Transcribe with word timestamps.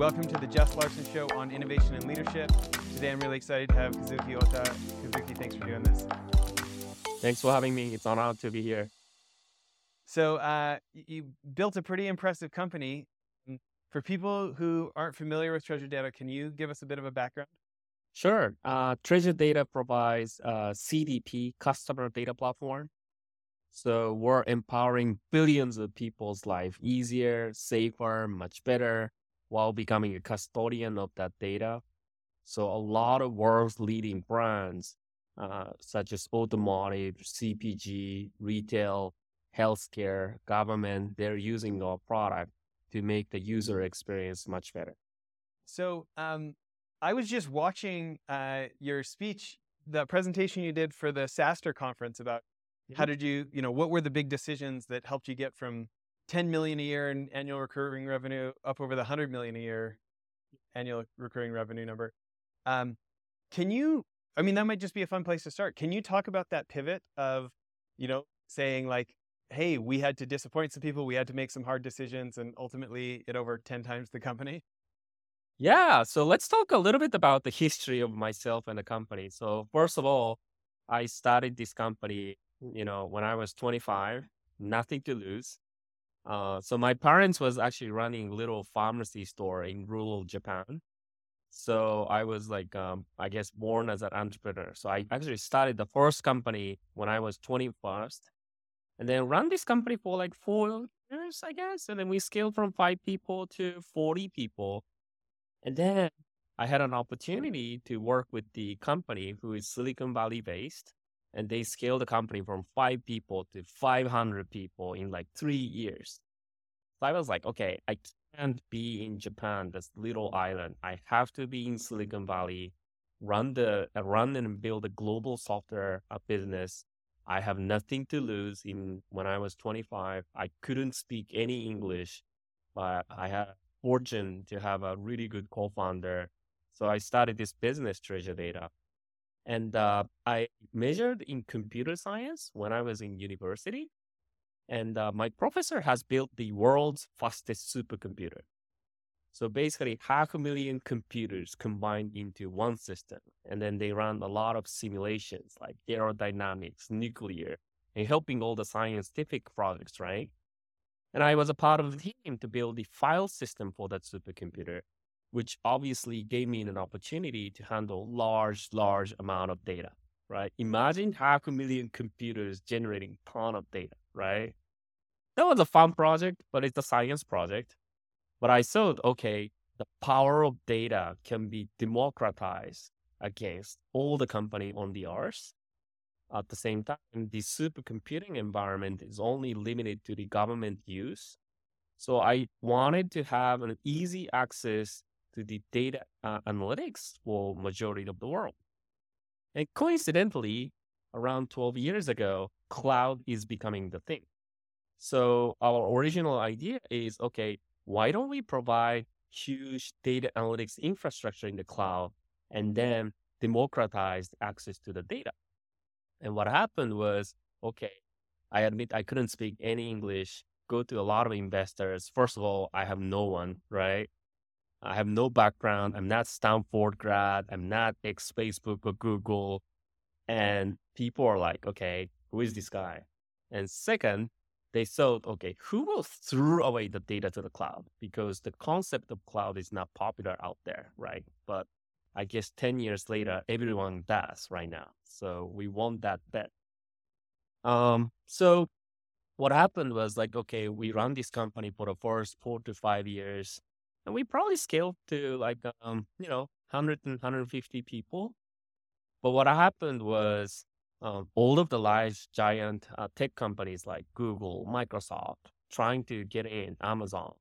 Welcome 0.00 0.24
to 0.28 0.38
the 0.38 0.46
Jess 0.46 0.74
Larson 0.76 1.04
Show 1.12 1.28
on 1.36 1.50
innovation 1.50 1.94
and 1.94 2.04
leadership. 2.04 2.50
Today 2.94 3.10
I'm 3.10 3.20
really 3.20 3.36
excited 3.36 3.68
to 3.68 3.74
have 3.74 3.92
Kazuki 3.92 4.34
Ota. 4.34 4.62
Kazuki, 5.02 5.36
thanks 5.36 5.54
for 5.56 5.66
doing 5.66 5.82
this. 5.82 6.06
Thanks 7.20 7.42
for 7.42 7.52
having 7.52 7.74
me. 7.74 7.92
It's 7.92 8.06
an 8.06 8.18
honor 8.18 8.32
to 8.38 8.50
be 8.50 8.62
here. 8.62 8.88
So, 10.06 10.36
uh, 10.36 10.78
you 10.94 11.26
built 11.52 11.76
a 11.76 11.82
pretty 11.82 12.06
impressive 12.06 12.50
company. 12.50 13.08
Mm, 13.46 13.58
for 13.90 14.00
people 14.00 14.54
who 14.54 14.90
aren't 14.96 15.16
familiar 15.16 15.52
with 15.52 15.66
Treasure 15.66 15.86
Data, 15.86 16.10
can 16.10 16.30
you 16.30 16.48
give 16.48 16.70
us 16.70 16.80
a 16.80 16.86
bit 16.86 16.98
of 16.98 17.04
a 17.04 17.10
background? 17.10 17.50
Sure. 18.14 18.54
Uh, 18.64 18.96
Treasure 19.04 19.34
Data 19.34 19.66
provides 19.66 20.40
a 20.42 20.72
CDP, 20.72 21.52
customer 21.60 22.08
data 22.08 22.32
platform. 22.32 22.88
So 23.70 24.14
we're 24.14 24.44
empowering 24.46 25.18
billions 25.30 25.76
of 25.76 25.94
people's 25.94 26.46
life 26.46 26.78
easier, 26.80 27.50
safer, 27.52 28.26
much 28.26 28.64
better, 28.64 29.12
while 29.50 29.72
becoming 29.72 30.16
a 30.16 30.20
custodian 30.20 30.96
of 30.96 31.10
that 31.16 31.32
data. 31.38 31.80
So 32.44 32.64
a 32.70 32.78
lot 32.78 33.20
of 33.20 33.34
world's 33.34 33.78
leading 33.78 34.24
brands, 34.26 34.96
uh, 35.36 35.70
such 35.80 36.12
as 36.12 36.26
automotive, 36.32 37.16
CPG, 37.16 38.30
retail, 38.40 39.12
healthcare, 39.56 40.36
government, 40.46 41.16
they're 41.16 41.36
using 41.36 41.82
our 41.82 41.98
product 41.98 42.52
to 42.92 43.02
make 43.02 43.30
the 43.30 43.40
user 43.40 43.82
experience 43.82 44.48
much 44.48 44.72
better. 44.72 44.96
So 45.66 46.06
um, 46.16 46.54
I 47.02 47.12
was 47.12 47.28
just 47.28 47.48
watching 47.48 48.18
uh, 48.28 48.64
your 48.78 49.02
speech, 49.02 49.58
the 49.86 50.06
presentation 50.06 50.62
you 50.62 50.72
did 50.72 50.94
for 50.94 51.12
the 51.12 51.22
SaaStr 51.22 51.74
conference 51.74 52.20
about 52.20 52.42
mm-hmm. 52.90 52.98
how 52.98 53.04
did 53.04 53.22
you, 53.22 53.46
you 53.52 53.62
know, 53.62 53.70
what 53.70 53.90
were 53.90 54.00
the 54.00 54.10
big 54.10 54.28
decisions 54.28 54.86
that 54.86 55.06
helped 55.06 55.28
you 55.28 55.34
get 55.34 55.54
from 55.54 55.88
10 56.30 56.50
million 56.50 56.80
a 56.80 56.84
year 56.84 57.10
in 57.10 57.28
annual 57.30 57.60
recurring 57.60 58.06
revenue 58.06 58.52
up 58.64 58.80
over 58.80 58.94
the 58.94 59.02
100 59.02 59.32
million 59.32 59.56
a 59.56 59.60
year 59.60 59.98
annual 60.74 61.04
recurring 61.18 61.52
revenue 61.52 61.84
number. 61.86 62.12
Um, 62.66 62.96
can 63.50 63.70
you, 63.70 64.04
I 64.36 64.42
mean, 64.42 64.54
that 64.56 64.64
might 64.66 64.80
just 64.80 64.94
be 64.94 65.02
a 65.02 65.08
fun 65.08 65.24
place 65.24 65.44
to 65.44 65.50
start. 65.52 65.76
Can 65.76 65.92
you 65.92 66.02
talk 66.02 66.28
about 66.28 66.50
that 66.50 66.68
pivot 66.68 67.02
of, 67.16 67.52
you 67.98 68.08
know, 68.08 68.24
saying 68.48 68.88
like, 68.88 69.14
hey, 69.50 69.78
we 69.78 70.00
had 70.00 70.18
to 70.18 70.26
disappoint 70.26 70.72
some 70.72 70.82
people, 70.82 71.06
we 71.06 71.16
had 71.16 71.28
to 71.28 71.34
make 71.34 71.50
some 71.50 71.64
hard 71.64 71.82
decisions, 71.82 72.38
and 72.38 72.54
ultimately 72.58 73.24
it 73.28 73.36
over 73.36 73.58
10 73.58 73.82
times 73.82 74.10
the 74.10 74.20
company? 74.20 74.62
Yeah, 75.58 76.04
so 76.04 76.24
let's 76.24 76.48
talk 76.48 76.70
a 76.72 76.78
little 76.78 76.98
bit 76.98 77.14
about 77.14 77.44
the 77.44 77.50
history 77.50 78.00
of 78.00 78.10
myself 78.10 78.66
and 78.66 78.78
the 78.78 78.82
company. 78.84 79.28
So, 79.30 79.68
first 79.72 79.98
of 79.98 80.04
all, 80.06 80.38
I 80.88 81.06
started 81.06 81.56
this 81.56 81.74
company, 81.74 82.36
you 82.60 82.84
know, 82.84 83.06
when 83.06 83.24
I 83.24 83.34
was 83.34 83.52
25, 83.52 84.26
nothing 84.58 85.02
to 85.02 85.14
lose. 85.14 85.58
Uh, 86.26 86.60
so 86.60 86.76
my 86.78 86.94
parents 86.94 87.40
was 87.40 87.58
actually 87.58 87.90
running 87.90 88.30
little 88.30 88.64
pharmacy 88.64 89.24
store 89.24 89.64
in 89.64 89.86
rural 89.86 90.24
Japan. 90.24 90.80
So 91.50 92.04
I 92.04 92.24
was 92.24 92.48
like, 92.48 92.74
um, 92.76 93.06
I 93.18 93.28
guess, 93.28 93.50
born 93.50 93.90
as 93.90 94.02
an 94.02 94.10
entrepreneur. 94.12 94.72
So 94.74 94.88
I 94.90 95.04
actually 95.10 95.38
started 95.38 95.76
the 95.76 95.86
first 95.86 96.22
company 96.22 96.78
when 96.94 97.08
I 97.08 97.20
was 97.20 97.38
21st, 97.38 98.20
and 98.98 99.08
then 99.08 99.28
run 99.28 99.48
this 99.48 99.64
company 99.64 99.96
for 99.96 100.16
like 100.16 100.34
four 100.34 100.86
years, 101.10 101.42
I 101.44 101.52
guess. 101.52 101.88
And 101.88 101.98
then 101.98 102.08
we 102.08 102.18
scaled 102.20 102.54
from 102.54 102.72
five 102.72 102.98
people 103.04 103.46
to 103.58 103.80
40 103.94 104.28
people. 104.28 104.84
And 105.64 105.76
then 105.76 106.10
I 106.58 106.66
had 106.66 106.80
an 106.82 106.94
opportunity 106.94 107.80
to 107.86 107.98
work 107.98 108.28
with 108.32 108.44
the 108.54 108.76
company 108.76 109.36
who 109.42 109.54
is 109.54 109.68
Silicon 109.68 110.14
Valley 110.14 110.40
based 110.42 110.92
and 111.34 111.48
they 111.48 111.62
scaled 111.62 112.00
the 112.00 112.06
company 112.06 112.42
from 112.42 112.64
five 112.74 113.04
people 113.06 113.46
to 113.52 113.62
500 113.62 114.50
people 114.50 114.94
in 114.94 115.10
like 115.10 115.26
three 115.36 115.54
years. 115.56 116.20
So 117.00 117.06
I 117.06 117.12
was 117.12 117.28
like, 117.28 117.46
okay, 117.46 117.80
I 117.88 117.96
can't 118.36 118.60
be 118.70 119.04
in 119.04 119.18
Japan, 119.18 119.70
this 119.72 119.90
little 119.96 120.34
island. 120.34 120.76
I 120.82 120.98
have 121.04 121.32
to 121.32 121.46
be 121.46 121.66
in 121.66 121.78
Silicon 121.78 122.26
Valley, 122.26 122.72
run 123.20 123.54
the 123.54 123.88
uh, 123.96 124.02
run 124.02 124.36
and 124.36 124.60
build 124.60 124.84
a 124.84 124.88
global 124.90 125.36
software 125.36 126.02
business. 126.26 126.84
I 127.26 127.40
have 127.40 127.58
nothing 127.58 128.06
to 128.06 128.20
lose. 128.20 128.62
In 128.64 129.02
when 129.10 129.26
I 129.26 129.38
was 129.38 129.54
25, 129.54 130.24
I 130.34 130.50
couldn't 130.62 130.94
speak 130.94 131.30
any 131.34 131.66
English, 131.66 132.22
but 132.74 133.06
I 133.10 133.28
had 133.28 133.54
fortune 133.82 134.44
to 134.48 134.60
have 134.60 134.82
a 134.82 134.96
really 134.96 135.28
good 135.28 135.48
co-founder. 135.50 136.28
So 136.74 136.88
I 136.88 136.98
started 136.98 137.36
this 137.38 137.52
business, 137.52 138.00
Treasure 138.00 138.34
Data. 138.34 138.70
And 139.46 139.74
uh, 139.74 140.04
I 140.26 140.48
majored 140.72 141.22
in 141.22 141.44
computer 141.48 141.96
science 141.96 142.50
when 142.52 142.72
I 142.72 142.82
was 142.82 143.00
in 143.00 143.18
university. 143.18 143.88
And 144.68 144.96
uh, 144.96 145.10
my 145.12 145.30
professor 145.30 145.80
has 145.80 146.02
built 146.02 146.30
the 146.36 146.52
world's 146.52 147.08
fastest 147.18 147.74
supercomputer. 147.74 148.42
So 149.32 149.48
basically, 149.48 149.98
half 150.06 150.34
a 150.34 150.38
million 150.38 150.80
computers 150.84 151.54
combined 151.54 152.12
into 152.14 152.50
one 152.50 152.76
system. 152.76 153.18
And 153.48 153.62
then 153.62 153.78
they 153.78 153.92
run 153.92 154.22
a 154.22 154.26
lot 154.26 154.56
of 154.56 154.66
simulations 154.66 155.54
like 155.60 155.76
aerodynamics, 155.88 156.90
nuclear, 156.90 157.56
and 157.94 158.06
helping 158.06 158.42
all 158.42 158.56
the 158.56 158.64
scientific 158.64 159.54
projects, 159.54 160.00
right? 160.00 160.30
And 161.14 161.22
I 161.22 161.34
was 161.34 161.48
a 161.48 161.54
part 161.54 161.80
of 161.80 161.92
the 161.92 161.98
team 161.98 162.38
to 162.38 162.48
build 162.48 162.76
the 162.76 162.86
file 162.90 163.28
system 163.28 163.72
for 163.76 163.88
that 163.88 164.02
supercomputer 164.02 164.80
which 165.30 165.58
obviously 165.64 166.22
gave 166.22 166.48
me 166.48 166.62
an 166.62 166.76
opportunity 166.76 167.50
to 167.50 167.64
handle 167.64 168.08
large, 168.10 168.68
large 168.72 169.14
amount 169.18 169.50
of 169.50 169.64
data, 169.64 169.90
right? 170.28 170.52
Imagine 170.58 171.12
half 171.12 171.46
a 171.46 171.52
million 171.52 171.88
computers 171.92 172.60
generating 172.60 173.18
ton 173.26 173.54
of 173.54 173.70
data, 173.70 173.94
right? 174.14 174.54
That 175.36 175.46
was 175.46 175.60
a 175.60 175.64
fun 175.64 175.92
project, 175.92 176.42
but 176.52 176.64
it's 176.64 176.78
a 176.78 176.82
science 176.82 177.22
project. 177.22 177.76
But 178.40 178.50
I 178.50 178.62
thought, 178.62 179.00
okay, 179.04 179.50
the 179.78 179.86
power 180.02 180.44
of 180.44 180.56
data 180.66 181.16
can 181.24 181.48
be 181.48 181.68
democratized 181.78 182.90
against 183.20 183.78
all 183.92 184.18
the 184.18 184.26
company 184.26 184.72
on 184.76 184.92
the 184.92 185.06
earth. 185.06 185.52
At 186.34 186.48
the 186.48 186.56
same 186.56 186.84
time, 186.84 186.98
the 187.14 187.40
supercomputing 187.40 188.36
environment 188.36 189.02
is 189.02 189.18
only 189.18 189.54
limited 189.54 190.04
to 190.04 190.14
the 190.14 190.26
government 190.26 190.78
use. 190.86 191.38
So 191.98 192.20
I 192.20 192.48
wanted 192.62 193.10
to 193.12 193.24
have 193.24 193.62
an 193.62 193.76
easy 193.84 194.28
access 194.32 195.02
to 195.40 195.44
the 195.44 195.62
data 195.72 196.02
uh, 196.22 196.40
analytics 196.46 197.14
for 197.24 197.54
majority 197.56 198.06
of 198.06 198.18
the 198.20 198.26
world. 198.28 198.54
And 199.54 199.66
coincidentally, 199.74 200.72
around 201.14 201.50
12 201.50 201.78
years 201.78 202.08
ago, 202.08 202.50
cloud 202.68 203.20
is 203.26 203.44
becoming 203.44 203.90
the 203.90 204.00
thing. 204.00 204.22
So 204.98 205.56
our 205.62 205.90
original 205.96 206.38
idea 206.38 206.78
is, 206.90 207.18
okay, 207.20 207.58
why 207.84 208.12
don't 208.12 208.28
we 208.28 208.42
provide 208.42 209.06
huge 209.30 209.92
data 210.04 210.30
analytics 210.36 210.78
infrastructure 210.78 211.48
in 211.48 211.56
the 211.56 211.64
cloud 211.64 212.12
and 212.50 212.74
then 212.74 213.12
democratize 213.40 214.28
access 214.40 214.78
to 214.80 214.92
the 214.92 215.02
data? 215.02 215.32
And 216.20 216.34
what 216.34 216.48
happened 216.48 216.94
was, 216.94 217.34
okay, 217.64 217.92
I 218.52 218.62
admit 218.62 218.92
I 218.92 219.02
couldn't 219.02 219.28
speak 219.28 219.56
any 219.60 219.88
English, 219.88 220.44
go 220.68 220.82
to 220.82 221.00
a 221.00 221.02
lot 221.02 221.26
of 221.26 221.32
investors. 221.32 222.10
First 222.14 222.36
of 222.36 222.42
all, 222.42 222.68
I 222.74 222.84
have 222.84 223.00
no 223.00 223.24
one, 223.24 223.62
right? 223.70 224.10
I 224.82 224.94
have 224.94 225.06
no 225.06 225.28
background. 225.28 225.94
I'm 225.96 226.08
not 226.08 226.26
Stanford 226.26 226.98
grad. 226.98 227.46
I'm 227.50 227.68
not 227.68 227.96
ex 228.02 228.32
Facebook 228.32 228.80
or 228.84 228.94
Google. 228.94 229.62
And 230.26 230.78
people 230.94 231.26
are 231.26 231.38
like, 231.38 231.66
okay, 231.66 232.08
who 232.30 232.40
is 232.40 232.54
this 232.54 232.68
guy? 232.68 233.02
And 233.50 233.68
second, 233.68 234.30
they 234.72 234.84
thought, 234.84 235.26
okay, 235.26 235.56
who 235.58 235.84
will 235.84 236.04
throw 236.04 236.64
away 236.64 236.88
the 236.88 237.00
data 237.00 237.30
to 237.32 237.42
the 237.42 237.50
cloud? 237.50 237.86
Because 238.00 238.40
the 238.40 238.52
concept 238.52 239.10
of 239.10 239.18
cloud 239.26 239.58
is 239.58 239.72
not 239.72 239.88
popular 239.94 240.36
out 240.42 240.58
there, 240.64 240.92
right? 240.96 241.24
But 241.46 241.66
I 242.14 242.24
guess 242.24 242.52
10 242.56 242.80
years 242.80 243.08
later, 243.08 243.42
everyone 243.48 244.04
does 244.06 244.46
right 244.50 244.70
now. 244.70 244.88
So 245.04 245.50
we 245.52 245.68
won 245.68 245.98
that 246.00 246.20
bet. 246.30 246.50
Um, 247.64 248.12
so 248.26 248.68
what 249.36 249.52
happened 249.52 249.92
was 249.92 250.16
like, 250.16 250.34
okay, 250.36 250.68
we 250.68 250.92
run 250.92 251.14
this 251.14 251.30
company 251.30 251.70
for 251.70 251.86
the 251.86 251.94
first 251.94 252.36
four 252.40 252.60
to 252.60 252.72
five 252.72 253.06
years 253.06 253.60
and 254.06 254.14
we 254.14 254.24
probably 254.24 254.56
scaled 254.56 254.96
to 255.08 255.36
like 255.38 255.58
um 255.82 256.06
you 256.18 256.28
know 256.28 256.48
100 256.70 257.00
and 257.04 257.14
150 257.20 257.82
people. 257.82 258.34
But 259.22 259.30
what 259.32 259.46
happened 259.46 260.02
was 260.02 260.64
um, 261.02 261.28
all 261.34 261.58
of 261.58 261.68
the 261.68 261.78
large 261.78 262.28
giant 262.32 262.88
uh, 262.96 263.08
tech 263.16 263.34
companies 263.34 263.86
like 263.86 264.04
google 264.14 264.66
microsoft 264.70 265.52
trying 265.70 266.04
to 266.04 266.24
get 266.24 266.46
in 266.46 266.76
amazon 266.82 267.32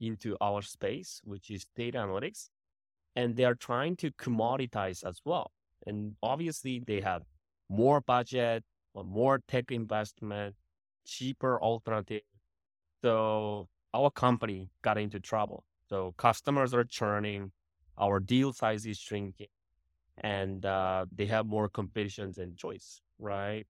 into 0.00 0.36
our 0.40 0.62
space 0.62 1.20
which 1.24 1.50
is 1.50 1.66
data 1.74 1.98
analytics 1.98 2.48
and 3.18 3.34
they 3.36 3.44
are 3.44 3.56
trying 3.56 3.96
to 3.96 4.12
commoditize 4.12 5.04
as 5.04 5.20
well. 5.24 5.50
And 5.86 6.14
obviously 6.22 6.84
they 6.86 7.00
have 7.00 7.22
more 7.68 8.00
budget 8.00 8.62
or 8.94 9.02
more 9.02 9.40
tech 9.48 9.72
investment 9.72 10.54
cheaper 11.04 11.60
alternative. 11.60 12.22
So 13.02 13.68
our 13.92 14.10
company 14.10 14.70
got 14.82 14.98
into 14.98 15.18
trouble 15.18 15.64
so 15.88 16.14
customers 16.16 16.74
are 16.74 16.84
churning, 16.84 17.52
our 17.96 18.20
deal 18.20 18.52
size 18.52 18.84
is 18.86 18.98
shrinking, 18.98 19.48
and 20.18 20.66
uh, 20.66 21.06
they 21.14 21.26
have 21.26 21.46
more 21.46 21.68
competitions 21.68 22.38
and 22.38 22.56
choice, 22.56 23.00
right? 23.18 23.66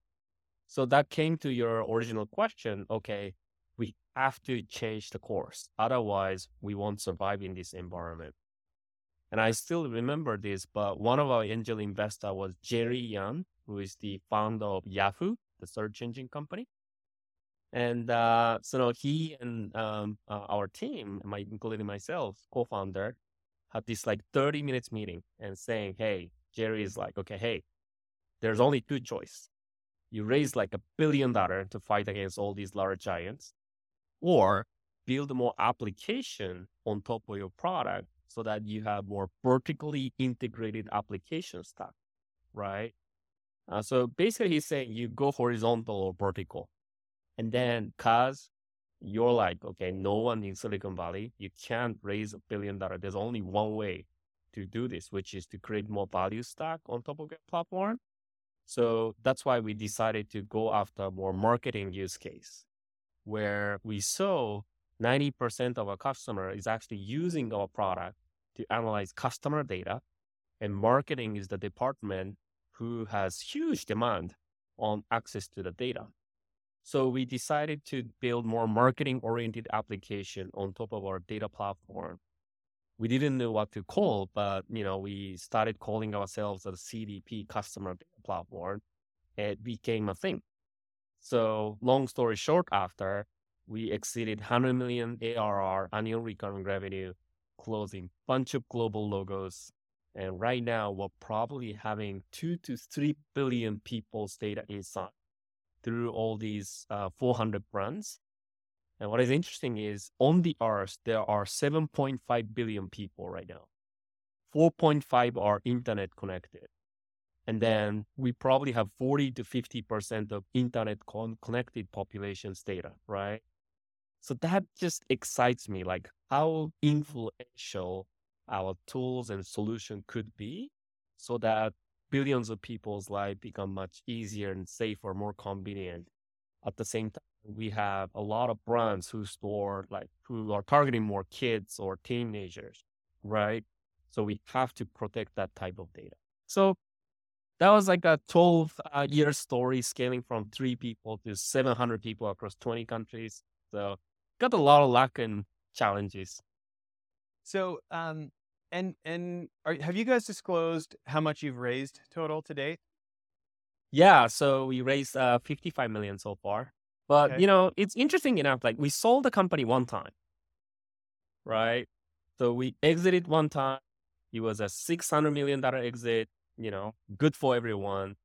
So 0.67 0.85
that 0.87 1.09
came 1.09 1.37
to 1.37 1.49
your 1.49 1.89
original 1.89 2.25
question. 2.27 2.85
Okay, 2.91 3.33
we 3.77 3.95
have 4.15 4.41
to 4.43 4.61
change 4.63 5.09
the 5.11 5.19
course. 5.19 5.69
Otherwise, 5.79 6.49
we 6.61 6.75
won't 6.75 7.01
survive 7.01 7.41
in 7.41 7.53
this 7.53 7.73
environment. 7.73 8.35
And 9.31 9.39
I 9.39 9.51
still 9.51 9.87
remember 9.87 10.37
this, 10.37 10.65
but 10.65 10.99
one 10.99 11.19
of 11.19 11.29
our 11.29 11.43
angel 11.43 11.79
investor 11.79 12.33
was 12.33 12.55
Jerry 12.61 12.99
Yang, 12.99 13.45
who 13.65 13.79
is 13.79 13.95
the 14.01 14.19
founder 14.29 14.65
of 14.65 14.85
Yahoo, 14.85 15.35
the 15.59 15.67
search 15.67 16.01
engine 16.01 16.27
company. 16.27 16.67
And 17.71 18.09
uh, 18.09 18.59
so 18.61 18.91
he 18.97 19.37
and 19.39 19.75
um, 19.75 20.17
uh, 20.27 20.45
our 20.49 20.67
team, 20.67 21.21
my, 21.23 21.45
including 21.51 21.85
myself, 21.85 22.37
co-founder, 22.51 23.15
had 23.69 23.85
this 23.85 24.07
like 24.07 24.21
30 24.33 24.63
minutes 24.63 24.91
meeting 24.91 25.21
and 25.39 25.57
saying, 25.57 25.95
hey, 25.97 26.31
Jerry 26.55 26.83
is 26.83 26.97
like, 26.97 27.17
okay, 27.17 27.37
hey, 27.37 27.63
there's 28.41 28.59
only 28.59 28.81
two 28.81 28.99
choice. 28.99 29.49
You 30.11 30.23
raise 30.23 30.55
like 30.55 30.73
a 30.73 30.81
billion 30.97 31.33
dollar 31.33 31.65
to 31.65 31.79
fight 31.79 32.07
against 32.07 32.39
all 32.39 32.55
these 32.55 32.73
large 32.73 33.01
giants, 33.01 33.53
or 34.21 34.65
build 35.05 35.33
more 35.35 35.53
application 35.59 36.67
on 36.85 37.01
top 37.01 37.23
of 37.29 37.37
your 37.37 37.49
product 37.57 38.07
so 38.27 38.43
that 38.43 38.65
you 38.65 38.83
have 38.83 39.07
more 39.07 39.29
vertically 39.43 40.13
integrated 40.19 40.87
application 40.91 41.63
stuff, 41.63 41.93
right? 42.53 42.93
Uh, 43.67 43.81
so 43.81 44.07
basically, 44.07 44.49
he's 44.49 44.65
saying 44.65 44.91
you 44.91 45.07
go 45.07 45.31
horizontal 45.31 45.95
or 45.95 46.13
vertical. 46.17 46.69
And 47.39 47.53
then, 47.53 47.93
cause 47.97 48.49
you're 48.99 49.31
like, 49.31 49.63
okay, 49.63 49.91
no 49.91 50.15
one 50.15 50.43
in 50.43 50.55
Silicon 50.55 50.93
Valley, 50.93 51.31
you 51.37 51.49
can't 51.65 51.97
raise 52.03 52.33
a 52.33 52.39
billion 52.49 52.77
dollars. 52.77 52.99
There's 53.01 53.15
only 53.15 53.41
one 53.41 53.75
way 53.75 54.07
to 54.53 54.65
do 54.65 54.89
this, 54.89 55.09
which 55.09 55.33
is 55.33 55.47
to 55.47 55.57
create 55.57 55.89
more 55.89 56.05
value 56.05 56.43
stack 56.43 56.81
on 56.89 57.01
top 57.01 57.21
of 57.21 57.31
your 57.31 57.39
platform. 57.49 57.99
So 58.65 59.15
that's 59.23 59.45
why 59.45 59.61
we 59.61 59.73
decided 59.73 60.29
to 60.31 60.41
go 60.41 60.73
after 60.73 61.09
more 61.11 61.31
marketing 61.31 61.93
use 61.93 62.17
case 62.17 62.65
where 63.23 63.79
we 63.85 64.01
saw 64.01 64.63
90% 65.01 65.77
of 65.77 65.87
our 65.87 65.95
customer 65.95 66.51
is 66.51 66.67
actually 66.67 66.97
using 66.97 67.53
our 67.53 67.69
product 67.69 68.17
to 68.57 68.65
analyze 68.69 69.13
customer 69.13 69.63
data 69.63 70.01
and 70.59 70.75
marketing 70.75 71.37
is 71.37 71.47
the 71.47 71.57
department 71.57 72.35
who 72.73 73.05
has 73.05 73.39
huge 73.39 73.85
demand 73.85 74.35
on 74.77 75.03
access 75.09 75.47
to 75.47 75.63
the 75.63 75.71
data. 75.71 76.07
So 76.83 77.07
we 77.07 77.25
decided 77.25 77.85
to 77.85 78.03
build 78.19 78.45
more 78.45 78.67
marketing 78.67 79.19
oriented 79.23 79.67
application 79.71 80.49
on 80.53 80.73
top 80.73 80.91
of 80.91 81.05
our 81.05 81.19
data 81.19 81.47
platform. 81.47 82.19
We 82.97 83.07
didn't 83.07 83.37
know 83.37 83.51
what 83.51 83.71
to 83.73 83.83
call, 83.83 84.29
but 84.33 84.65
you 84.69 84.83
know, 84.83 84.97
we 84.97 85.37
started 85.37 85.79
calling 85.79 86.15
ourselves 86.15 86.65
a 86.65 86.71
CDP 86.71 87.47
customer 87.47 87.93
data 87.93 88.21
platform. 88.25 88.81
It 89.37 89.63
became 89.63 90.09
a 90.09 90.15
thing. 90.15 90.41
So 91.19 91.77
long 91.81 92.07
story 92.07 92.35
short, 92.35 92.67
after 92.71 93.27
we 93.67 93.91
exceeded 93.91 94.39
100 94.39 94.73
million 94.73 95.17
ARR, 95.21 95.89
annual 95.93 96.21
recurring 96.21 96.63
revenue, 96.63 97.13
closing 97.57 98.09
bunch 98.27 98.53
of 98.53 98.67
global 98.69 99.09
logos. 99.09 99.71
And 100.15 100.39
right 100.39 100.63
now, 100.63 100.91
we're 100.91 101.07
probably 101.19 101.73
having 101.73 102.23
two 102.31 102.57
to 102.57 102.75
three 102.77 103.15
billion 103.35 103.79
people's 103.81 104.35
data 104.37 104.63
inside 104.67 105.09
through 105.83 106.11
all 106.11 106.37
these 106.37 106.85
uh, 106.89 107.09
400 107.17 107.63
brands. 107.71 108.19
And 108.99 109.09
what 109.09 109.21
is 109.21 109.29
interesting 109.29 109.77
is 109.77 110.11
on 110.19 110.41
the 110.41 110.57
earth, 110.61 110.97
there 111.05 111.21
are 111.21 111.45
7.5 111.45 112.53
billion 112.53 112.89
people 112.89 113.29
right 113.29 113.47
now. 113.47 113.65
4.5 114.53 115.37
are 115.41 115.61
internet 115.63 116.15
connected. 116.15 116.67
And 117.47 117.61
then 117.61 118.05
we 118.17 118.31
probably 118.31 118.71
have 118.73 118.89
40 118.99 119.31
to 119.31 119.43
50% 119.43 120.31
of 120.31 120.43
internet 120.53 120.99
con- 121.07 121.37
connected 121.41 121.91
population's 121.91 122.61
data, 122.61 122.91
right? 123.07 123.41
So 124.21 124.33
that 124.41 124.65
just 124.79 125.03
excites 125.09 125.69
me, 125.69 125.83
like 125.83 126.09
how 126.29 126.71
influential 126.81 128.07
our 128.49 128.75
tools 128.85 129.29
and 129.29 129.45
solution 129.45 130.03
could 130.07 130.35
be 130.35 130.71
so 131.17 131.37
that 131.39 131.73
billions 132.09 132.49
of 132.49 132.61
people's 132.61 133.09
life 133.09 133.39
become 133.39 133.73
much 133.73 134.01
easier 134.07 134.51
and 134.51 134.67
safer, 134.67 135.13
more 135.13 135.33
convenient. 135.33 136.07
At 136.65 136.77
the 136.77 136.85
same 136.85 137.11
time, 137.11 137.23
we 137.43 137.69
have 137.71 138.09
a 138.15 138.21
lot 138.21 138.49
of 138.49 138.63
brands 138.65 139.09
who 139.09 139.25
store 139.25 139.87
like 139.89 140.09
who 140.23 140.51
are 140.51 140.61
targeting 140.63 141.03
more 141.03 141.25
kids 141.31 141.79
or 141.79 141.97
teenagers, 142.03 142.83
right? 143.23 143.63
So 144.09 144.23
we 144.23 144.41
have 144.47 144.73
to 144.75 144.85
protect 144.85 145.35
that 145.35 145.55
type 145.55 145.79
of 145.79 145.91
data. 145.93 146.15
So 146.47 146.75
that 147.59 147.69
was 147.69 147.87
like 147.87 148.05
a 148.05 148.19
12 148.27 148.73
uh, 148.93 149.07
year 149.09 149.33
story 149.33 149.81
scaling 149.81 150.23
from 150.23 150.49
three 150.51 150.75
people 150.75 151.19
to 151.25 151.35
700 151.35 152.01
people 152.01 152.29
across 152.29 152.55
20 152.55 152.85
countries. 152.85 153.43
So 153.71 153.97
got 154.39 154.53
a 154.53 154.57
lot 154.57 154.83
of 154.83 154.89
luck 154.89 155.19
and 155.19 155.45
challenges. 155.73 156.41
So, 157.43 157.79
um, 157.91 158.29
and 158.71 158.95
and 159.03 159.49
are, 159.65 159.75
have 159.75 159.95
you 159.95 160.05
guys 160.05 160.25
disclosed 160.25 160.95
how 161.07 161.21
much 161.21 161.43
you've 161.43 161.57
raised 161.57 162.01
total 162.11 162.41
to 162.43 162.53
date? 162.53 162.79
Yeah, 163.91 164.27
so 164.27 164.65
we 164.67 164.81
raised 164.81 165.17
uh, 165.17 165.39
55 165.39 165.89
million 165.91 166.17
so 166.19 166.35
far. 166.35 166.73
But 167.07 167.31
Okay. 167.31 167.39
you 167.39 167.47
know, 167.47 167.71
it's 167.75 167.95
interesting 167.95 168.37
enough. 168.37 168.63
Like 168.63 168.77
we 168.77 168.89
sold 168.89 169.23
the 169.25 169.31
company 169.31 169.65
one 169.65 169.85
time, 169.85 170.11
right? 171.45 171.87
So 172.37 172.53
we 172.53 172.75
exited 172.83 173.27
one 173.27 173.49
time. 173.49 173.79
It 174.31 174.41
was 174.41 174.59
a 174.59 174.69
600 174.69 175.31
million 175.31 175.61
dollar 175.61 175.79
exit. 175.79 176.29
You 176.57 176.71
know, 176.71 176.95
good 177.17 177.35
for 177.35 177.55
everyone. 177.55 178.15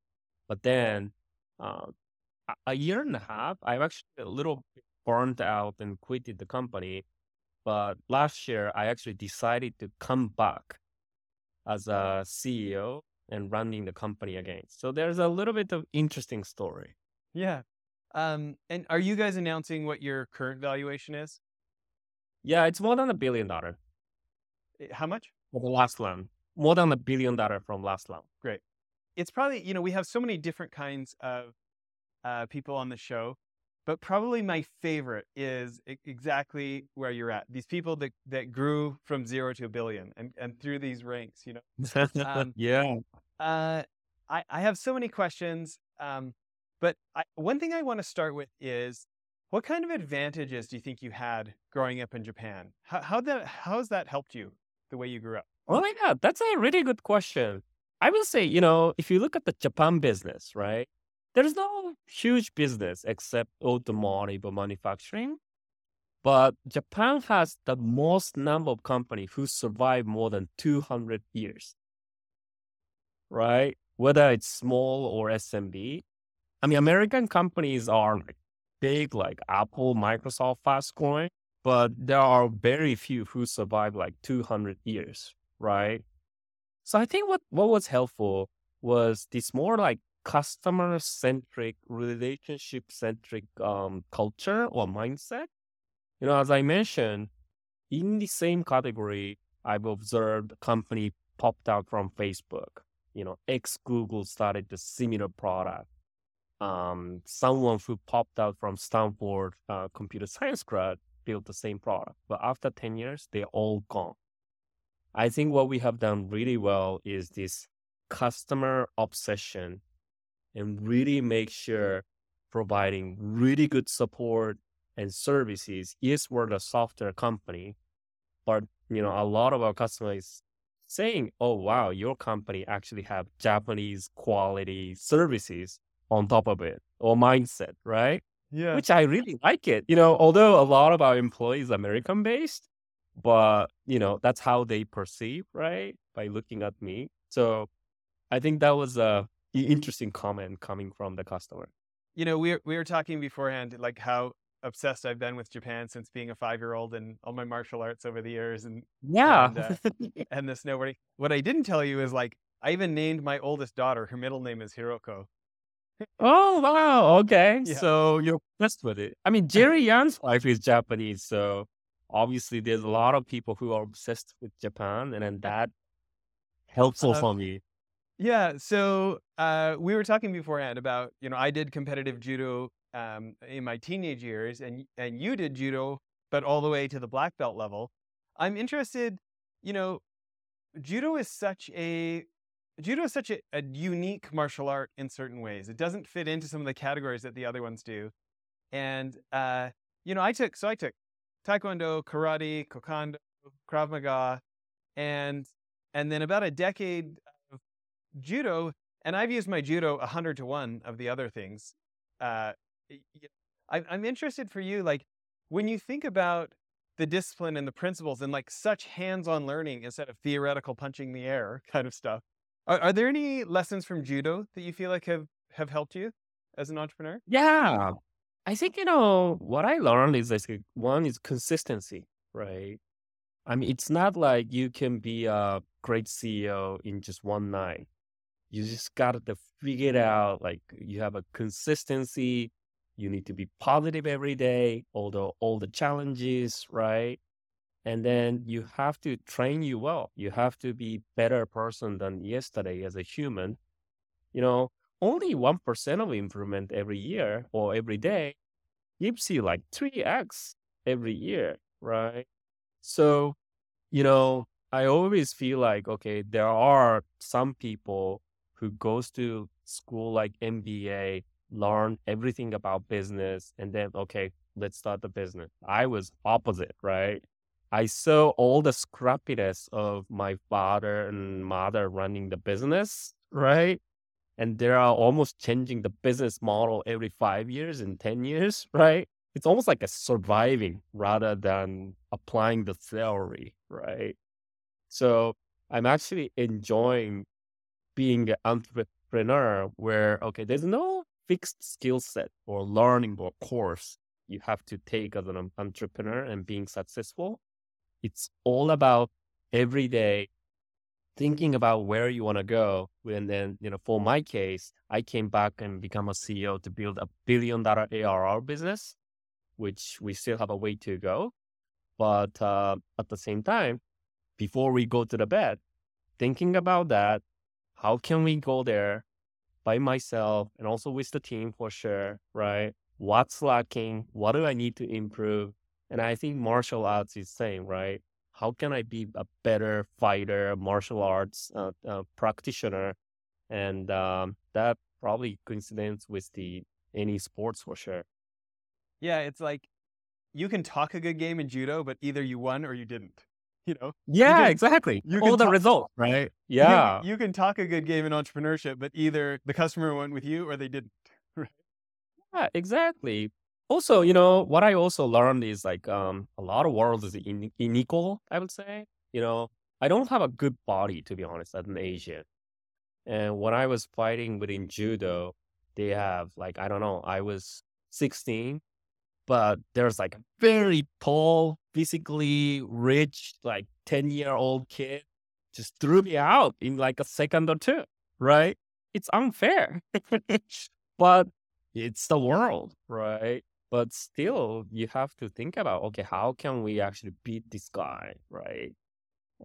But 0.49 0.63
then, 0.63 1.13
uh, 1.59 1.91
a- 2.67 2.75
year 2.75 3.01
and 3.01 3.15
a 3.15 3.19
half, 3.19 3.57
I'm 3.63 3.81
actually 3.83 4.09
a 4.19 4.25
little 4.25 4.63
bit 4.75 4.85
burned 5.05 5.41
out 5.41 5.75
and 5.79 5.99
quitted 6.01 6.39
the 6.39 6.45
company. 6.47 7.05
But 7.65 7.97
last 8.09 8.47
year, 8.47 8.71
I 8.75 8.85
actually 8.85 9.15
decided 9.15 9.77
to 9.79 9.91
come 9.99 10.29
back 10.29 10.79
as 11.67 11.87
a 11.87 12.23
CEO 12.25 13.01
and 13.29 13.51
running 13.51 13.85
the 13.85 13.93
company 13.93 14.35
again. 14.37 14.63
So 14.69 14.91
there's 14.91 15.17
a 15.19 15.27
little 15.27 15.53
bit 15.53 15.71
of 15.71 15.85
interesting 15.93 16.43
story. 16.43 16.95
Yeah. 17.33 17.63
Um, 18.13 18.55
and 18.69 18.85
are 18.89 18.99
you 18.99 19.15
guys 19.15 19.35
announcing 19.35 19.85
what 19.85 20.01
your 20.01 20.27
current 20.27 20.61
valuation 20.61 21.15
is? 21.15 21.39
Yeah, 22.43 22.65
it's 22.65 22.79
more 22.79 22.95
than 22.95 23.09
a 23.09 23.13
billion 23.15 23.47
dollar 23.47 23.77
Eh, 24.79 24.87
How 24.91 25.07
much? 25.07 25.31
for 25.51 25.61
the 25.61 25.69
last 25.69 25.99
round. 25.99 26.29
More 26.55 26.75
than 26.75 26.91
a 26.91 26.97
billion 26.97 27.35
dollar 27.35 27.59
from 27.59 27.83
last 27.83 28.09
loan. 28.09 28.23
Great. 28.41 28.61
It's 29.15 29.31
probably, 29.31 29.61
you 29.61 29.73
know, 29.73 29.81
we 29.81 29.91
have 29.91 30.05
so 30.05 30.19
many 30.19 30.37
different 30.37 30.71
kinds 30.71 31.15
of 31.21 31.53
uh, 32.23 32.45
people 32.47 32.75
on 32.75 32.89
the 32.89 32.97
show, 32.97 33.37
but 33.85 34.01
probably 34.01 34.41
my 34.41 34.65
favorite 34.81 35.25
is 35.35 35.79
exactly 36.05 36.85
where 36.95 37.11
you're 37.11 37.31
at. 37.31 37.45
These 37.49 37.65
people 37.65 37.95
that, 37.97 38.11
that 38.27 38.51
grew 38.51 38.97
from 39.03 39.25
zero 39.25 39.53
to 39.53 39.65
a 39.65 39.69
billion 39.69 40.11
and, 40.17 40.33
and 40.37 40.59
through 40.59 40.79
these 40.79 41.03
ranks, 41.03 41.41
you 41.45 41.53
know. 41.53 42.05
Um, 42.25 42.53
yeah. 42.55 42.95
Uh, 43.39 43.83
I, 44.29 44.43
I 44.49 44.61
have 44.61 44.77
so 44.77 44.93
many 44.93 45.07
questions, 45.07 45.77
um, 45.99 46.33
but 46.81 46.95
I, 47.15 47.23
one 47.35 47.59
thing 47.59 47.73
I 47.73 47.83
want 47.83 47.99
to 47.99 48.03
start 48.03 48.33
with 48.33 48.49
is 48.59 49.05
what 49.51 49.63
kind 49.63 49.83
of 49.83 49.91
advantages 49.91 50.67
do 50.67 50.75
you 50.75 50.81
think 50.81 51.01
you 51.01 51.11
had 51.11 51.53
growing 51.71 52.01
up 52.01 52.15
in 52.15 52.23
Japan? 52.23 52.73
How, 52.83 53.01
how 53.01 53.21
that 53.21 53.45
how 53.45 53.77
has 53.77 53.89
that 53.89 54.07
helped 54.07 54.33
you 54.33 54.53
the 54.89 54.97
way 54.97 55.07
you 55.07 55.19
grew 55.19 55.37
up? 55.37 55.45
Oh 55.67 55.79
my 55.79 55.93
God, 56.01 56.19
that's 56.21 56.41
a 56.41 56.57
really 56.57 56.83
good 56.83 57.03
question. 57.03 57.63
I 58.01 58.09
will 58.09 58.25
say, 58.25 58.43
you 58.43 58.61
know, 58.61 58.93
if 58.97 59.09
you 59.09 59.19
look 59.19 59.35
at 59.35 59.45
the 59.45 59.53
Japan 59.53 59.99
business, 59.99 60.55
right, 60.55 60.87
there's 61.35 61.55
no 61.55 61.93
huge 62.07 62.55
business 62.55 63.03
except 63.07 63.49
mm-hmm. 63.61 63.67
automotive 63.67 64.51
manufacturing. 64.51 65.37
But 66.23 66.55
Japan 66.67 67.21
has 67.23 67.57
the 67.65 67.75
most 67.75 68.35
number 68.35 68.71
of 68.71 68.81
companies 68.81 69.29
who 69.33 69.45
survive 69.45 70.07
more 70.07 70.31
than 70.31 70.49
200 70.57 71.21
years, 71.33 71.75
right? 73.29 73.77
Whether 73.97 74.31
it's 74.31 74.47
small 74.47 75.05
or 75.05 75.29
SMB. 75.29 76.01
I 76.63 76.67
mean, 76.67 76.79
American 76.79 77.27
companies 77.27 77.87
are 77.87 78.17
like 78.17 78.37
big, 78.81 79.13
like 79.13 79.39
Apple, 79.47 79.93
Microsoft, 79.93 80.57
fast 80.63 80.95
growing, 80.95 81.29
but 81.63 81.91
there 81.95 82.17
are 82.19 82.47
very 82.49 82.95
few 82.95 83.25
who 83.25 83.45
survive 83.45 83.95
like 83.95 84.15
200 84.23 84.77
years, 84.83 85.35
right? 85.59 86.01
So 86.83 86.97
I 86.97 87.05
think 87.05 87.29
what, 87.29 87.41
what 87.49 87.69
was 87.69 87.85
helpful 87.85 88.49
was 88.81 89.27
this 89.31 89.53
more 89.53 89.77
like 89.77 89.99
customer 90.25 90.99
centric, 90.99 91.77
relationship 91.87 92.85
centric 92.89 93.45
um, 93.61 94.03
culture 94.11 94.65
or 94.65 94.87
mindset. 94.87 95.45
You 96.19 96.27
know, 96.27 96.39
as 96.39 96.51
I 96.51 96.61
mentioned, 96.61 97.29
in 97.91 98.19
the 98.19 98.27
same 98.27 98.63
category, 98.63 99.37
I've 99.63 99.85
observed 99.85 100.51
a 100.51 100.55
company 100.57 101.13
popped 101.37 101.69
out 101.69 101.87
from 101.87 102.09
Facebook. 102.09 102.81
You 103.13 103.23
know, 103.23 103.37
ex 103.47 103.77
Google 103.85 104.25
started 104.25 104.65
the 104.69 104.77
similar 104.77 105.29
product. 105.29 105.87
Um, 106.59 107.21
someone 107.25 107.79
who 107.85 107.99
popped 108.07 108.39
out 108.39 108.57
from 108.59 108.77
Stanford 108.77 109.53
uh, 109.69 109.87
computer 109.93 110.25
science 110.27 110.63
grad 110.63 110.97
built 111.23 111.45
the 111.45 111.53
same 111.53 111.79
product, 111.79 112.17
but 112.27 112.39
after 112.41 112.69
10 112.69 112.97
years, 112.97 113.27
they're 113.31 113.45
all 113.45 113.83
gone. 113.89 114.13
I 115.13 115.29
think 115.29 115.53
what 115.53 115.69
we 115.69 115.79
have 115.79 115.99
done 115.99 116.29
really 116.29 116.57
well 116.57 116.99
is 117.03 117.29
this 117.29 117.67
customer 118.09 118.87
obsession 118.97 119.81
and 120.55 120.87
really 120.87 121.21
make 121.21 121.49
sure 121.49 122.03
providing 122.51 123.17
really 123.19 123.67
good 123.67 123.89
support 123.89 124.57
and 124.97 125.13
services. 125.13 125.95
Yes, 126.01 126.29
we're 126.29 126.47
the 126.49 126.59
software 126.59 127.13
company, 127.13 127.75
but 128.45 128.63
you 128.89 129.01
know, 129.01 129.11
a 129.19 129.23
lot 129.25 129.53
of 129.53 129.61
our 129.61 129.73
customers 129.73 130.43
saying, 130.87 131.31
"Oh 131.39 131.55
wow, 131.55 131.89
your 131.89 132.15
company 132.15 132.65
actually 132.67 133.03
have 133.03 133.27
Japanese 133.39 134.09
quality 134.15 134.95
services 134.95 135.79
on 136.11 136.27
top 136.27 136.47
of 136.47 136.61
it 136.61 136.81
or 136.99 137.15
mindset, 137.15 137.73
right?" 137.83 138.23
Yeah. 138.51 138.75
Which 138.75 138.89
I 138.91 139.01
really 139.01 139.37
like 139.43 139.67
it. 139.67 139.85
You 139.87 139.95
know, 139.95 140.15
although 140.17 140.61
a 140.61 140.63
lot 140.63 140.93
of 140.93 141.01
our 141.01 141.17
employees 141.17 141.69
American 141.71 142.23
based, 142.23 142.69
but 143.21 143.67
you 143.85 143.99
know, 143.99 144.19
that's 144.21 144.39
how 144.41 144.63
they 144.65 144.83
perceive, 144.85 145.45
right? 145.53 145.95
By 146.13 146.27
looking 146.27 146.63
at 146.63 146.73
me. 146.81 147.09
So 147.29 147.69
I 148.31 148.39
think 148.39 148.59
that 148.61 148.71
was 148.71 148.97
a 148.97 149.27
interesting 149.63 150.11
comment 150.11 150.59
coming 150.59 150.91
from 150.91 151.15
the 151.15 151.23
customer. 151.23 151.69
You 152.15 152.25
know, 152.25 152.37
we 152.37 152.51
were, 152.51 152.61
we 152.65 152.75
were 152.77 152.83
talking 152.83 153.19
beforehand, 153.19 153.75
like 153.79 153.99
how 153.99 154.31
obsessed 154.63 155.05
I've 155.05 155.19
been 155.19 155.35
with 155.35 155.51
Japan 155.51 155.87
since 155.89 156.09
being 156.13 156.29
a 156.31 156.35
five 156.35 156.59
year 156.59 156.73
old 156.73 156.93
and 156.93 157.17
all 157.23 157.33
my 157.33 157.43
martial 157.43 157.81
arts 157.81 158.05
over 158.05 158.21
the 158.21 158.31
years 158.31 158.65
and 158.65 158.83
Yeah. 159.03 159.47
and 159.47 159.57
uh, 159.59 159.75
and 160.31 160.49
the 160.49 160.53
snowboarding. 160.53 160.95
What 161.17 161.31
I 161.31 161.41
didn't 161.41 161.63
tell 161.63 161.83
you 161.83 162.01
is 162.01 162.11
like 162.13 162.35
I 162.61 162.71
even 162.71 162.95
named 162.95 163.21
my 163.23 163.37
oldest 163.39 163.75
daughter. 163.75 164.05
Her 164.07 164.17
middle 164.17 164.39
name 164.41 164.61
is 164.61 164.73
Hiroko. 164.73 165.25
oh 166.19 166.59
wow. 166.59 167.17
Okay. 167.19 167.61
Yeah. 167.65 167.75
So 167.75 168.17
you're 168.19 168.39
obsessed 168.59 168.83
with 168.83 168.97
it. 168.99 169.17
I 169.23 169.29
mean, 169.29 169.47
Jerry 169.47 169.81
Yang's 169.81 170.19
wife 170.21 170.45
is 170.45 170.59
Japanese, 170.59 171.23
so 171.23 171.67
obviously 172.09 172.59
there's 172.59 172.81
a 172.83 172.87
lot 172.89 173.13
of 173.15 173.25
people 173.25 173.55
who 173.55 173.71
are 173.73 173.83
obsessed 173.83 174.33
with 174.41 174.51
Japan, 174.59 175.13
and 175.13 175.21
then 175.23 175.39
that 175.41 175.69
helpful 176.67 177.11
Uh, 177.11 177.19
for 177.19 177.33
me. 177.33 177.59
Yeah. 178.17 178.53
So 178.57 179.19
uh, 179.37 179.75
we 179.79 179.93
were 179.95 180.03
talking 180.03 180.31
beforehand 180.31 180.77
about 180.77 181.11
you 181.21 181.29
know 181.29 181.37
I 181.37 181.51
did 181.51 181.71
competitive 181.71 182.19
judo 182.19 182.69
um, 182.93 183.35
in 183.47 183.63
my 183.63 183.77
teenage 183.77 184.23
years, 184.23 184.61
and 184.61 184.85
and 184.97 185.19
you 185.21 185.35
did 185.35 185.53
judo, 185.55 185.99
but 186.31 186.43
all 186.43 186.61
the 186.61 186.69
way 186.69 186.87
to 186.87 186.99
the 186.99 187.07
black 187.07 187.33
belt 187.37 187.57
level. 187.57 187.91
I'm 188.37 188.55
interested. 188.57 189.17
You 189.63 189.73
know, 189.73 189.99
judo 190.81 191.15
is 191.17 191.29
such 191.29 191.69
a 191.75 192.25
judo 192.81 193.03
is 193.03 193.13
such 193.13 193.31
a, 193.31 193.39
a 193.53 193.63
unique 193.63 194.33
martial 194.33 194.69
art 194.69 194.91
in 194.97 195.09
certain 195.09 195.41
ways. 195.41 195.69
It 195.69 195.77
doesn't 195.77 196.07
fit 196.07 196.27
into 196.27 196.47
some 196.47 196.61
of 196.61 196.65
the 196.67 196.73
categories 196.75 197.23
that 197.23 197.35
the 197.35 197.45
other 197.45 197.61
ones 197.63 197.83
do. 197.83 198.11
And 198.71 199.17
uh, 199.31 199.69
you 200.05 200.15
know, 200.15 200.21
I 200.21 200.31
took 200.33 200.55
so 200.57 200.67
I 200.69 200.75
took 200.75 200.93
taekwondo, 201.47 202.03
karate, 202.03 202.67
kokondo, 202.67 203.17
krav 203.71 203.89
maga, 203.91 204.41
and 204.97 205.45
and 205.93 206.11
then 206.11 206.21
about 206.21 206.43
a 206.43 206.51
decade 206.51 207.17
judo. 208.19 208.71
And 209.03 209.15
I've 209.15 209.31
used 209.31 209.47
my 209.47 209.61
judo 209.61 209.97
a 209.97 210.07
hundred 210.07 210.37
to 210.37 210.45
one 210.45 210.81
of 210.83 210.97
the 210.97 211.09
other 211.09 211.29
things. 211.29 211.73
Uh, 212.19 212.53
I'm 213.69 214.05
interested 214.05 214.51
for 214.51 214.59
you, 214.59 214.83
like 214.83 215.05
when 215.49 215.67
you 215.67 215.79
think 215.79 216.03
about 216.03 216.53
the 216.97 217.05
discipline 217.05 217.57
and 217.57 217.67
the 217.67 217.71
principles 217.71 218.21
and 218.21 218.31
like 218.31 218.49
such 218.49 218.85
hands-on 218.85 219.45
learning 219.45 219.83
instead 219.83 220.09
of 220.09 220.17
theoretical 220.19 220.75
punching 220.75 221.11
the 221.13 221.25
air 221.25 221.61
kind 221.71 221.87
of 221.87 221.93
stuff. 221.93 222.21
Are, 222.67 222.79
are 222.79 222.93
there 222.93 223.07
any 223.07 223.43
lessons 223.43 223.85
from 223.85 224.03
judo 224.03 224.45
that 224.55 224.61
you 224.61 224.73
feel 224.73 224.89
like 224.89 225.05
have 225.05 225.27
have 225.53 225.69
helped 225.69 225.95
you 225.95 226.11
as 226.57 226.69
an 226.69 226.77
entrepreneur? 226.77 227.19
Yeah. 227.27 227.91
I 228.47 228.55
think, 228.55 228.77
you 228.77 228.85
know, 228.85 229.37
what 229.39 229.65
I 229.65 229.77
learned 229.77 230.15
is 230.15 230.31
like 230.31 230.61
one 230.75 231.05
is 231.05 231.17
consistency, 231.17 232.07
right? 232.33 232.79
I 233.45 233.55
mean, 233.55 233.69
it's 233.69 233.89
not 233.89 234.15
like 234.15 234.51
you 234.51 234.69
can 234.69 234.99
be 234.99 235.25
a 235.25 235.61
great 235.81 236.05
CEO 236.05 236.79
in 236.83 237.01
just 237.01 237.23
one 237.23 237.51
night. 237.51 237.87
You 238.49 238.63
just 238.63 238.93
got 238.95 239.25
to 239.25 239.35
figure 239.61 239.89
it 239.89 239.95
mm-hmm. 239.95 240.07
out. 240.07 240.41
Like 240.41 240.61
you 240.77 241.01
have 241.01 241.15
a 241.15 241.23
consistency. 241.33 242.51
You 242.97 243.09
need 243.09 243.25
to 243.25 243.33
be 243.33 243.49
positive 243.59 244.07
every 244.07 244.35
day, 244.35 244.85
although 244.93 245.33
all 245.39 245.59
the 245.59 245.67
challenges, 245.67 246.65
right? 246.71 247.19
And 247.83 248.03
then 248.03 248.41
you 248.45 248.65
have 248.77 248.99
to 249.01 249.17
train 249.17 249.61
you 249.61 249.77
well. 249.77 250.11
You 250.15 250.31
have 250.31 250.57
to 250.59 250.73
be 250.73 251.01
better 251.15 251.45
person 251.45 251.97
than 251.97 252.23
yesterday 252.23 252.83
as 252.83 252.95
a 252.95 253.01
human. 253.01 253.57
You 254.33 254.41
know, 254.41 254.71
only 255.01 255.35
1% 255.35 256.01
of 256.01 256.13
improvement 256.13 256.71
every 256.71 256.97
year 256.97 257.45
or 257.51 257.75
every 257.75 257.97
mm-hmm. 257.97 258.09
day 258.09 258.35
gives 258.99 259.29
you 259.29 259.41
like 259.41 259.61
3x 259.73 260.55
every 260.85 261.13
year, 261.13 261.57
right? 261.81 262.25
So, 262.81 263.35
you 263.91 264.03
know, 264.03 264.47
I 264.71 264.85
always 264.85 265.33
feel 265.33 265.59
like, 265.59 265.87
okay, 265.87 266.21
there 266.21 266.47
are 266.47 267.03
some 267.19 267.55
people 267.55 268.21
who 268.65 268.71
goes 268.71 269.11
to 269.11 269.47
school 269.63 270.11
like 270.11 270.33
MBA, 270.41 271.23
learn 271.51 271.97
everything 272.07 272.53
about 272.53 272.87
business, 272.87 273.53
and 273.59 273.71
then, 273.71 273.91
okay, 273.93 274.31
let's 274.55 274.77
start 274.77 275.01
the 275.01 275.09
business. 275.09 275.51
I 275.67 275.85
was 275.85 276.11
opposite, 276.25 276.75
right? 276.81 277.23
I 277.71 277.85
saw 277.85 278.29
all 278.37 278.61
the 278.63 278.71
scrappiness 278.71 279.69
of 279.71 280.05
my 280.09 280.37
father 280.49 281.07
and 281.07 281.45
mother 281.45 281.89
running 281.89 282.29
the 282.29 282.37
business, 282.37 283.13
right? 283.31 283.79
And 284.37 284.57
they 284.57 284.69
are 284.69 284.93
almost 284.93 285.39
changing 285.39 285.83
the 285.83 285.89
business 285.89 286.41
model 286.41 286.83
every 286.87 287.09
five 287.09 287.49
years 287.49 287.81
and 287.81 287.99
10 287.99 288.25
years, 288.25 288.67
right? 288.73 289.07
It's 289.35 289.45
almost 289.45 289.67
like 289.67 289.83
a 289.83 289.87
surviving 289.87 290.81
rather 290.93 291.35
than 291.35 291.95
applying 292.11 292.65
the 292.65 292.73
theory, 292.73 293.55
right? 293.69 294.17
So 294.89 295.35
I'm 295.69 295.85
actually 295.85 296.31
enjoying 296.37 297.25
being 297.95 298.29
an 298.29 298.35
entrepreneur 298.45 299.69
where, 299.77 300.19
okay, 300.21 300.43
there's 300.43 300.65
no 300.65 301.03
fixed 301.27 301.63
skill 301.63 301.99
set 301.99 302.29
or 302.45 302.61
learning 302.63 303.15
or 303.17 303.31
course 303.41 303.97
you 304.27 304.39
have 304.43 304.63
to 304.65 304.77
take 304.79 305.15
as 305.15 305.27
an 305.27 305.51
entrepreneur 305.57 306.23
and 306.23 306.45
being 306.45 306.67
successful. 306.67 307.39
It's 308.01 308.29
all 308.43 308.71
about 308.71 309.09
every 309.53 309.87
day 309.87 310.29
thinking 311.17 311.55
about 311.55 311.85
where 311.85 312.09
you 312.09 312.23
want 312.23 312.37
to 312.37 312.43
go. 312.43 312.89
And 313.05 313.29
then, 313.29 313.57
you 313.61 313.69
know, 313.69 313.77
for 313.83 314.01
my 314.01 314.21
case, 314.21 314.73
I 314.89 315.01
came 315.01 315.29
back 315.29 315.53
and 315.59 315.79
become 315.81 316.09
a 316.09 316.13
CEO 316.13 316.61
to 316.61 316.69
build 316.69 316.97
a 316.97 317.07
billion 317.25 317.63
dollar 317.63 317.87
ARR 317.91 318.41
business, 318.41 318.95
which 319.55 319.97
we 320.01 320.13
still 320.13 320.37
have 320.37 320.49
a 320.49 320.57
way 320.57 320.75
to 320.77 320.97
go. 320.97 321.31
But 321.97 322.41
uh, 322.41 322.75
at 322.99 323.07
the 323.07 323.17
same 323.17 323.43
time, 323.43 323.79
before 324.37 324.71
we 324.71 324.85
go 324.85 325.05
to 325.05 325.15
the 325.15 325.25
bed, 325.25 325.59
thinking 326.19 326.55
about 326.55 326.89
that, 326.89 327.21
how 327.85 327.97
can 327.97 328.23
we 328.23 328.35
go 328.37 328.63
there 328.63 329.05
by 329.63 329.77
myself 329.77 330.49
and 330.57 330.67
also 330.67 330.89
with 330.89 331.11
the 331.11 331.19
team 331.19 331.51
for 331.51 331.69
sure, 331.69 332.19
right? 332.33 332.73
What's 332.97 333.43
lacking? 333.43 334.05
What 334.11 334.31
do 334.31 334.43
I 334.43 334.53
need 334.53 334.75
to 334.77 334.89
improve? 334.89 335.53
And 335.91 336.01
I 336.01 336.15
think 336.15 336.35
martial 336.35 336.83
arts 336.83 337.15
is 337.15 337.29
same, 337.29 337.67
right? 337.67 338.01
How 338.31 338.53
can 338.53 338.73
I 338.73 338.81
be 338.81 339.05
a 339.13 339.25
better 339.43 339.85
fighter, 339.99 340.55
martial 340.55 341.03
arts 341.03 341.51
uh, 341.55 341.73
uh, 341.87 342.01
practitioner? 342.15 342.95
And 343.51 343.91
um, 343.91 344.35
that 344.53 344.77
probably 344.99 345.37
coincidence 345.45 346.07
with 346.09 346.31
the 346.33 346.63
any 346.95 347.19
sports 347.19 347.61
for 347.61 347.75
sure. 347.75 348.05
Yeah, 348.99 349.19
it's 349.19 349.39
like 349.39 349.67
you 350.33 350.49
can 350.49 350.63
talk 350.63 350.95
a 350.95 350.99
good 350.99 351.19
game 351.19 351.39
in 351.39 351.49
judo, 351.49 351.83
but 351.83 351.97
either 352.01 352.23
you 352.23 352.39
won 352.39 352.65
or 352.65 352.73
you 352.73 352.85
didn't. 352.85 353.25
You 353.67 353.75
know, 353.81 353.93
Yeah, 354.07 354.43
can- 354.43 354.51
exactly. 354.51 355.01
you 355.05 355.19
All 355.21 355.37
the 355.37 355.45
talk- 355.45 355.51
result, 355.51 355.91
right? 355.97 356.31
You 356.47 356.61
can- 356.61 356.69
Yeah. 356.71 357.01
you 357.03 357.17
can 357.17 357.33
talk 357.33 357.57
a 357.57 357.65
good 357.65 357.85
game 357.87 358.05
in 358.05 358.11
entrepreneurship, 358.11 358.77
but 358.77 358.91
either 358.93 359.39
the 359.45 359.53
customer 359.53 359.95
went 359.95 360.13
with 360.13 360.23
you 360.23 360.47
or 360.47 360.55
they 360.57 360.67
didn't. 360.67 360.91
Yeah, 362.33 362.47
exactly. 362.53 363.31
Also, 363.69 364.01
you 364.01 364.13
know, 364.13 364.43
what 364.43 364.63
I 364.63 364.73
also 364.73 365.05
learned 365.05 365.43
is 365.43 365.63
like 365.65 365.87
um 365.87 366.27
a 366.37 366.41
lot 366.41 366.65
of 366.65 366.73
world 366.73 367.03
is 367.05 367.15
in, 367.15 367.51
unequal, 367.59 368.21
I 368.29 368.39
would 368.39 368.51
say. 368.51 368.85
You 369.13 369.21
know, 369.21 369.49
I 369.81 369.87
don't 369.87 370.09
have 370.09 370.21
a 370.21 370.27
good 370.27 370.55
body 370.67 371.01
to 371.03 371.15
be 371.15 371.23
honest 371.23 371.55
as 371.55 371.65
an 371.65 371.77
Asian. 371.77 372.23
And 373.05 373.39
when 373.39 373.53
I 373.53 373.67
was 373.67 373.87
fighting 373.95 374.37
within 374.39 374.67
judo, 374.67 375.33
they 375.75 375.89
have 375.89 376.31
like 376.35 376.59
I 376.59 376.67
don't 376.67 376.81
know, 376.81 376.99
I 377.05 377.21
was 377.21 377.63
16, 377.91 378.61
but 379.27 379.59
there's 379.73 379.99
like 379.99 380.15
a 380.15 380.19
very 380.39 380.87
tall, 381.01 381.57
physically 381.73 382.61
rich, 382.67 383.35
like 383.43 383.65
10 383.85 384.09
year 384.11 384.31
old 384.31 384.69
kid 384.69 385.03
just 385.55 385.73
threw 385.79 386.01
me 386.01 386.17
out 386.17 386.55
in 386.61 386.77
like 386.77 386.99
a 386.99 387.05
second 387.05 387.49
or 387.49 387.55
two, 387.55 387.83
right? 388.19 388.57
It's 388.93 389.09
unfair. 389.13 389.81
but 390.97 391.27
it's 391.73 392.07
the 392.07 392.19
world, 392.19 392.73
right? 392.87 393.43
But 393.71 393.93
still, 393.93 394.65
you 394.71 394.87
have 394.93 395.15
to 395.15 395.29
think 395.29 395.57
about 395.57 395.83
okay, 395.83 396.03
how 396.03 396.33
can 396.37 396.63
we 396.63 396.81
actually 396.81 397.13
beat 397.23 397.49
this 397.49 397.69
guy, 397.69 398.15
right? 398.29 398.73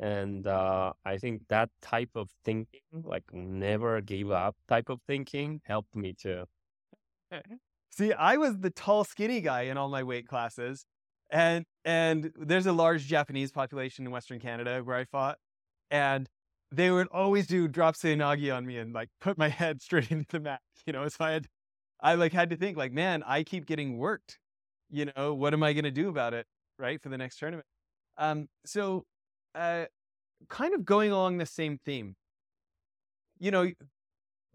And 0.00 0.46
uh, 0.46 0.92
I 1.04 1.18
think 1.18 1.42
that 1.48 1.70
type 1.82 2.10
of 2.14 2.30
thinking, 2.44 2.80
like 2.92 3.24
never 3.32 4.00
give 4.00 4.30
up 4.30 4.56
type 4.68 4.88
of 4.88 5.00
thinking, 5.06 5.60
helped 5.64 5.96
me 5.96 6.14
too. 6.14 6.44
See, 7.90 8.12
I 8.12 8.36
was 8.36 8.58
the 8.58 8.70
tall, 8.70 9.04
skinny 9.04 9.40
guy 9.40 9.62
in 9.62 9.76
all 9.76 9.88
my 9.88 10.02
weight 10.02 10.28
classes, 10.28 10.86
and 11.30 11.64
and 11.84 12.32
there's 12.36 12.66
a 12.66 12.72
large 12.72 13.06
Japanese 13.06 13.50
population 13.52 14.06
in 14.06 14.12
Western 14.12 14.38
Canada 14.40 14.80
where 14.84 14.96
I 14.96 15.04
fought, 15.04 15.38
and 15.90 16.28
they 16.72 16.90
would 16.90 17.08
always 17.08 17.46
do 17.46 17.66
drop 17.66 17.96
seoi 17.96 18.16
nage 18.16 18.54
on 18.54 18.64
me 18.64 18.78
and 18.78 18.92
like 18.92 19.08
put 19.20 19.36
my 19.36 19.48
head 19.60 19.82
straight 19.82 20.10
into 20.10 20.26
the 20.30 20.40
mat. 20.40 20.60
You 20.86 20.92
know, 20.92 21.08
so 21.08 21.24
I 21.24 21.30
had, 21.32 21.46
I 22.00 22.14
like 22.14 22.32
had 22.32 22.50
to 22.50 22.56
think 22.56 22.76
like, 22.76 22.92
man, 22.92 23.22
I 23.26 23.42
keep 23.42 23.66
getting 23.66 23.98
worked. 23.98 24.38
You 24.90 25.10
know, 25.16 25.34
what 25.34 25.52
am 25.52 25.62
I 25.62 25.72
to 25.72 25.90
do 25.90 26.08
about 26.08 26.34
it, 26.34 26.46
right, 26.78 27.00
for 27.00 27.10
the 27.10 27.18
next 27.18 27.38
tournament? 27.38 27.66
Um, 28.18 28.48
so, 28.66 29.04
uh, 29.54 29.84
kind 30.48 30.74
of 30.74 30.84
going 30.84 31.12
along 31.12 31.38
the 31.38 31.46
same 31.46 31.78
theme. 31.84 32.16
You 33.38 33.50
know, 33.50 33.70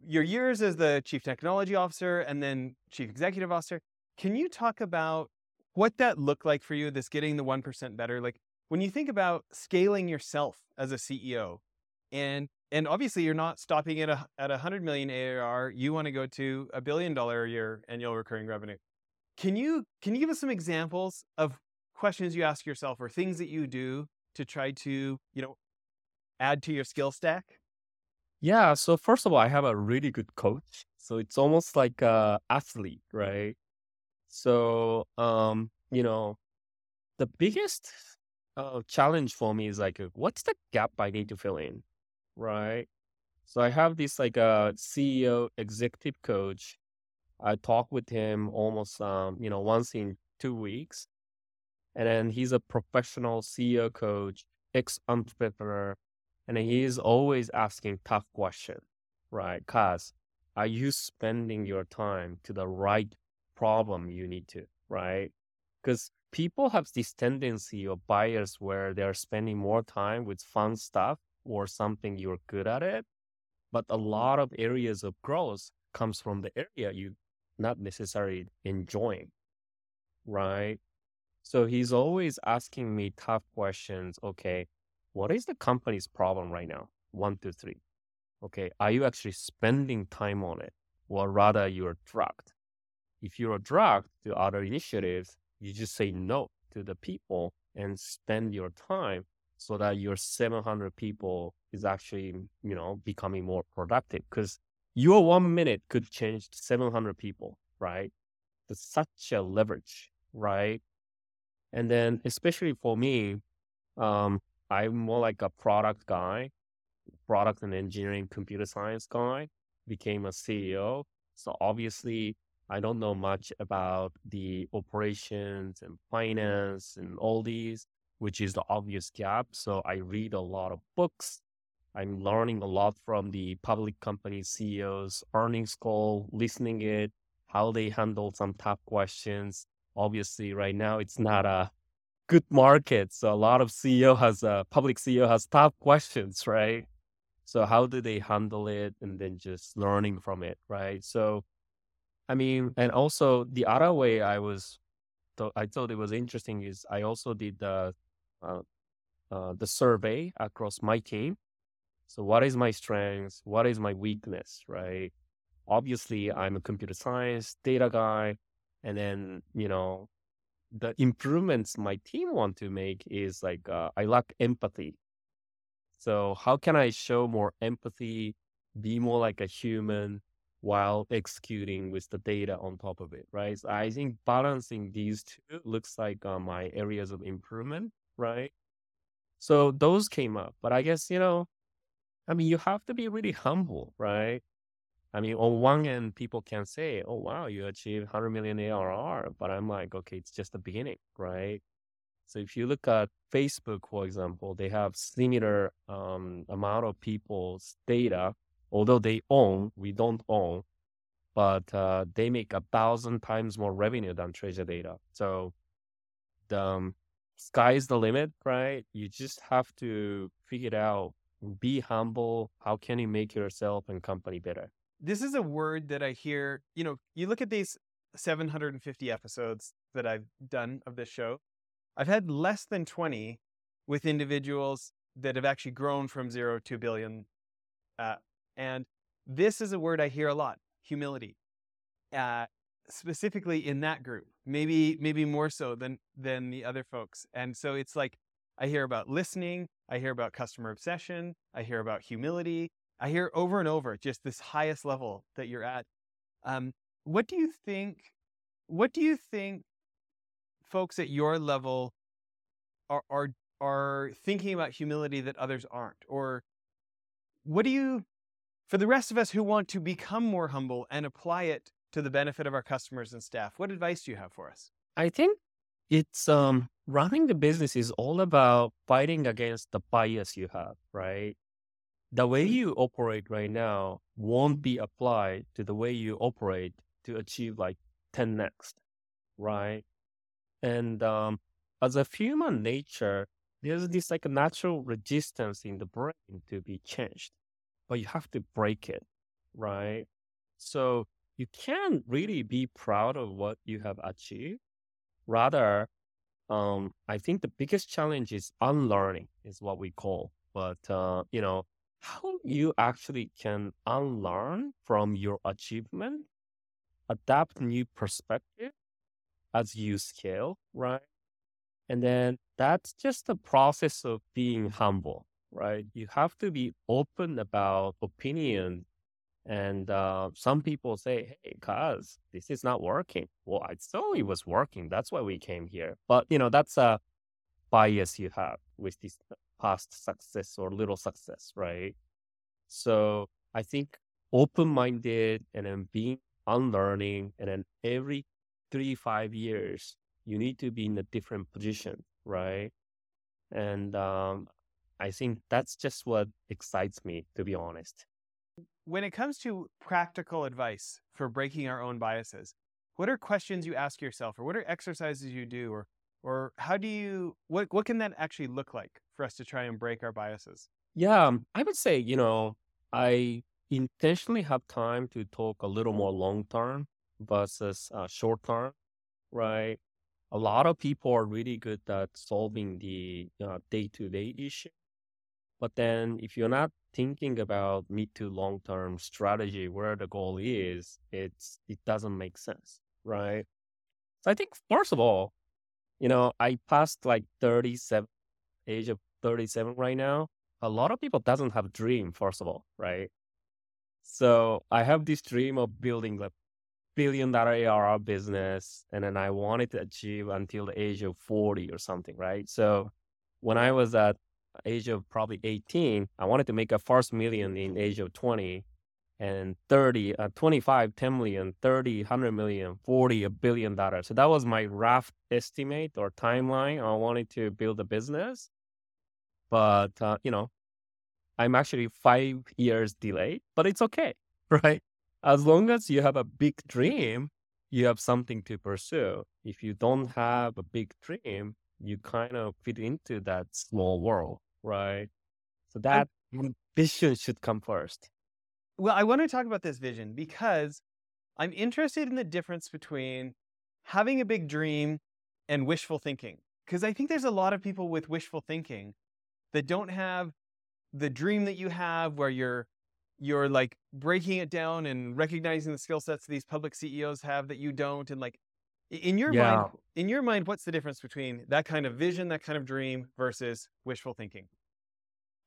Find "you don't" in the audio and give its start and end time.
439.64-440.08, 467.58-468.12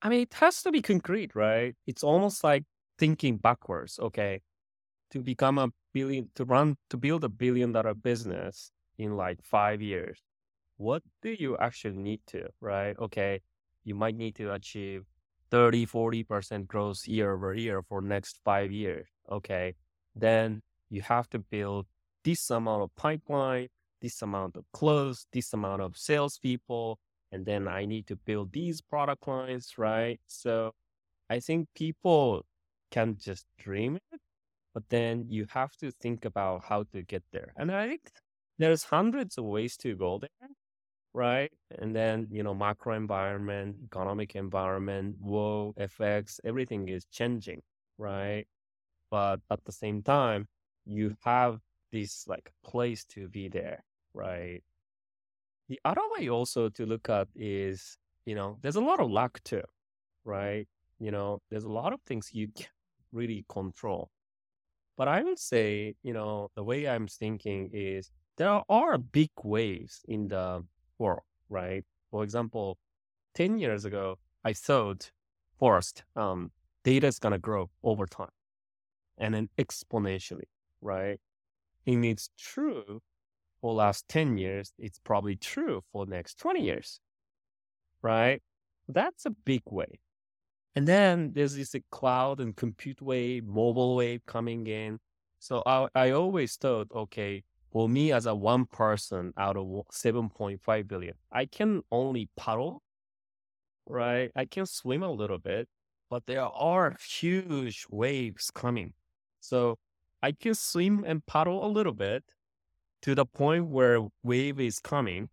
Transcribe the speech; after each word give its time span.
I 0.01 0.09
mean 0.09 0.23
it 0.23 0.35
has 0.35 0.63
to 0.63 0.73
be 0.73 0.81
concrete 0.83 1.35
right? 1.35 1.75
It's 1.87 2.03
almost 2.03 2.43
like 2.43 2.65
thinking 2.99 3.37
backwards 3.37 3.99
okay? 3.99 4.41
To 5.13 5.21
become 5.23 5.59
a 5.59 5.69
billion 5.93 6.31
to 6.37 6.45
run 6.47 6.77
to 6.91 6.97
build 6.97 7.25
a 7.25 7.29
billion 7.29 7.73
dollar 7.73 7.95
business 7.95 8.73
in 8.99 9.17
like 9.17 9.43
5 9.45 9.83
years 9.83 10.23
what 10.79 11.03
do 11.23 11.37
you 11.39 11.59
actually 11.59 11.99
need 11.99 12.21
to 12.29 12.49
right? 12.61 12.97
Okay 12.99 13.41
you 13.89 13.95
might 13.95 14.17
need 14.17 14.35
to 14.37 14.53
achieve 14.53 15.05
30, 15.51 15.87
40% 15.87 16.67
growth 16.67 17.09
year 17.09 17.33
over 17.33 17.55
year 17.55 17.83
for 17.89 18.03
next 18.03 18.39
five 18.45 18.71
years. 18.71 19.07
Okay. 19.33 19.75
Then 20.15 20.61
you 20.91 21.01
have 21.03 21.29
to 21.31 21.39
build 21.39 21.87
this 22.23 22.51
amount 22.51 22.83
of 22.83 22.95
pipeline, 22.97 23.69
this 24.03 24.21
amount 24.21 24.57
of 24.57 24.65
close, 24.75 25.27
this 25.33 25.55
amount 25.55 25.81
of 25.81 25.97
salespeople, 25.97 26.99
and 27.33 27.47
then 27.47 27.67
I 27.67 27.87
need 27.87 28.07
to 28.09 28.17
build 28.17 28.53
these 28.53 28.83
product 28.83 29.27
lines, 29.27 29.79
right? 29.79 30.21
So 30.27 30.73
I 31.31 31.41
think 31.41 31.69
people 31.75 32.45
can 32.91 33.17
just 33.19 33.47
dream 33.59 33.97
it, 33.97 34.21
but 34.75 34.83
then 34.91 35.25
you 35.31 35.47
have 35.51 35.75
to 35.79 35.91
think 35.91 36.27
about 36.27 36.65
how 36.65 36.85
to 36.93 37.03
get 37.03 37.23
there. 37.33 37.53
And 37.57 37.73
I 37.73 37.89
think 37.89 38.11
there's 38.59 38.85
hundreds 38.85 39.39
of 39.39 39.45
ways 39.45 39.77
to 39.79 39.97
go 39.97 40.19
there 40.19 40.49
right? 41.15 41.53
And 41.79 41.95
then, 41.95 42.29
you 42.31 42.43
know, 42.43 42.55
macro 42.55 42.95
environment, 42.95 43.77
economic 43.85 44.37
environment, 44.37 45.17
world 45.21 45.77
FX, 45.79 46.41
everything 46.45 46.89
is 46.89 47.05
changing, 47.07 47.63
right? 47.99 48.47
But 49.11 49.41
at 49.51 49.65
the 49.65 49.73
same 49.73 50.03
time, 50.03 50.49
you 50.85 51.17
have 51.25 51.61
this 51.93 52.27
like 52.29 52.51
place 52.65 53.05
to 53.07 53.29
be 53.29 53.49
there, 53.49 53.85
right? 54.15 54.63
The 55.69 55.81
other 55.85 56.03
way 56.17 56.29
also 56.29 56.69
to 56.71 56.87
look 56.87 57.09
at 57.11 57.29
is, 57.35 57.99
you 58.25 58.35
know, 58.35 58.59
there's 58.63 58.77
a 58.77 58.81
lot 58.81 59.01
of 59.01 59.11
luck 59.11 59.41
too, 59.45 59.63
right? 60.25 60.67
You 60.99 61.11
know, 61.11 61.41
there's 61.51 61.65
a 61.65 61.73
lot 61.73 61.93
of 61.93 62.01
things 62.03 62.31
you 62.33 62.49
can't 62.49 62.71
really 63.13 63.45
control. 63.49 64.11
But 64.97 65.09
I 65.09 65.23
would 65.23 65.39
say, 65.39 65.95
you 66.03 66.13
know, 66.13 66.51
the 66.57 66.65
way 66.65 66.89
I'm 66.89 67.07
thinking 67.07 67.71
is 67.73 68.11
there 68.37 68.63
are 68.69 68.99
big 68.99 69.31
waves 69.43 70.05
in 70.09 70.29
the 70.29 70.65
world, 70.99 71.23
right? 71.49 71.85
For 72.11 72.23
example, 72.25 72.79
10 73.35 73.59
years 73.59 73.85
ago, 73.85 74.19
I 74.45 74.53
thought 74.53 75.11
first, 75.59 76.05
um, 76.17 76.51
data 76.85 77.07
is 77.07 77.19
going 77.19 77.33
to 77.33 77.39
grow 77.39 77.71
over 77.83 78.07
time 78.07 78.31
and 79.19 79.35
then 79.35 79.49
exponentially, 79.59 80.49
right? 80.81 81.19
And 81.87 82.05
it's 82.05 82.31
true 82.39 83.01
for 83.61 83.75
last 83.75 84.09
10 84.09 84.39
years. 84.39 84.73
It's 84.79 84.99
probably 84.99 85.37
true 85.37 85.83
for 85.93 86.07
next 86.07 86.39
20 86.39 86.63
years, 86.63 87.01
right? 88.03 88.43
That's 88.89 89.27
a 89.27 89.31
big 89.31 89.63
wave. 89.71 89.99
And 90.75 90.87
then 90.87 91.33
there's 91.35 91.57
this 91.57 91.75
cloud 91.91 92.41
and 92.41 92.55
compute 92.55 93.03
wave, 93.03 93.45
mobile 93.45 93.97
wave 93.97 94.25
coming 94.27 94.67
in. 94.67 95.01
So 95.41 95.63
I, 95.67 95.89
I 95.95 96.11
always 96.11 96.57
thought, 96.57 96.89
okay, 96.95 97.43
for 97.71 97.89
me 97.89 98.13
as 98.13 98.27
a 98.27 98.35
one 98.35 98.67
person 98.67 99.33
out 99.37 99.57
of 99.57 99.67
7.5 99.93 100.89
billion, 100.89 101.15
I 101.33 101.47
can 101.47 101.83
only 101.91 102.29
paddle, 102.37 102.83
right? 103.87 104.31
I 104.37 104.45
can 104.45 104.67
swim 104.67 105.03
a 105.03 105.11
little 105.11 105.39
bit, 105.39 105.69
but 106.11 106.27
there 106.27 106.43
are 106.45 106.97
huge 107.01 107.87
waves 107.91 108.51
coming. 108.51 108.95
So 109.41 109.79
I 110.23 110.33
can 110.33 110.55
swim 110.55 111.05
and 111.05 111.25
paddle 111.27 111.65
a 111.65 111.69
little 111.69 111.93
bit, 111.95 112.25
to 113.03 113.15
the 113.15 113.27
point 113.27 113.67
where 113.69 114.01
wave 114.23 114.61
is 114.61 114.81
coming 114.81 115.29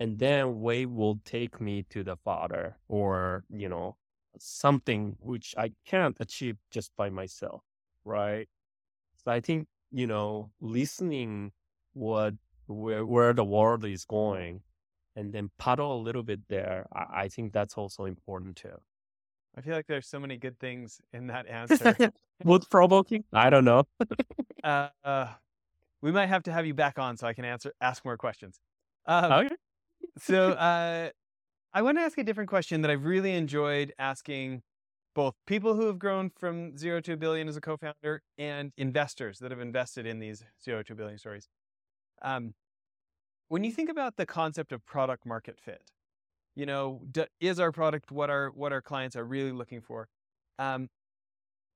and 0.00 0.18
then 0.18 0.60
wave 0.60 0.90
will 0.90 1.20
take 1.24 1.60
me 1.60 1.84
to 1.90 2.04
the 2.04 2.16
father 2.16 2.78
or 2.88 3.44
you 3.50 3.68
know 3.68 3.96
something 4.38 5.16
which 5.20 5.54
i 5.58 5.70
can't 5.86 6.16
achieve 6.20 6.56
just 6.70 6.92
by 6.96 7.10
myself 7.10 7.62
right 8.04 8.48
so 9.16 9.32
i 9.32 9.40
think 9.40 9.68
you 9.94 10.06
know 10.06 10.50
listening 10.60 11.52
what 11.92 12.34
where, 12.66 13.06
where 13.06 13.32
the 13.32 13.44
world 13.44 13.84
is 13.84 14.04
going 14.04 14.60
and 15.16 15.32
then 15.32 15.50
paddle 15.58 15.96
a 15.96 16.02
little 16.02 16.22
bit 16.22 16.40
there 16.48 16.86
I, 16.92 17.24
I 17.24 17.28
think 17.28 17.52
that's 17.52 17.78
also 17.78 18.04
important 18.04 18.56
too 18.56 18.80
I 19.56 19.60
feel 19.60 19.74
like 19.74 19.86
there's 19.86 20.06
so 20.06 20.18
many 20.18 20.36
good 20.36 20.58
things 20.58 21.00
in 21.12 21.28
that 21.28 21.46
answer. 21.46 21.96
Wood 22.44 22.64
provoking? 22.70 23.24
I 23.32 23.50
don't 23.50 23.64
know. 23.64 23.84
uh, 24.64 24.88
uh, 25.04 25.28
we 26.00 26.10
might 26.10 26.26
have 26.26 26.42
to 26.44 26.52
have 26.52 26.66
you 26.66 26.74
back 26.74 26.98
on 26.98 27.16
so 27.16 27.26
I 27.26 27.34
can 27.34 27.44
answer 27.44 27.72
ask 27.80 28.04
more 28.04 28.16
questions. 28.16 28.58
Um, 29.06 29.32
okay. 29.32 29.54
so 30.18 30.50
uh, 30.52 31.10
I 31.72 31.82
want 31.82 31.98
to 31.98 32.02
ask 32.02 32.18
a 32.18 32.24
different 32.24 32.50
question 32.50 32.82
that 32.82 32.90
I've 32.90 33.04
really 33.04 33.32
enjoyed 33.34 33.92
asking 33.98 34.62
both 35.14 35.34
people 35.46 35.74
who 35.76 35.86
have 35.86 35.98
grown 35.98 36.30
from 36.30 36.76
zero 36.76 37.00
to 37.00 37.12
a 37.14 37.16
billion 37.16 37.48
as 37.48 37.56
a 37.56 37.60
co-founder 37.60 38.22
and 38.38 38.72
investors 38.76 39.38
that 39.40 39.50
have 39.50 39.60
invested 39.60 40.06
in 40.06 40.18
these 40.18 40.44
zero 40.62 40.82
to 40.82 40.92
a 40.92 40.96
billion 40.96 41.18
stories. 41.18 41.48
Um, 42.22 42.54
when 43.48 43.64
you 43.64 43.72
think 43.72 43.90
about 43.90 44.16
the 44.16 44.26
concept 44.26 44.72
of 44.72 44.84
product 44.84 45.26
market 45.26 45.60
fit, 45.60 45.92
you 46.56 46.66
know, 46.66 47.02
d- 47.10 47.26
is 47.40 47.60
our 47.60 47.72
product 47.72 48.12
what 48.12 48.30
our 48.30 48.50
what 48.50 48.72
our 48.72 48.82
clients 48.82 49.16
are 49.16 49.24
really 49.24 49.52
looking 49.52 49.82
for? 49.82 50.08
Um, 50.58 50.90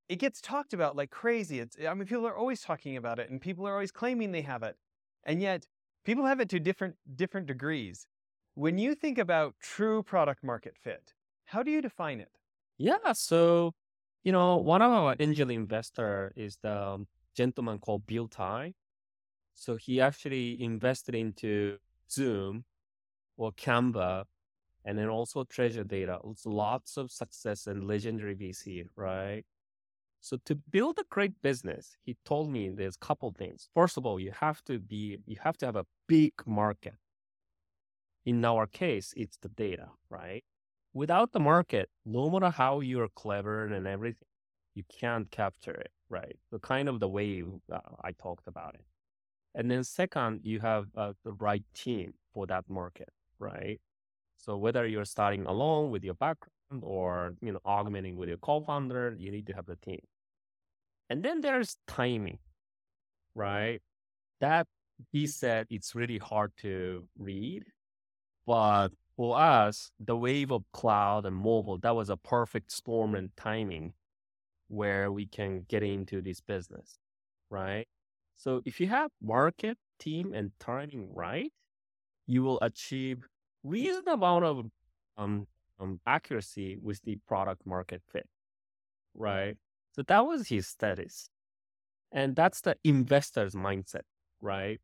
it 0.08 0.16
gets 0.16 0.40
talked 0.40 0.72
about 0.72 0.96
like 0.96 1.10
crazy. 1.10 1.60
It's 1.60 1.76
I 1.80 1.92
mean, 1.94 2.06
people 2.06 2.26
are 2.26 2.36
always 2.36 2.62
talking 2.62 2.96
about 2.96 3.18
it, 3.18 3.30
and 3.30 3.40
people 3.40 3.66
are 3.66 3.72
always 3.74 3.92
claiming 3.92 4.32
they 4.32 4.42
have 4.42 4.62
it, 4.62 4.76
and 5.24 5.40
yet 5.42 5.66
people 6.04 6.24
have 6.26 6.40
it 6.40 6.48
to 6.50 6.60
different 6.60 6.96
different 7.16 7.46
degrees. 7.46 8.06
When 8.54 8.78
you 8.78 8.94
think 8.94 9.18
about 9.18 9.56
true 9.60 10.02
product 10.02 10.42
market 10.42 10.76
fit, 10.76 11.14
how 11.46 11.62
do 11.62 11.70
you 11.70 11.82
define 11.82 12.20
it? 12.20 12.37
Yeah. 12.78 13.12
So, 13.12 13.74
you 14.24 14.32
know, 14.32 14.56
one 14.56 14.82
of 14.82 14.90
our 14.90 15.16
angel 15.18 15.50
investor 15.50 16.32
is 16.36 16.58
the 16.62 17.04
gentleman 17.36 17.78
called 17.78 18.06
Bill 18.06 18.28
Tai. 18.28 18.74
So 19.54 19.76
he 19.76 20.00
actually 20.00 20.62
invested 20.62 21.14
into 21.14 21.78
Zoom 22.10 22.64
or 23.36 23.52
Canva 23.52 24.24
and 24.84 24.98
then 24.98 25.08
also 25.08 25.44
treasure 25.44 25.84
data. 25.84 26.20
It's 26.30 26.46
lots 26.46 26.96
of 26.96 27.10
success 27.12 27.66
and 27.66 27.86
legendary 27.86 28.36
VC, 28.36 28.84
right? 28.96 29.44
So 30.20 30.38
to 30.46 30.56
build 30.56 30.98
a 30.98 31.04
great 31.10 31.40
business, 31.42 31.96
he 32.04 32.16
told 32.24 32.50
me 32.50 32.70
there's 32.70 32.96
a 32.96 33.06
couple 33.06 33.32
things. 33.32 33.68
First 33.74 33.96
of 33.98 34.06
all, 34.06 34.20
you 34.20 34.32
have 34.32 34.62
to 34.64 34.78
be 34.78 35.18
you 35.26 35.36
have 35.42 35.58
to 35.58 35.66
have 35.66 35.76
a 35.76 35.86
big 36.08 36.34
market. 36.46 36.94
In 38.24 38.44
our 38.44 38.66
case, 38.68 39.12
it's 39.16 39.38
the 39.38 39.48
data, 39.48 39.88
right? 40.08 40.44
Without 40.98 41.30
the 41.30 41.38
market, 41.38 41.88
no 42.04 42.28
matter 42.28 42.50
how 42.50 42.80
you're 42.80 43.06
clever 43.14 43.66
and 43.66 43.86
everything, 43.86 44.26
you 44.74 44.82
can't 45.00 45.30
capture 45.30 45.70
it, 45.70 45.92
right? 46.10 46.36
The 46.50 46.58
kind 46.58 46.88
of 46.88 46.98
the 46.98 47.06
way 47.06 47.44
uh, 47.72 47.78
I 48.02 48.10
talked 48.10 48.48
about 48.48 48.74
it. 48.74 48.84
And 49.54 49.70
then 49.70 49.84
second, 49.84 50.40
you 50.42 50.58
have 50.58 50.86
uh, 50.96 51.12
the 51.24 51.34
right 51.34 51.62
team 51.72 52.14
for 52.34 52.48
that 52.48 52.64
market, 52.68 53.10
right? 53.38 53.80
So 54.38 54.56
whether 54.56 54.88
you're 54.88 55.04
starting 55.04 55.46
alone 55.46 55.92
with 55.92 56.02
your 56.02 56.14
background 56.14 56.82
or 56.82 57.34
you 57.40 57.52
know 57.52 57.60
augmenting 57.64 58.16
with 58.16 58.28
your 58.28 58.38
co-founder, 58.38 59.14
you 59.20 59.30
need 59.30 59.46
to 59.46 59.52
have 59.52 59.66
the 59.66 59.76
team. 59.76 60.02
And 61.08 61.22
then 61.22 61.42
there's 61.42 61.76
timing, 61.86 62.40
right? 63.36 63.80
That 64.40 64.66
he 65.12 65.28
said 65.28 65.68
it's 65.70 65.94
really 65.94 66.18
hard 66.18 66.50
to 66.62 67.06
read, 67.16 67.66
but 68.44 68.88
for 69.18 69.38
us, 69.40 69.92
the 70.00 70.16
wave 70.16 70.52
of 70.52 70.64
cloud 70.72 71.26
and 71.26 71.36
mobile, 71.36 71.78
that 71.80 71.96
was 71.96 72.10
a 72.10 72.16
perfect 72.18 72.72
storm 72.72 73.16
and 73.16 73.36
timing 73.36 73.94
where 74.68 75.12
we 75.12 75.26
can 75.26 75.66
get 75.68 75.82
into 75.82 76.22
this 76.22 76.40
business, 76.40 76.98
right? 77.50 77.86
So 78.36 78.62
if 78.64 78.80
you 78.80 78.88
have 78.88 79.10
market, 79.22 79.78
team, 79.98 80.32
and 80.34 80.52
timing 80.60 81.14
right, 81.14 81.52
you 82.26 82.42
will 82.42 82.58
achieve 82.62 83.28
reasonable 83.64 84.14
amount 84.14 84.44
of 84.44 84.66
um, 85.18 85.46
um, 85.80 86.00
accuracy 86.06 86.78
with 86.82 87.02
the 87.02 87.18
product 87.28 87.66
market 87.66 88.02
fit, 88.12 88.26
right? 89.14 89.56
So 89.92 90.02
that 90.04 90.26
was 90.26 90.48
his 90.48 90.68
status. 90.68 91.30
And 92.12 92.36
that's 92.36 92.60
the 92.62 92.76
investor's 92.84 93.54
mindset, 93.54 94.02
right? 94.40 94.80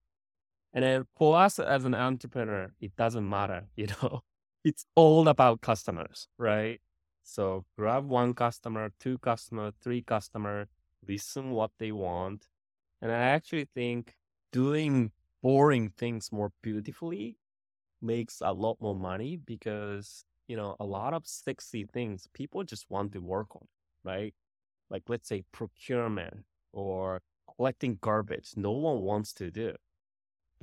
And 0.74 0.84
then 0.84 1.04
for 1.16 1.38
us 1.38 1.58
as 1.58 1.84
an 1.84 1.94
entrepreneur, 1.94 2.72
it 2.80 2.96
doesn't 2.96 3.28
matter, 3.28 3.68
you 3.76 3.86
know, 4.02 4.22
it's 4.64 4.86
all 4.96 5.28
about 5.28 5.60
customers, 5.60 6.28
right? 6.38 6.80
So 7.22 7.64
grab 7.78 8.06
one 8.06 8.34
customer, 8.34 8.90
two 9.00 9.18
customer, 9.18 9.72
three 9.82 10.02
customer, 10.02 10.68
listen 11.08 11.50
what 11.50 11.70
they 11.78 11.92
want. 11.92 12.48
And 13.00 13.12
I 13.12 13.16
actually 13.16 13.68
think 13.74 14.14
doing 14.52 15.12
boring 15.42 15.90
things 15.90 16.30
more 16.32 16.52
beautifully 16.62 17.36
makes 18.02 18.40
a 18.40 18.52
lot 18.52 18.76
more 18.80 18.94
money 18.94 19.36
because 19.36 20.24
you 20.48 20.56
know 20.56 20.76
a 20.80 20.84
lot 20.84 21.14
of 21.14 21.26
sexy 21.26 21.86
things 21.92 22.28
people 22.34 22.62
just 22.62 22.86
want 22.90 23.12
to 23.12 23.18
work 23.18 23.54
on 23.56 23.66
right 24.04 24.34
like 24.90 25.02
let's 25.08 25.28
say 25.28 25.42
procurement 25.52 26.44
or 26.72 27.20
collecting 27.56 27.98
garbage 28.00 28.52
no 28.56 28.72
one 28.72 29.00
wants 29.00 29.32
to 29.32 29.50
do 29.50 29.72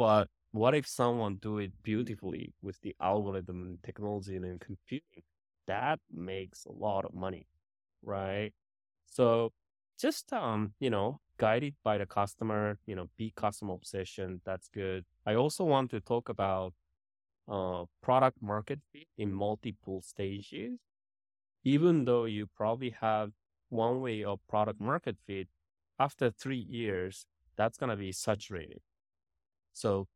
but 0.01 0.27
what 0.51 0.73
if 0.75 0.87
someone 0.87 1.35
do 1.37 1.57
it 1.59 1.71
beautifully 1.83 2.53
with 2.61 2.77
the 2.81 2.95
algorithm 3.01 3.59
and 3.67 3.83
technology 3.83 4.35
and 4.35 4.59
computing? 4.59 5.23
That 5.67 5.99
makes 6.11 6.65
a 6.65 6.71
lot 6.71 7.05
of 7.05 7.13
money 7.13 7.47
right? 8.03 8.51
So 9.07 9.51
just 9.99 10.31
um 10.33 10.73
you 10.79 10.89
know 10.89 11.19
guided 11.37 11.75
by 11.83 11.97
the 11.97 12.05
customer 12.05 12.77
you 12.87 12.95
know 12.95 13.09
be 13.17 13.33
customer 13.35 13.73
obsession 13.75 14.41
that's 14.45 14.69
good. 14.69 15.05
I 15.25 15.35
also 15.35 15.63
want 15.65 15.91
to 15.91 15.99
talk 16.01 16.29
about 16.29 16.73
uh, 17.49 17.85
product 18.01 18.37
market 18.41 18.79
fit 18.93 19.07
in 19.17 19.33
multiple 19.33 20.01
stages, 20.01 20.79
even 21.63 22.05
though 22.05 22.25
you 22.25 22.47
probably 22.47 22.91
have 23.01 23.31
one 23.69 24.01
way 24.01 24.23
of 24.23 24.39
product 24.47 24.79
market 24.81 25.17
fit, 25.27 25.47
after 25.99 26.31
three 26.31 26.65
years, 26.69 27.25
that's 27.57 27.77
going 27.77 27.89
to 27.89 27.97
be 27.97 28.11
saturated. 28.11 28.81
So 29.73 30.07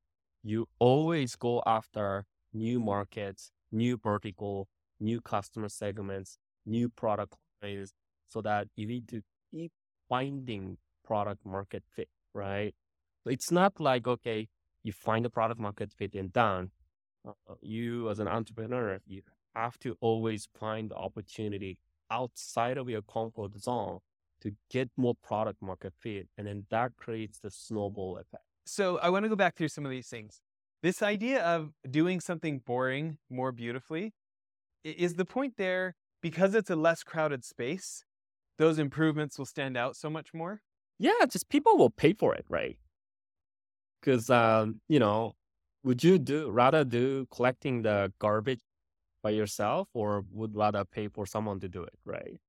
you 0.43 0.67
always 0.79 1.35
go 1.35 1.63
after 1.65 2.25
new 2.53 2.79
markets, 2.79 3.51
new 3.71 3.97
vertical, 3.97 4.67
new 4.99 5.21
customer 5.21 5.69
segments, 5.69 6.37
new 6.65 6.89
product 6.89 7.35
lines, 7.61 7.93
so 8.27 8.41
that 8.41 8.67
you 8.75 8.87
need 8.87 9.07
to 9.09 9.21
keep 9.51 9.71
finding 10.09 10.77
product 11.03 11.45
market 11.45 11.83
fit, 11.95 12.09
right? 12.33 12.73
It's 13.25 13.51
not 13.51 13.79
like, 13.79 14.07
okay, 14.07 14.47
you 14.83 14.93
find 14.93 15.25
the 15.25 15.29
product 15.29 15.59
market 15.59 15.91
fit 15.91 16.13
and 16.13 16.31
done 16.31 16.71
uh, 17.27 17.55
you 17.61 18.09
as 18.09 18.19
an 18.19 18.27
entrepreneur, 18.27 18.99
you 19.07 19.21
have 19.55 19.79
to 19.79 19.97
always 20.01 20.47
find 20.59 20.91
the 20.91 20.95
opportunity 20.95 21.79
outside 22.11 22.77
of 22.77 22.89
your 22.89 23.01
comfort 23.01 23.57
zone 23.57 23.99
to 24.41 24.51
get 24.69 24.89
more 24.97 25.15
product 25.23 25.61
market 25.61 25.93
fit. 25.99 26.27
And 26.37 26.47
then 26.47 26.65
that 26.69 26.95
creates 26.97 27.39
the 27.39 27.49
snowball 27.49 28.17
effect. 28.17 28.44
So 28.65 28.97
I 28.99 29.09
want 29.09 29.23
to 29.23 29.29
go 29.29 29.35
back 29.35 29.55
through 29.55 29.69
some 29.69 29.85
of 29.85 29.91
these 29.91 30.07
things. 30.07 30.41
This 30.81 31.01
idea 31.01 31.43
of 31.43 31.73
doing 31.89 32.19
something 32.19 32.59
boring 32.59 33.17
more 33.29 33.51
beautifully 33.51 34.13
is 34.83 35.15
the 35.15 35.25
point 35.25 35.55
there 35.57 35.95
because 36.21 36.55
it's 36.55 36.69
a 36.69 36.75
less 36.75 37.03
crowded 37.03 37.43
space, 37.45 38.05
those 38.57 38.79
improvements 38.79 39.37
will 39.39 39.45
stand 39.45 39.77
out 39.77 39.95
so 39.95 40.09
much 40.09 40.33
more? 40.33 40.61
Yeah, 40.97 41.25
just 41.29 41.49
people 41.49 41.77
will 41.77 41.89
pay 41.89 42.13
for 42.13 42.35
it, 42.35 42.45
right? 42.49 42.77
Because, 44.01 44.29
um, 44.29 44.81
you 44.87 44.99
know, 44.99 45.35
would 45.83 46.03
you 46.03 46.19
do 46.19 46.49
rather 46.49 46.83
do 46.83 47.25
collecting 47.27 47.81
the 47.81 48.13
garbage 48.19 48.61
by 49.23 49.31
yourself 49.31 49.89
or 49.93 50.25
would 50.31 50.55
rather 50.55 50.85
pay 50.85 51.07
for 51.09 51.25
someone 51.25 51.59
to 51.61 51.69
do 51.69 51.83
it 51.83 51.95
right 52.05 52.39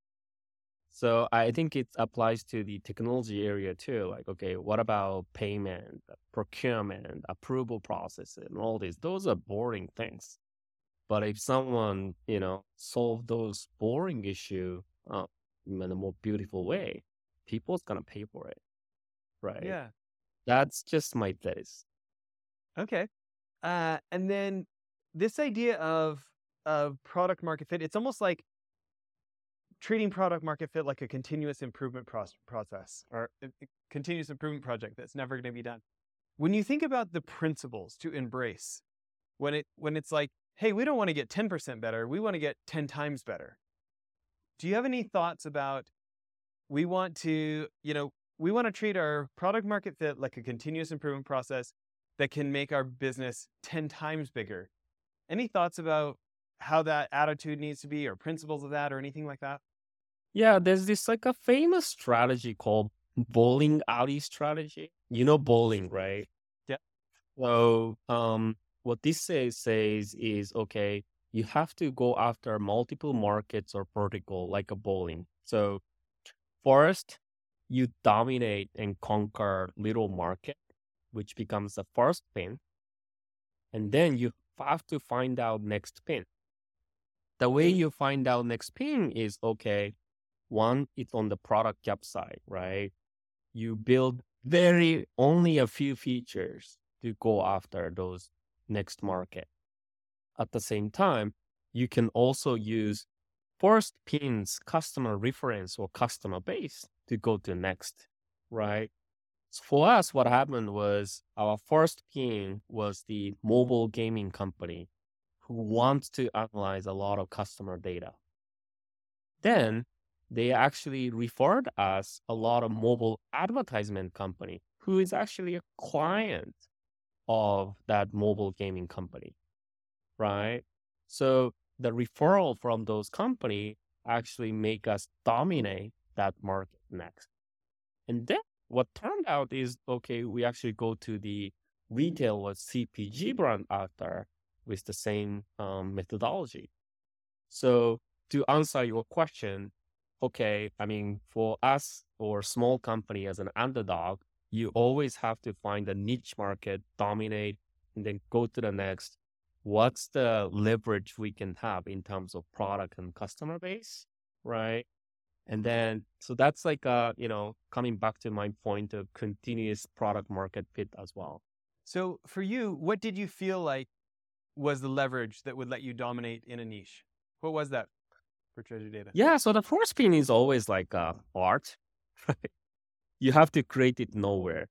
so 1.00 1.28
i 1.32 1.50
think 1.52 1.76
it 1.76 1.88
applies 1.98 2.42
to 2.44 2.64
the 2.64 2.78
technology 2.80 3.46
area 3.46 3.74
too 3.74 4.06
like 4.06 4.26
okay 4.28 4.56
what 4.56 4.80
about 4.80 5.26
payment 5.34 6.02
procurement 6.32 7.22
approval 7.28 7.80
process 7.80 8.36
and 8.38 8.56
all 8.58 8.78
these 8.78 8.96
those 8.98 9.26
are 9.26 9.34
boring 9.36 9.88
things 9.96 10.38
but 11.08 11.22
if 11.24 11.38
someone 11.38 12.14
you 12.26 12.40
know 12.40 12.64
solve 12.76 13.26
those 13.26 13.68
boring 13.78 14.24
issue 14.24 14.82
uh, 15.10 15.26
in 15.66 15.82
a 15.82 15.94
more 15.94 16.14
beautiful 16.22 16.66
way 16.66 17.04
people's 17.46 17.82
gonna 17.82 18.02
pay 18.02 18.24
for 18.24 18.48
it 18.48 18.58
right 19.42 19.76
Yeah. 19.76 19.90
that's 20.46 20.82
just 20.84 21.14
my 21.16 21.32
thesis 21.42 21.86
Okay. 22.78 23.08
Uh, 23.62 23.98
and 24.12 24.30
then 24.30 24.66
this 25.14 25.40
idea 25.40 25.78
of 25.78 26.30
of 26.66 27.02
product 27.04 27.42
market 27.42 27.68
fit, 27.68 27.82
it's 27.82 27.96
almost 27.96 28.20
like 28.20 28.44
treating 29.80 30.10
product 30.10 30.42
market 30.42 30.70
fit 30.70 30.86
like 30.86 31.02
a 31.02 31.08
continuous 31.08 31.62
improvement 31.62 32.08
process 32.46 33.04
or 33.10 33.30
uh, 33.42 33.48
a 33.62 33.66
continuous 33.90 34.30
improvement 34.30 34.64
project 34.64 34.96
that's 34.96 35.14
never 35.14 35.36
going 35.36 35.44
to 35.44 35.52
be 35.52 35.62
done. 35.62 35.80
when 36.36 36.52
you 36.52 36.62
think 36.62 36.82
about 36.82 37.12
the 37.12 37.20
principles 37.20 37.96
to 37.96 38.10
embrace, 38.10 38.82
when 39.38 39.54
it 39.54 39.66
when 39.76 39.96
it's 39.96 40.12
like, 40.12 40.30
hey, 40.56 40.72
we 40.72 40.84
don't 40.84 40.96
want 40.96 41.08
to 41.08 41.14
get 41.14 41.28
10% 41.28 41.80
better, 41.80 42.08
we 42.08 42.18
want 42.20 42.34
to 42.34 42.40
get 42.40 42.56
10 42.66 42.86
times 42.86 43.22
better. 43.22 43.58
Do 44.58 44.68
you 44.68 44.74
have 44.74 44.86
any 44.86 45.02
thoughts 45.02 45.44
about 45.44 45.86
we 46.68 46.84
want 46.84 47.14
to, 47.16 47.68
you 47.82 47.94
know, 47.94 48.10
we 48.38 48.50
want 48.50 48.66
to 48.66 48.72
treat 48.72 48.96
our 48.96 49.28
product 49.36 49.66
market 49.66 49.96
fit 49.98 50.18
like 50.18 50.36
a 50.36 50.42
continuous 50.42 50.90
improvement 50.90 51.26
process 51.26 51.72
that 52.18 52.30
can 52.30 52.50
make 52.52 52.72
our 52.72 52.84
business 52.84 53.48
10 53.62 53.88
times 53.88 54.30
bigger. 54.30 54.70
Any 55.28 55.48
thoughts 55.48 55.78
about 55.78 56.18
how 56.58 56.82
that 56.82 57.08
attitude 57.12 57.60
needs 57.60 57.80
to 57.80 57.88
be 57.88 58.06
or 58.06 58.16
principles 58.16 58.64
of 58.64 58.70
that 58.70 58.92
or 58.92 58.98
anything 58.98 59.26
like 59.26 59.40
that? 59.40 59.60
Yeah, 60.32 60.58
there's 60.58 60.86
this 60.86 61.08
like 61.08 61.24
a 61.24 61.32
famous 61.32 61.86
strategy 61.86 62.54
called 62.54 62.90
bowling 63.16 63.82
alley 63.88 64.20
strategy. 64.20 64.92
You 65.08 65.24
know 65.24 65.38
bowling, 65.38 65.88
right? 65.88 66.28
Yeah. 66.68 66.76
So 67.38 67.96
um 68.08 68.56
what 68.82 69.02
this 69.02 69.20
says 69.20 69.56
says 69.56 70.14
is 70.18 70.52
okay, 70.54 71.04
you 71.32 71.44
have 71.44 71.74
to 71.76 71.90
go 71.92 72.16
after 72.16 72.58
multiple 72.58 73.12
markets 73.12 73.74
or 73.74 73.86
vertical 73.94 74.50
like 74.50 74.70
a 74.70 74.76
bowling. 74.76 75.26
So 75.44 75.80
first 76.64 77.18
you 77.68 77.88
dominate 78.04 78.70
and 78.76 79.00
conquer 79.00 79.70
little 79.76 80.08
market, 80.08 80.56
which 81.12 81.34
becomes 81.34 81.74
the 81.74 81.84
first 81.94 82.22
pin. 82.34 82.58
And 83.72 83.92
then 83.92 84.16
you 84.16 84.32
have 84.58 84.86
to 84.86 84.98
find 84.98 85.40
out 85.40 85.62
next 85.62 86.02
pin. 86.06 86.24
The 87.38 87.50
way 87.50 87.70
mm-hmm. 87.70 87.78
you 87.78 87.90
find 87.90 88.26
out 88.26 88.46
next 88.46 88.70
pin 88.70 89.10
is 89.12 89.38
okay, 89.42 89.94
one, 90.48 90.88
it's 90.96 91.12
on 91.12 91.28
the 91.28 91.36
product 91.36 91.82
gap 91.82 92.04
side, 92.04 92.40
right? 92.46 92.92
You 93.52 93.76
build 93.76 94.22
very 94.44 95.06
only 95.18 95.58
a 95.58 95.66
few 95.66 95.96
features 95.96 96.78
to 97.02 97.14
go 97.20 97.44
after 97.44 97.92
those 97.94 98.30
next 98.68 99.02
market. 99.02 99.48
At 100.38 100.52
the 100.52 100.60
same 100.60 100.90
time, 100.90 101.34
you 101.72 101.88
can 101.88 102.08
also 102.08 102.54
use 102.54 103.06
first 103.58 103.94
pins 104.06 104.58
customer 104.64 105.16
reference 105.16 105.78
or 105.78 105.88
customer 105.88 106.40
base 106.40 106.86
to 107.08 107.16
go 107.16 107.38
to 107.38 107.54
next, 107.54 108.06
right? 108.50 108.90
So 109.50 109.62
for 109.64 109.88
us, 109.88 110.12
what 110.12 110.26
happened 110.26 110.70
was 110.72 111.22
our 111.36 111.56
first 111.56 112.02
pin 112.12 112.62
was 112.68 113.04
the 113.08 113.34
mobile 113.42 113.88
gaming 113.88 114.30
company 114.30 114.88
who 115.46 115.54
wants 115.54 116.08
to 116.10 116.28
analyze 116.34 116.86
a 116.86 116.92
lot 116.92 117.18
of 117.18 117.30
customer 117.30 117.78
data. 117.78 118.12
Then 119.42 119.84
they 120.30 120.52
actually 120.52 121.10
referred 121.10 121.68
us 121.78 122.20
a 122.28 122.34
lot 122.34 122.64
of 122.64 122.70
mobile 122.72 123.20
advertisement 123.32 124.14
company 124.14 124.60
who 124.78 124.98
is 124.98 125.12
actually 125.12 125.54
a 125.54 125.60
client 125.78 126.54
of 127.28 127.74
that 127.86 128.12
mobile 128.12 128.52
gaming 128.52 128.88
company, 128.88 129.34
right? 130.18 130.62
So 131.06 131.52
the 131.78 131.90
referral 131.90 132.56
from 132.60 132.84
those 132.84 133.08
company 133.08 133.76
actually 134.06 134.52
make 134.52 134.86
us 134.86 135.08
dominate 135.24 135.92
that 136.16 136.34
market 136.42 136.80
next. 136.90 137.28
And 138.08 138.26
then 138.26 138.38
what 138.68 138.88
turned 138.94 139.26
out 139.26 139.52
is 139.52 139.76
okay, 139.88 140.24
we 140.24 140.44
actually 140.44 140.72
go 140.72 140.94
to 140.94 141.18
the 141.18 141.52
retail 141.90 142.36
or 142.36 142.52
CPG 142.52 143.36
brand 143.36 143.66
after 143.70 144.26
with 144.66 144.84
the 144.84 144.92
same 144.92 145.44
um, 145.58 145.94
methodology. 145.94 146.70
So 147.48 148.00
to 148.30 148.44
answer 148.48 148.84
your 148.84 149.04
question, 149.04 149.72
okay, 150.22 150.70
I 150.78 150.86
mean, 150.86 151.20
for 151.28 151.56
us 151.62 152.04
or 152.18 152.42
small 152.42 152.78
company 152.78 153.26
as 153.26 153.38
an 153.38 153.50
underdog, 153.56 154.20
you 154.50 154.70
always 154.74 155.16
have 155.16 155.40
to 155.42 155.52
find 155.52 155.88
a 155.88 155.94
niche 155.94 156.34
market, 156.38 156.82
dominate, 156.98 157.58
and 157.94 158.04
then 158.04 158.20
go 158.30 158.46
to 158.46 158.60
the 158.60 158.72
next. 158.72 159.18
What's 159.62 160.08
the 160.08 160.48
leverage 160.52 161.14
we 161.18 161.32
can 161.32 161.56
have 161.60 161.86
in 161.86 162.02
terms 162.02 162.34
of 162.34 162.44
product 162.52 162.98
and 162.98 163.14
customer 163.14 163.58
base, 163.58 164.06
right? 164.44 164.86
And 165.48 165.62
then, 165.62 166.04
so 166.18 166.34
that's 166.34 166.64
like, 166.64 166.86
uh, 166.86 167.12
you 167.16 167.28
know, 167.28 167.54
coming 167.70 167.96
back 167.96 168.18
to 168.20 168.30
my 168.30 168.50
point 168.64 168.94
of 168.94 169.12
continuous 169.12 169.86
product 169.96 170.30
market 170.30 170.66
fit 170.74 170.88
as 171.00 171.12
well. 171.14 171.42
So 171.84 172.18
for 172.26 172.42
you, 172.42 172.76
what 172.80 173.00
did 173.00 173.16
you 173.16 173.28
feel 173.28 173.60
like 173.60 173.88
was 174.56 174.80
the 174.80 174.88
leverage 174.88 175.42
that 175.42 175.56
would 175.56 175.68
let 175.68 175.82
you 175.82 175.92
dominate 175.92 176.44
in 176.46 176.58
a 176.58 176.64
niche? 176.64 177.04
What 177.40 177.52
was 177.52 177.70
that 177.70 177.86
for 178.54 178.62
treasure 178.62 178.88
data? 178.88 179.10
Yeah. 179.14 179.36
So 179.36 179.52
the 179.52 179.62
first 179.62 179.94
pin 179.96 180.14
is 180.14 180.30
always 180.30 180.68
like 180.68 180.94
uh, 180.94 181.14
art? 181.34 181.76
You 183.18 183.32
have 183.32 183.50
to 183.52 183.62
create 183.62 184.00
it 184.00 184.14
nowhere. 184.14 184.68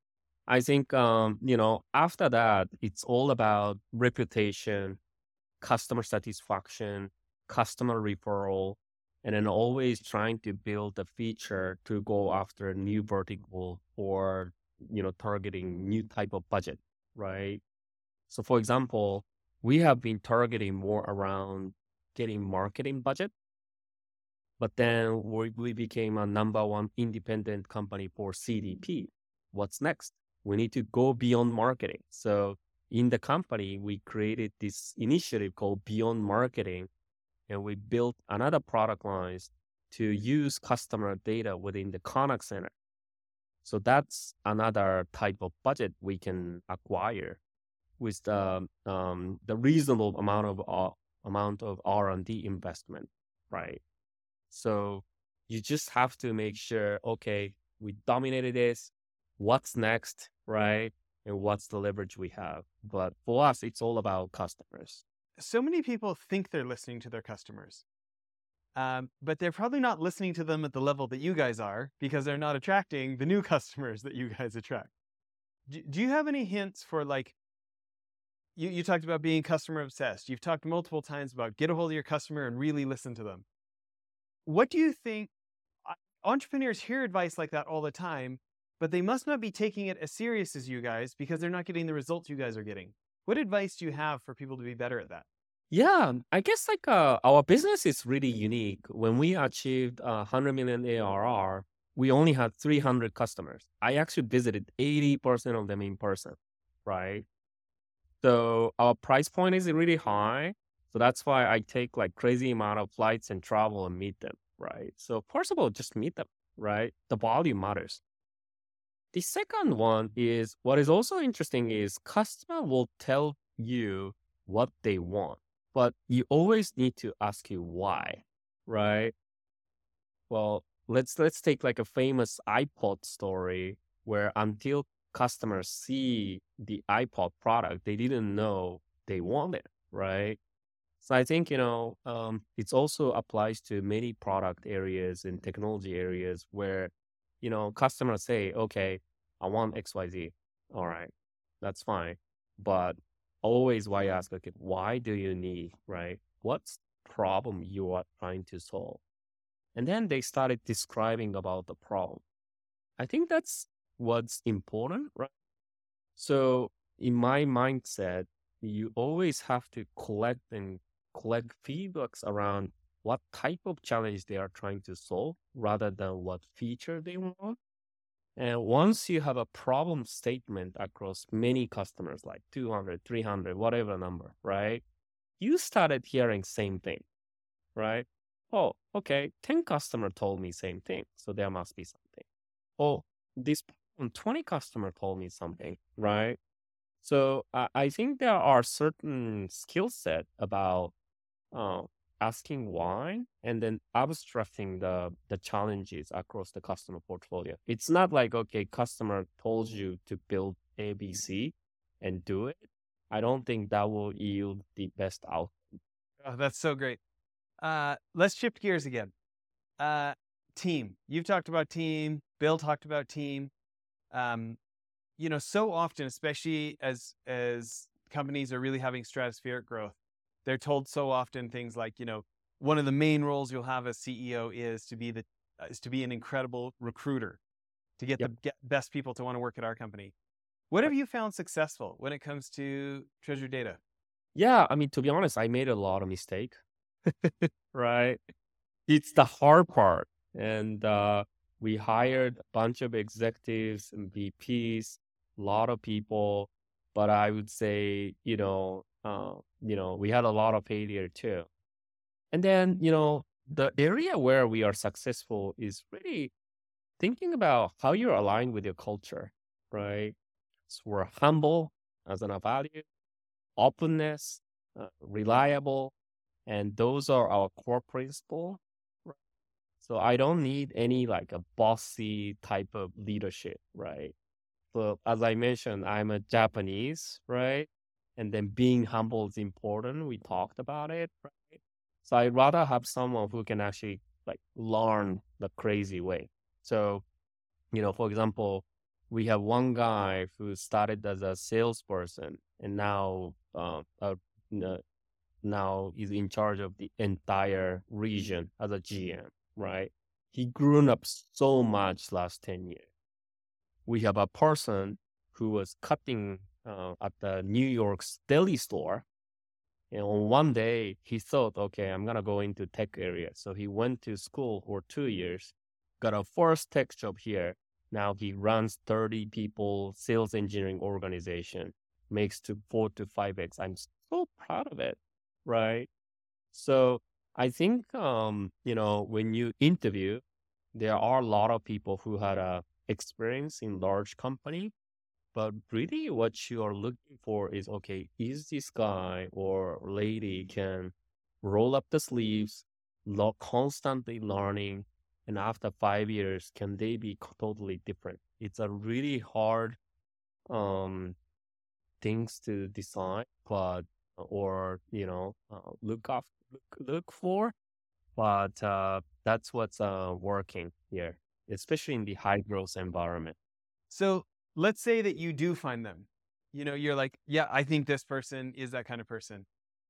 I 0.48 0.60
think, 0.62 0.94
um, 0.94 1.40
you 1.42 1.58
know, 1.58 1.82
after 1.94 2.30
that, 2.30 2.68
it's 2.82 3.04
all 3.04 3.32
about 3.32 3.80
reputation, 3.92 5.00
customer 5.62 6.04
satisfaction, 6.04 7.10
customer 7.48 8.00
referral, 8.00 8.76
and 9.24 9.34
then 9.34 9.48
always 9.48 10.00
trying 10.00 10.38
to 10.40 10.54
build 10.54 11.00
a 11.00 11.06
feature 11.06 11.80
to 11.86 12.02
go 12.04 12.32
after 12.32 12.70
a 12.70 12.76
new 12.76 13.02
vertical 13.02 13.82
or, 13.96 14.54
you 14.92 15.02
know, 15.02 15.12
targeting 15.18 15.90
new 15.90 16.04
type 16.04 16.34
of 16.34 16.48
budget, 16.50 16.78
right? 17.16 17.62
So 18.30 18.44
for 18.44 18.60
example, 18.60 19.26
we 19.66 19.80
have 19.80 20.00
been 20.00 20.20
targeting 20.20 20.76
more 20.76 21.04
around 21.08 21.74
getting 22.16 22.40
marketing 22.40 23.02
budget. 23.02 23.32
But 24.60 24.74
then 24.78 25.24
we, 25.24 25.50
we 25.58 25.74
became 25.74 26.20
a 26.20 26.28
number 26.28 26.64
one 26.64 26.92
independent 26.98 27.68
company 27.68 28.08
for 28.16 28.32
CDP. 28.32 29.08
What's 29.54 29.82
next? 29.82 30.14
We 30.44 30.56
need 30.56 30.72
to 30.74 30.84
go 30.84 31.16
beyond 31.16 31.52
marketing. 31.52 32.02
So 32.12 32.58
in 32.92 33.10
the 33.10 33.18
company, 33.18 33.80
we 33.80 34.04
created 34.06 34.52
this 34.60 34.94
initiative 34.98 35.56
called 35.56 35.84
Beyond 35.84 36.24
Marketing, 36.24 36.88
and 37.50 37.64
we 37.64 37.74
built 37.74 38.18
another 38.30 38.60
product 38.60 39.04
lines 39.04 39.50
to 39.94 40.06
use 40.06 40.60
customer 40.60 41.16
data 41.26 41.58
within 41.58 41.90
the 41.90 42.00
contact 42.00 42.46
center. 42.46 42.70
So 43.64 43.80
that's 43.80 44.36
another 44.46 45.08
type 45.12 45.38
of 45.42 45.54
budget 45.64 45.94
we 46.02 46.20
can 46.20 46.62
acquire 46.70 47.40
with 48.00 48.22
the 48.24 48.68
um, 48.86 49.40
the 49.46 49.56
reasonable 49.56 50.18
amount 50.18 50.48
of 50.48 50.62
uh, 50.68 50.90
amount 51.26 51.64
of 51.64 51.82
R 51.86 52.10
and 52.10 52.24
D 52.26 52.46
investment, 52.46 53.10
right? 53.50 53.82
So 54.50 55.04
you 55.48 55.62
just 55.62 55.90
have 55.92 56.18
to 56.18 56.34
make 56.34 56.56
sure, 56.56 57.00
okay, 57.06 57.54
we 57.80 57.96
dominated 58.08 58.56
this. 58.56 58.92
What's 59.38 59.76
next, 59.76 60.30
right? 60.48 60.94
And 61.26 61.42
what's 61.42 61.68
the 61.68 61.78
leverage 61.78 62.18
we 62.18 62.30
have? 62.30 62.64
But 62.84 63.14
for 63.26 63.46
us, 63.46 63.64
it's 63.64 63.82
all 63.82 63.98
about 63.98 64.32
customers. 64.32 65.04
So 65.40 65.62
many 65.62 65.82
people 65.82 66.16
think 66.30 66.50
they're 66.50 66.66
listening 66.66 67.02
to 67.02 67.10
their 67.10 67.22
customers, 67.22 67.84
um, 68.76 69.10
but 69.22 69.40
they're 69.40 69.52
probably 69.52 69.82
not 69.82 70.00
listening 70.00 70.34
to 70.36 70.44
them 70.44 70.64
at 70.64 70.72
the 70.72 70.80
level 70.82 71.08
that 71.08 71.18
you 71.18 71.34
guys 71.34 71.60
are 71.60 71.92
because 72.00 72.24
they're 72.24 72.38
not 72.38 72.56
attracting 72.56 73.18
the 73.18 73.26
new 73.26 73.42
customers 73.54 74.02
that 74.04 74.16
you 74.16 74.30
guys 74.30 74.56
attract. 74.56 74.90
Do, 75.68 75.82
do 75.90 76.02
you 76.02 76.10
have 76.10 76.28
any 76.28 76.46
hints 76.46 76.84
for 76.84 77.04
like 77.04 77.34
you, 78.56 78.70
you 78.70 78.84
talked 78.84 79.04
about 79.04 79.22
being 79.22 79.44
customer 79.44 79.82
obsessed. 79.82 80.30
You've 80.30 80.42
talked 80.42 80.66
multiple 80.66 81.02
times 81.02 81.34
about 81.34 81.58
get 81.58 81.70
a 81.70 81.76
hold 81.76 81.92
of 81.92 81.94
your 81.94 82.04
customer 82.04 82.48
and 82.48 82.58
really 82.58 82.86
listen 82.86 83.16
to 83.16 83.24
them. 83.24 83.46
What 84.46 84.70
do 84.70 84.78
you 84.78 84.94
think? 84.94 85.30
Entrepreneurs 86.24 86.82
hear 86.82 87.04
advice 87.04 87.38
like 87.38 87.52
that 87.52 87.68
all 87.68 87.82
the 87.82 87.92
time, 87.92 88.40
but 88.80 88.90
they 88.90 89.02
must 89.02 89.28
not 89.28 89.40
be 89.40 89.52
taking 89.52 89.88
it 89.88 89.98
as 89.98 90.12
serious 90.12 90.56
as 90.56 90.68
you 90.68 90.82
guys 90.82 91.14
because 91.14 91.40
they're 91.40 91.52
not 91.52 91.66
getting 91.66 91.86
the 91.86 91.94
results 91.94 92.30
you 92.30 92.36
guys 92.36 92.58
are 92.58 92.64
getting. 92.64 92.94
What 93.26 93.38
advice 93.38 93.76
do 93.76 93.86
you 93.86 93.92
have 93.92 94.24
for 94.24 94.34
people 94.34 94.58
to 94.58 94.64
be 94.64 94.74
better 94.74 95.00
at 95.00 95.10
that? 95.10 95.24
Yeah, 95.70 96.14
I 96.32 96.42
guess 96.42 96.68
like 96.68 96.88
uh, 96.88 97.20
our 97.24 97.44
business 97.44 97.86
is 97.86 98.06
really 98.06 98.30
unique. 98.30 98.82
When 98.90 99.18
we 99.18 99.36
achieved 99.36 100.00
uh, 100.02 100.26
100 100.26 100.54
million 100.54 100.86
ARR, 100.86 101.64
we 101.96 102.12
only 102.12 102.34
had 102.34 102.56
300 102.62 103.14
customers. 103.14 103.66
I 103.82 103.96
actually 103.96 104.28
visited 104.28 104.72
80% 104.80 105.60
of 105.60 105.68
them 105.68 105.82
in 105.82 105.98
person, 105.98 106.34
right? 106.86 107.26
So 108.24 108.74
our 108.80 108.96
price 108.96 109.30
point 109.30 109.56
is 109.56 109.72
really 109.72 109.98
high. 109.98 110.56
So 110.94 111.00
that's 111.00 111.26
why 111.26 111.52
I 111.52 111.60
take 111.60 111.98
like 111.98 112.16
crazy 112.16 112.52
amount 112.52 112.80
of 112.80 112.92
flights 112.92 113.30
and 113.30 113.44
travel 113.44 113.86
and 113.86 113.98
meet 113.98 114.20
them, 114.20 114.36
right? 114.58 114.94
So 114.96 115.24
first 115.30 115.52
of 115.52 115.60
all, 115.60 115.70
just 115.70 115.96
meet 115.96 116.16
them, 116.16 116.28
right? 116.58 116.94
The 117.10 117.18
volume 117.18 117.60
matters. 117.60 118.02
The 119.14 119.22
second 119.22 119.78
one 119.78 120.12
is 120.16 120.56
what 120.62 120.78
is 120.78 120.90
also 120.90 121.20
interesting 121.20 121.72
is 121.72 121.98
customer 122.00 122.62
will 122.62 122.90
tell 123.00 123.38
you 123.58 124.14
what 124.46 124.70
they 124.84 125.00
want, 125.00 125.40
but 125.74 125.94
you 126.08 126.26
always 126.30 126.74
need 126.76 126.96
to 126.98 127.14
ask 127.22 127.50
you 127.50 127.62
why, 127.62 128.24
right? 128.68 129.16
Well, 130.30 130.64
let's 130.88 131.18
let's 131.20 131.42
take 131.42 131.64
like 131.64 131.80
a 131.80 131.86
famous 131.86 132.40
iPod 132.48 133.06
story 133.06 133.78
where 134.04 134.32
until 134.36 134.86
customers 135.16 135.70
see 135.70 136.42
the 136.60 136.84
iPod 136.92 137.32
product, 137.42 137.86
they 137.86 137.96
didn't 137.96 138.36
know 138.36 138.82
they 139.08 139.22
want 139.22 139.56
it, 139.56 139.66
right? 139.92 140.38
So 141.00 141.16
I 141.16 141.24
think, 141.24 141.50
you 141.50 141.58
know, 141.58 141.98
um, 142.06 142.42
it's 142.58 142.74
also 142.74 143.12
applies 143.14 143.62
to 143.62 143.82
many 143.82 144.14
product 144.14 144.66
areas 144.68 145.24
and 145.26 145.42
technology 145.42 145.96
areas 145.96 146.46
where, 146.52 146.90
you 147.42 147.50
know, 147.50 147.72
customers 147.72 148.24
say, 148.24 148.52
okay, 148.54 149.00
I 149.40 149.48
want 149.48 149.76
XYZ. 149.76 150.34
All 150.74 150.88
right. 150.88 151.12
That's 151.62 151.84
fine. 151.84 152.18
But 152.60 152.98
always 153.42 153.88
why 153.88 154.08
ask, 154.08 154.34
okay, 154.34 154.52
why 154.58 154.98
do 154.98 155.14
you 155.14 155.34
need, 155.36 155.72
right? 155.88 156.20
What's 156.42 156.80
problem 157.08 157.64
you 157.64 157.94
are 157.94 158.04
trying 158.20 158.44
to 158.46 158.60
solve? 158.60 159.00
And 159.76 159.88
then 159.88 160.08
they 160.08 160.22
started 160.22 160.60
describing 160.66 161.36
about 161.36 161.68
the 161.68 161.76
problem. 161.76 162.20
I 163.00 163.06
think 163.06 163.30
that's 163.30 163.68
what's 163.98 164.42
important, 164.46 165.12
right? 165.16 165.30
So 166.16 166.72
in 167.00 167.14
my 167.14 167.46
mindset, 167.46 168.26
you 168.62 168.92
always 168.96 169.42
have 169.42 169.70
to 169.72 169.86
collect 169.98 170.42
and 170.52 170.80
collect 171.14 171.54
feedbacks 171.66 172.24
around 172.24 172.72
what 173.04 173.22
type 173.34 173.60
of 173.66 173.82
challenge 173.82 174.26
they 174.26 174.38
are 174.38 174.50
trying 174.54 174.82
to 174.82 174.96
solve 174.96 175.36
rather 175.56 175.92
than 175.92 176.24
what 176.24 176.42
feature 176.56 177.02
they 177.02 177.18
want. 177.18 177.60
And 178.38 178.64
once 178.64 179.10
you 179.10 179.22
have 179.22 179.38
a 179.38 179.46
problem 179.46 180.06
statement 180.06 180.76
across 180.80 181.26
many 181.32 181.68
customers, 181.68 182.26
like 182.26 182.44
200, 182.52 183.02
300, 183.06 183.56
whatever 183.58 183.98
number, 183.98 184.34
right? 184.44 184.84
You 185.40 185.58
started 185.58 186.06
hearing 186.08 186.44
same 186.44 186.80
thing, 186.80 187.04
right? 187.76 188.06
Oh, 188.54 188.74
okay. 188.96 189.32
10 189.44 189.64
customer 189.64 190.10
told 190.10 190.40
me 190.42 190.52
same 190.52 190.82
thing. 190.82 191.06
So 191.18 191.34
there 191.34 191.50
must 191.50 191.76
be 191.76 191.84
something. 191.86 192.26
Oh, 192.80 193.04
this 193.38 193.64
20 194.14 194.44
customer 194.44 194.92
told 194.92 195.20
me 195.20 195.30
something, 195.30 195.78
right? 195.98 196.38
So 197.02 197.46
I, 197.54 197.68
I 197.76 197.90
think 197.90 198.20
there 198.20 198.32
are 198.32 198.64
certain 198.64 199.48
skill 199.50 199.90
set 199.90 200.26
about 200.40 200.94
uh, 201.54 201.84
asking 202.22 202.68
why 202.72 203.22
and 203.44 203.62
then 203.62 203.80
abstracting 203.94 204.80
the 204.80 205.12
the 205.30 205.38
challenges 205.38 206.12
across 206.14 206.52
the 206.52 206.62
customer 206.62 207.00
portfolio. 207.08 207.56
It's 207.68 207.90
not 207.90 208.12
like 208.12 208.36
okay, 208.36 208.66
customer 208.66 209.28
told 209.42 209.70
you 209.70 209.98
to 210.08 210.18
build 210.28 210.56
ABC 210.80 211.54
and 212.02 212.24
do 212.26 212.48
it. 212.48 212.58
I 213.12 213.22
don't 213.22 213.46
think 213.46 213.70
that 213.70 213.90
will 213.90 214.14
yield 214.16 214.64
the 214.76 214.92
best 214.98 215.24
outcome. 215.32 215.80
Oh, 216.26 216.36
that's 216.36 216.58
so 216.58 216.76
great. 216.76 217.00
Uh, 217.62 217.96
let's 218.14 218.36
shift 218.36 218.60
gears 218.60 218.86
again. 218.86 219.12
Uh, 219.80 220.14
team. 220.56 220.98
You've 221.08 221.26
talked 221.26 221.50
about 221.50 221.70
team. 221.70 222.22
Bill 222.40 222.58
talked 222.58 222.86
about 222.86 223.08
team. 223.08 223.52
Um, 224.16 224.58
you 225.18 225.30
know, 225.30 225.40
so 225.40 225.72
often, 225.74 226.08
especially 226.08 226.78
as 226.82 227.16
as 227.28 227.88
companies 228.10 228.54
are 228.54 228.60
really 228.60 228.80
having 228.80 229.04
stratospheric 229.04 229.66
growth, 229.66 229.94
they're 230.46 230.58
told 230.58 230.88
so 230.88 231.12
often 231.12 231.50
things 231.50 231.76
like, 231.78 232.00
you 232.00 232.06
know, 232.06 232.24
one 232.60 232.78
of 232.78 232.86
the 232.86 232.92
main 232.92 233.24
roles 233.24 233.52
you'll 233.52 233.64
have 233.64 233.88
as 233.88 233.98
CEO 233.98 234.52
is 234.54 234.86
to 234.88 234.96
be 234.96 235.12
the 235.12 235.26
uh, 235.62 235.68
is 235.70 235.80
to 235.82 235.90
be 235.90 236.04
an 236.04 236.12
incredible 236.12 236.74
recruiter, 236.80 237.40
to 238.00 238.06
get 238.06 238.20
yep. 238.20 238.32
the 238.32 238.38
get 238.42 238.56
best 238.64 238.92
people 238.92 239.14
to 239.16 239.24
want 239.24 239.36
to 239.36 239.40
work 239.40 239.58
at 239.58 239.64
our 239.64 239.76
company. 239.76 240.14
What 240.70 240.84
have 240.84 240.94
you 240.94 241.06
found 241.06 241.34
successful 241.34 241.96
when 242.00 242.14
it 242.14 242.20
comes 242.20 242.50
to 242.52 243.06
treasure 243.22 243.48
data? 243.48 243.78
Yeah, 244.34 244.68
I 244.70 244.76
mean, 244.76 244.90
to 244.92 245.02
be 245.02 245.10
honest, 245.10 245.38
I 245.38 245.48
made 245.48 245.70
a 245.70 245.76
lot 245.76 246.02
of 246.02 246.10
mistake. 246.10 246.54
right? 247.74 248.20
It's 248.88 249.14
the 249.14 249.26
hard 249.26 249.68
part, 249.68 250.08
and 250.38 250.84
uh, 250.84 251.26
we 251.60 251.78
hired 251.78 252.38
a 252.40 252.44
bunch 252.54 252.82
of 252.82 252.94
executives 252.96 253.92
and 253.94 254.12
VPs 254.12 255.00
a 255.38 255.42
lot 255.42 255.70
of 255.70 255.82
people, 255.82 256.50
but 256.94 257.10
I 257.10 257.32
would 257.32 257.50
say, 257.50 258.16
you 258.24 258.38
know, 258.38 258.84
uh, 259.04 259.36
you 259.62 259.76
know, 259.76 259.96
we 259.96 260.10
had 260.12 260.26
a 260.26 260.32
lot 260.32 260.56
of 260.56 260.66
failure 260.66 261.10
too. 261.10 261.46
And 262.32 262.44
then, 262.44 262.78
you 262.82 262.92
know, 262.92 263.24
the 263.48 263.72
area 263.78 264.18
where 264.18 264.48
we 264.48 264.64
are 264.64 264.74
successful 264.74 265.56
is 265.58 265.84
really 265.92 266.32
thinking 267.00 267.34
about 267.34 267.74
how 267.82 267.94
you're 267.94 268.14
aligned 268.14 268.54
with 268.54 268.66
your 268.66 268.74
culture, 268.76 269.32
right? 269.72 270.16
So 270.68 270.82
we're 270.86 271.06
humble 271.06 271.72
as 272.08 272.22
an 272.22 272.38
value, 272.42 272.84
openness, 273.58 274.42
uh, 274.80 274.88
reliable, 275.02 275.94
and 276.48 276.76
those 276.78 277.10
are 277.10 277.30
our 277.30 277.50
core 277.52 277.82
principles. 277.82 278.60
So 279.88 280.00
I 280.00 280.18
don't 280.18 280.42
need 280.42 280.72
any 280.76 281.06
like 281.06 281.32
a 281.32 281.44
bossy 281.56 282.38
type 282.42 282.70
of 282.74 282.92
leadership, 282.98 283.60
right? 283.76 284.16
So 284.74 285.00
as 285.06 285.22
I 285.24 285.36
mentioned, 285.36 285.86
I'm 285.86 286.12
a 286.12 286.20
Japanese, 286.20 287.20
right? 287.28 287.68
And 288.18 288.34
then 288.34 288.48
being 288.48 288.86
humble 288.86 289.28
is 289.28 289.38
important. 289.38 290.08
We 290.08 290.18
talked 290.18 290.60
about 290.60 290.90
it, 290.90 291.12
right? 291.24 291.62
So 292.04 292.18
I'd 292.18 292.36
rather 292.36 292.66
have 292.66 292.86
someone 292.86 293.30
who 293.32 293.44
can 293.44 293.62
actually 293.62 294.02
like 294.26 294.40
learn 294.56 295.22
the 295.40 295.50
crazy 295.56 296.02
way. 296.02 296.30
So, 296.64 297.04
you 297.72 297.82
know, 297.82 297.94
for 297.94 298.10
example, 298.10 298.64
we 299.12 299.26
have 299.28 299.42
one 299.42 299.74
guy 299.74 300.28
who 300.38 300.56
started 300.56 301.06
as 301.06 301.22
a 301.22 301.36
salesperson 301.36 302.40
and 302.60 302.76
now 302.76 303.36
uh, 303.54 303.82
uh, 304.02 304.16
now 305.44 305.92
is 305.98 306.12
in 306.12 306.30
charge 306.30 306.60
of 306.60 306.76
the 306.78 306.92
entire 306.98 307.84
region 307.90 308.50
as 308.60 308.72
a 308.72 308.80
GM, 308.80 309.30
right? 309.56 309.92
He 310.32 310.46
grew 310.46 310.90
up 310.90 311.06
so 311.34 311.64
much 311.64 312.12
last 312.12 312.42
10 312.44 312.66
years 312.66 312.96
we 313.86 314.02
have 314.02 314.18
a 314.18 314.28
person 314.28 314.98
who 315.34 315.50
was 315.50 315.76
cutting 315.82 316.40
uh, 316.66 316.94
at 317.02 317.14
the 317.20 317.44
New 317.44 317.66
York's 317.66 318.20
deli 318.28 318.58
store. 318.58 319.06
And 319.92 320.02
on 320.02 320.30
one 320.30 320.54
day, 320.54 320.98
he 321.04 321.20
thought, 321.20 321.58
okay, 321.58 321.90
I'm 321.90 322.06
going 322.06 322.16
to 322.16 322.22
go 322.22 322.40
into 322.40 322.66
tech 322.66 322.98
area. 322.98 323.30
So 323.34 323.54
he 323.54 323.68
went 323.68 324.02
to 324.04 324.18
school 324.18 324.64
for 324.66 324.84
two 324.90 325.08
years, 325.08 325.54
got 326.02 326.14
a 326.14 326.24
first 326.24 326.72
tech 326.72 326.96
job 326.96 327.20
here. 327.20 327.56
Now 327.92 328.14
he 328.14 328.34
runs 328.34 328.80
30 328.88 329.28
people 329.28 329.94
sales 329.96 330.34
engineering 330.34 330.80
organization, 330.82 331.74
makes 332.10 332.40
to 332.42 332.58
four 332.70 332.90
to 332.96 333.06
five 333.06 333.38
X. 333.38 333.60
I'm 333.60 333.76
so 334.10 334.28
proud 334.38 334.68
of 334.72 334.80
it. 334.80 334.98
Right. 335.46 335.88
So 336.52 337.02
I 337.36 337.50
think, 337.50 337.94
um, 337.96 338.52
you 338.64 338.76
know, 338.76 339.02
when 339.04 339.34
you 339.34 339.54
interview, 339.60 340.22
there 340.74 340.96
are 340.98 341.22
a 341.22 341.26
lot 341.26 341.52
of 341.52 341.64
people 341.64 341.98
who 342.04 342.18
had 342.18 342.38
a 342.38 342.64
experience 342.90 343.62
in 343.64 343.80
large 343.80 344.16
company 344.18 344.72
but 345.36 345.54
really 345.72 346.10
what 346.10 346.50
you 346.50 346.64
are 346.64 346.76
looking 346.76 347.18
for 347.24 347.54
is 347.56 347.68
okay 347.70 348.10
is 348.20 348.50
this 348.50 348.70
guy 348.72 349.28
or 349.34 349.80
lady 349.84 350.46
can 350.46 350.94
roll 351.44 351.76
up 351.76 351.86
the 351.92 352.00
sleeves 352.00 352.66
lo- 353.06 353.36
constantly 353.40 354.20
learning 354.20 354.86
and 355.28 355.38
after 355.40 355.72
five 355.72 356.10
years 356.10 356.52
can 356.56 356.78
they 356.78 356.98
be 356.98 357.18
totally 357.40 357.82
different? 357.86 358.20
It's 358.40 358.60
a 358.60 358.70
really 358.70 359.20
hard 359.20 359.78
um 360.50 361.16
things 362.02 362.40
to 362.40 362.68
decide 362.68 363.26
but 363.48 363.84
or 364.18 364.80
you 364.92 365.06
know 365.06 365.36
uh, 365.52 365.72
look 365.82 366.10
off 366.10 366.26
look, 366.52 366.64
look 366.80 367.12
for 367.12 367.54
but 368.16 368.62
uh, 368.64 369.02
that's 369.26 369.54
what's 369.54 369.82
uh, 369.82 370.14
working 370.20 370.72
here 370.90 371.18
especially 371.52 371.94
in 371.94 372.06
the 372.06 372.16
high 372.16 372.40
growth 372.40 372.76
environment. 372.76 373.38
So 373.90 374.26
let's 374.56 374.82
say 374.82 375.02
that 375.02 375.16
you 375.16 375.34
do 375.34 375.56
find 375.56 375.86
them. 375.86 376.08
You 376.54 376.66
know, 376.66 376.74
you're 376.74 376.96
like, 376.96 377.20
yeah, 377.28 377.48
I 377.52 377.64
think 377.64 377.86
this 377.88 378.04
person 378.04 378.54
is 378.56 378.72
that 378.72 378.86
kind 378.86 379.02
of 379.02 379.08
person. 379.08 379.46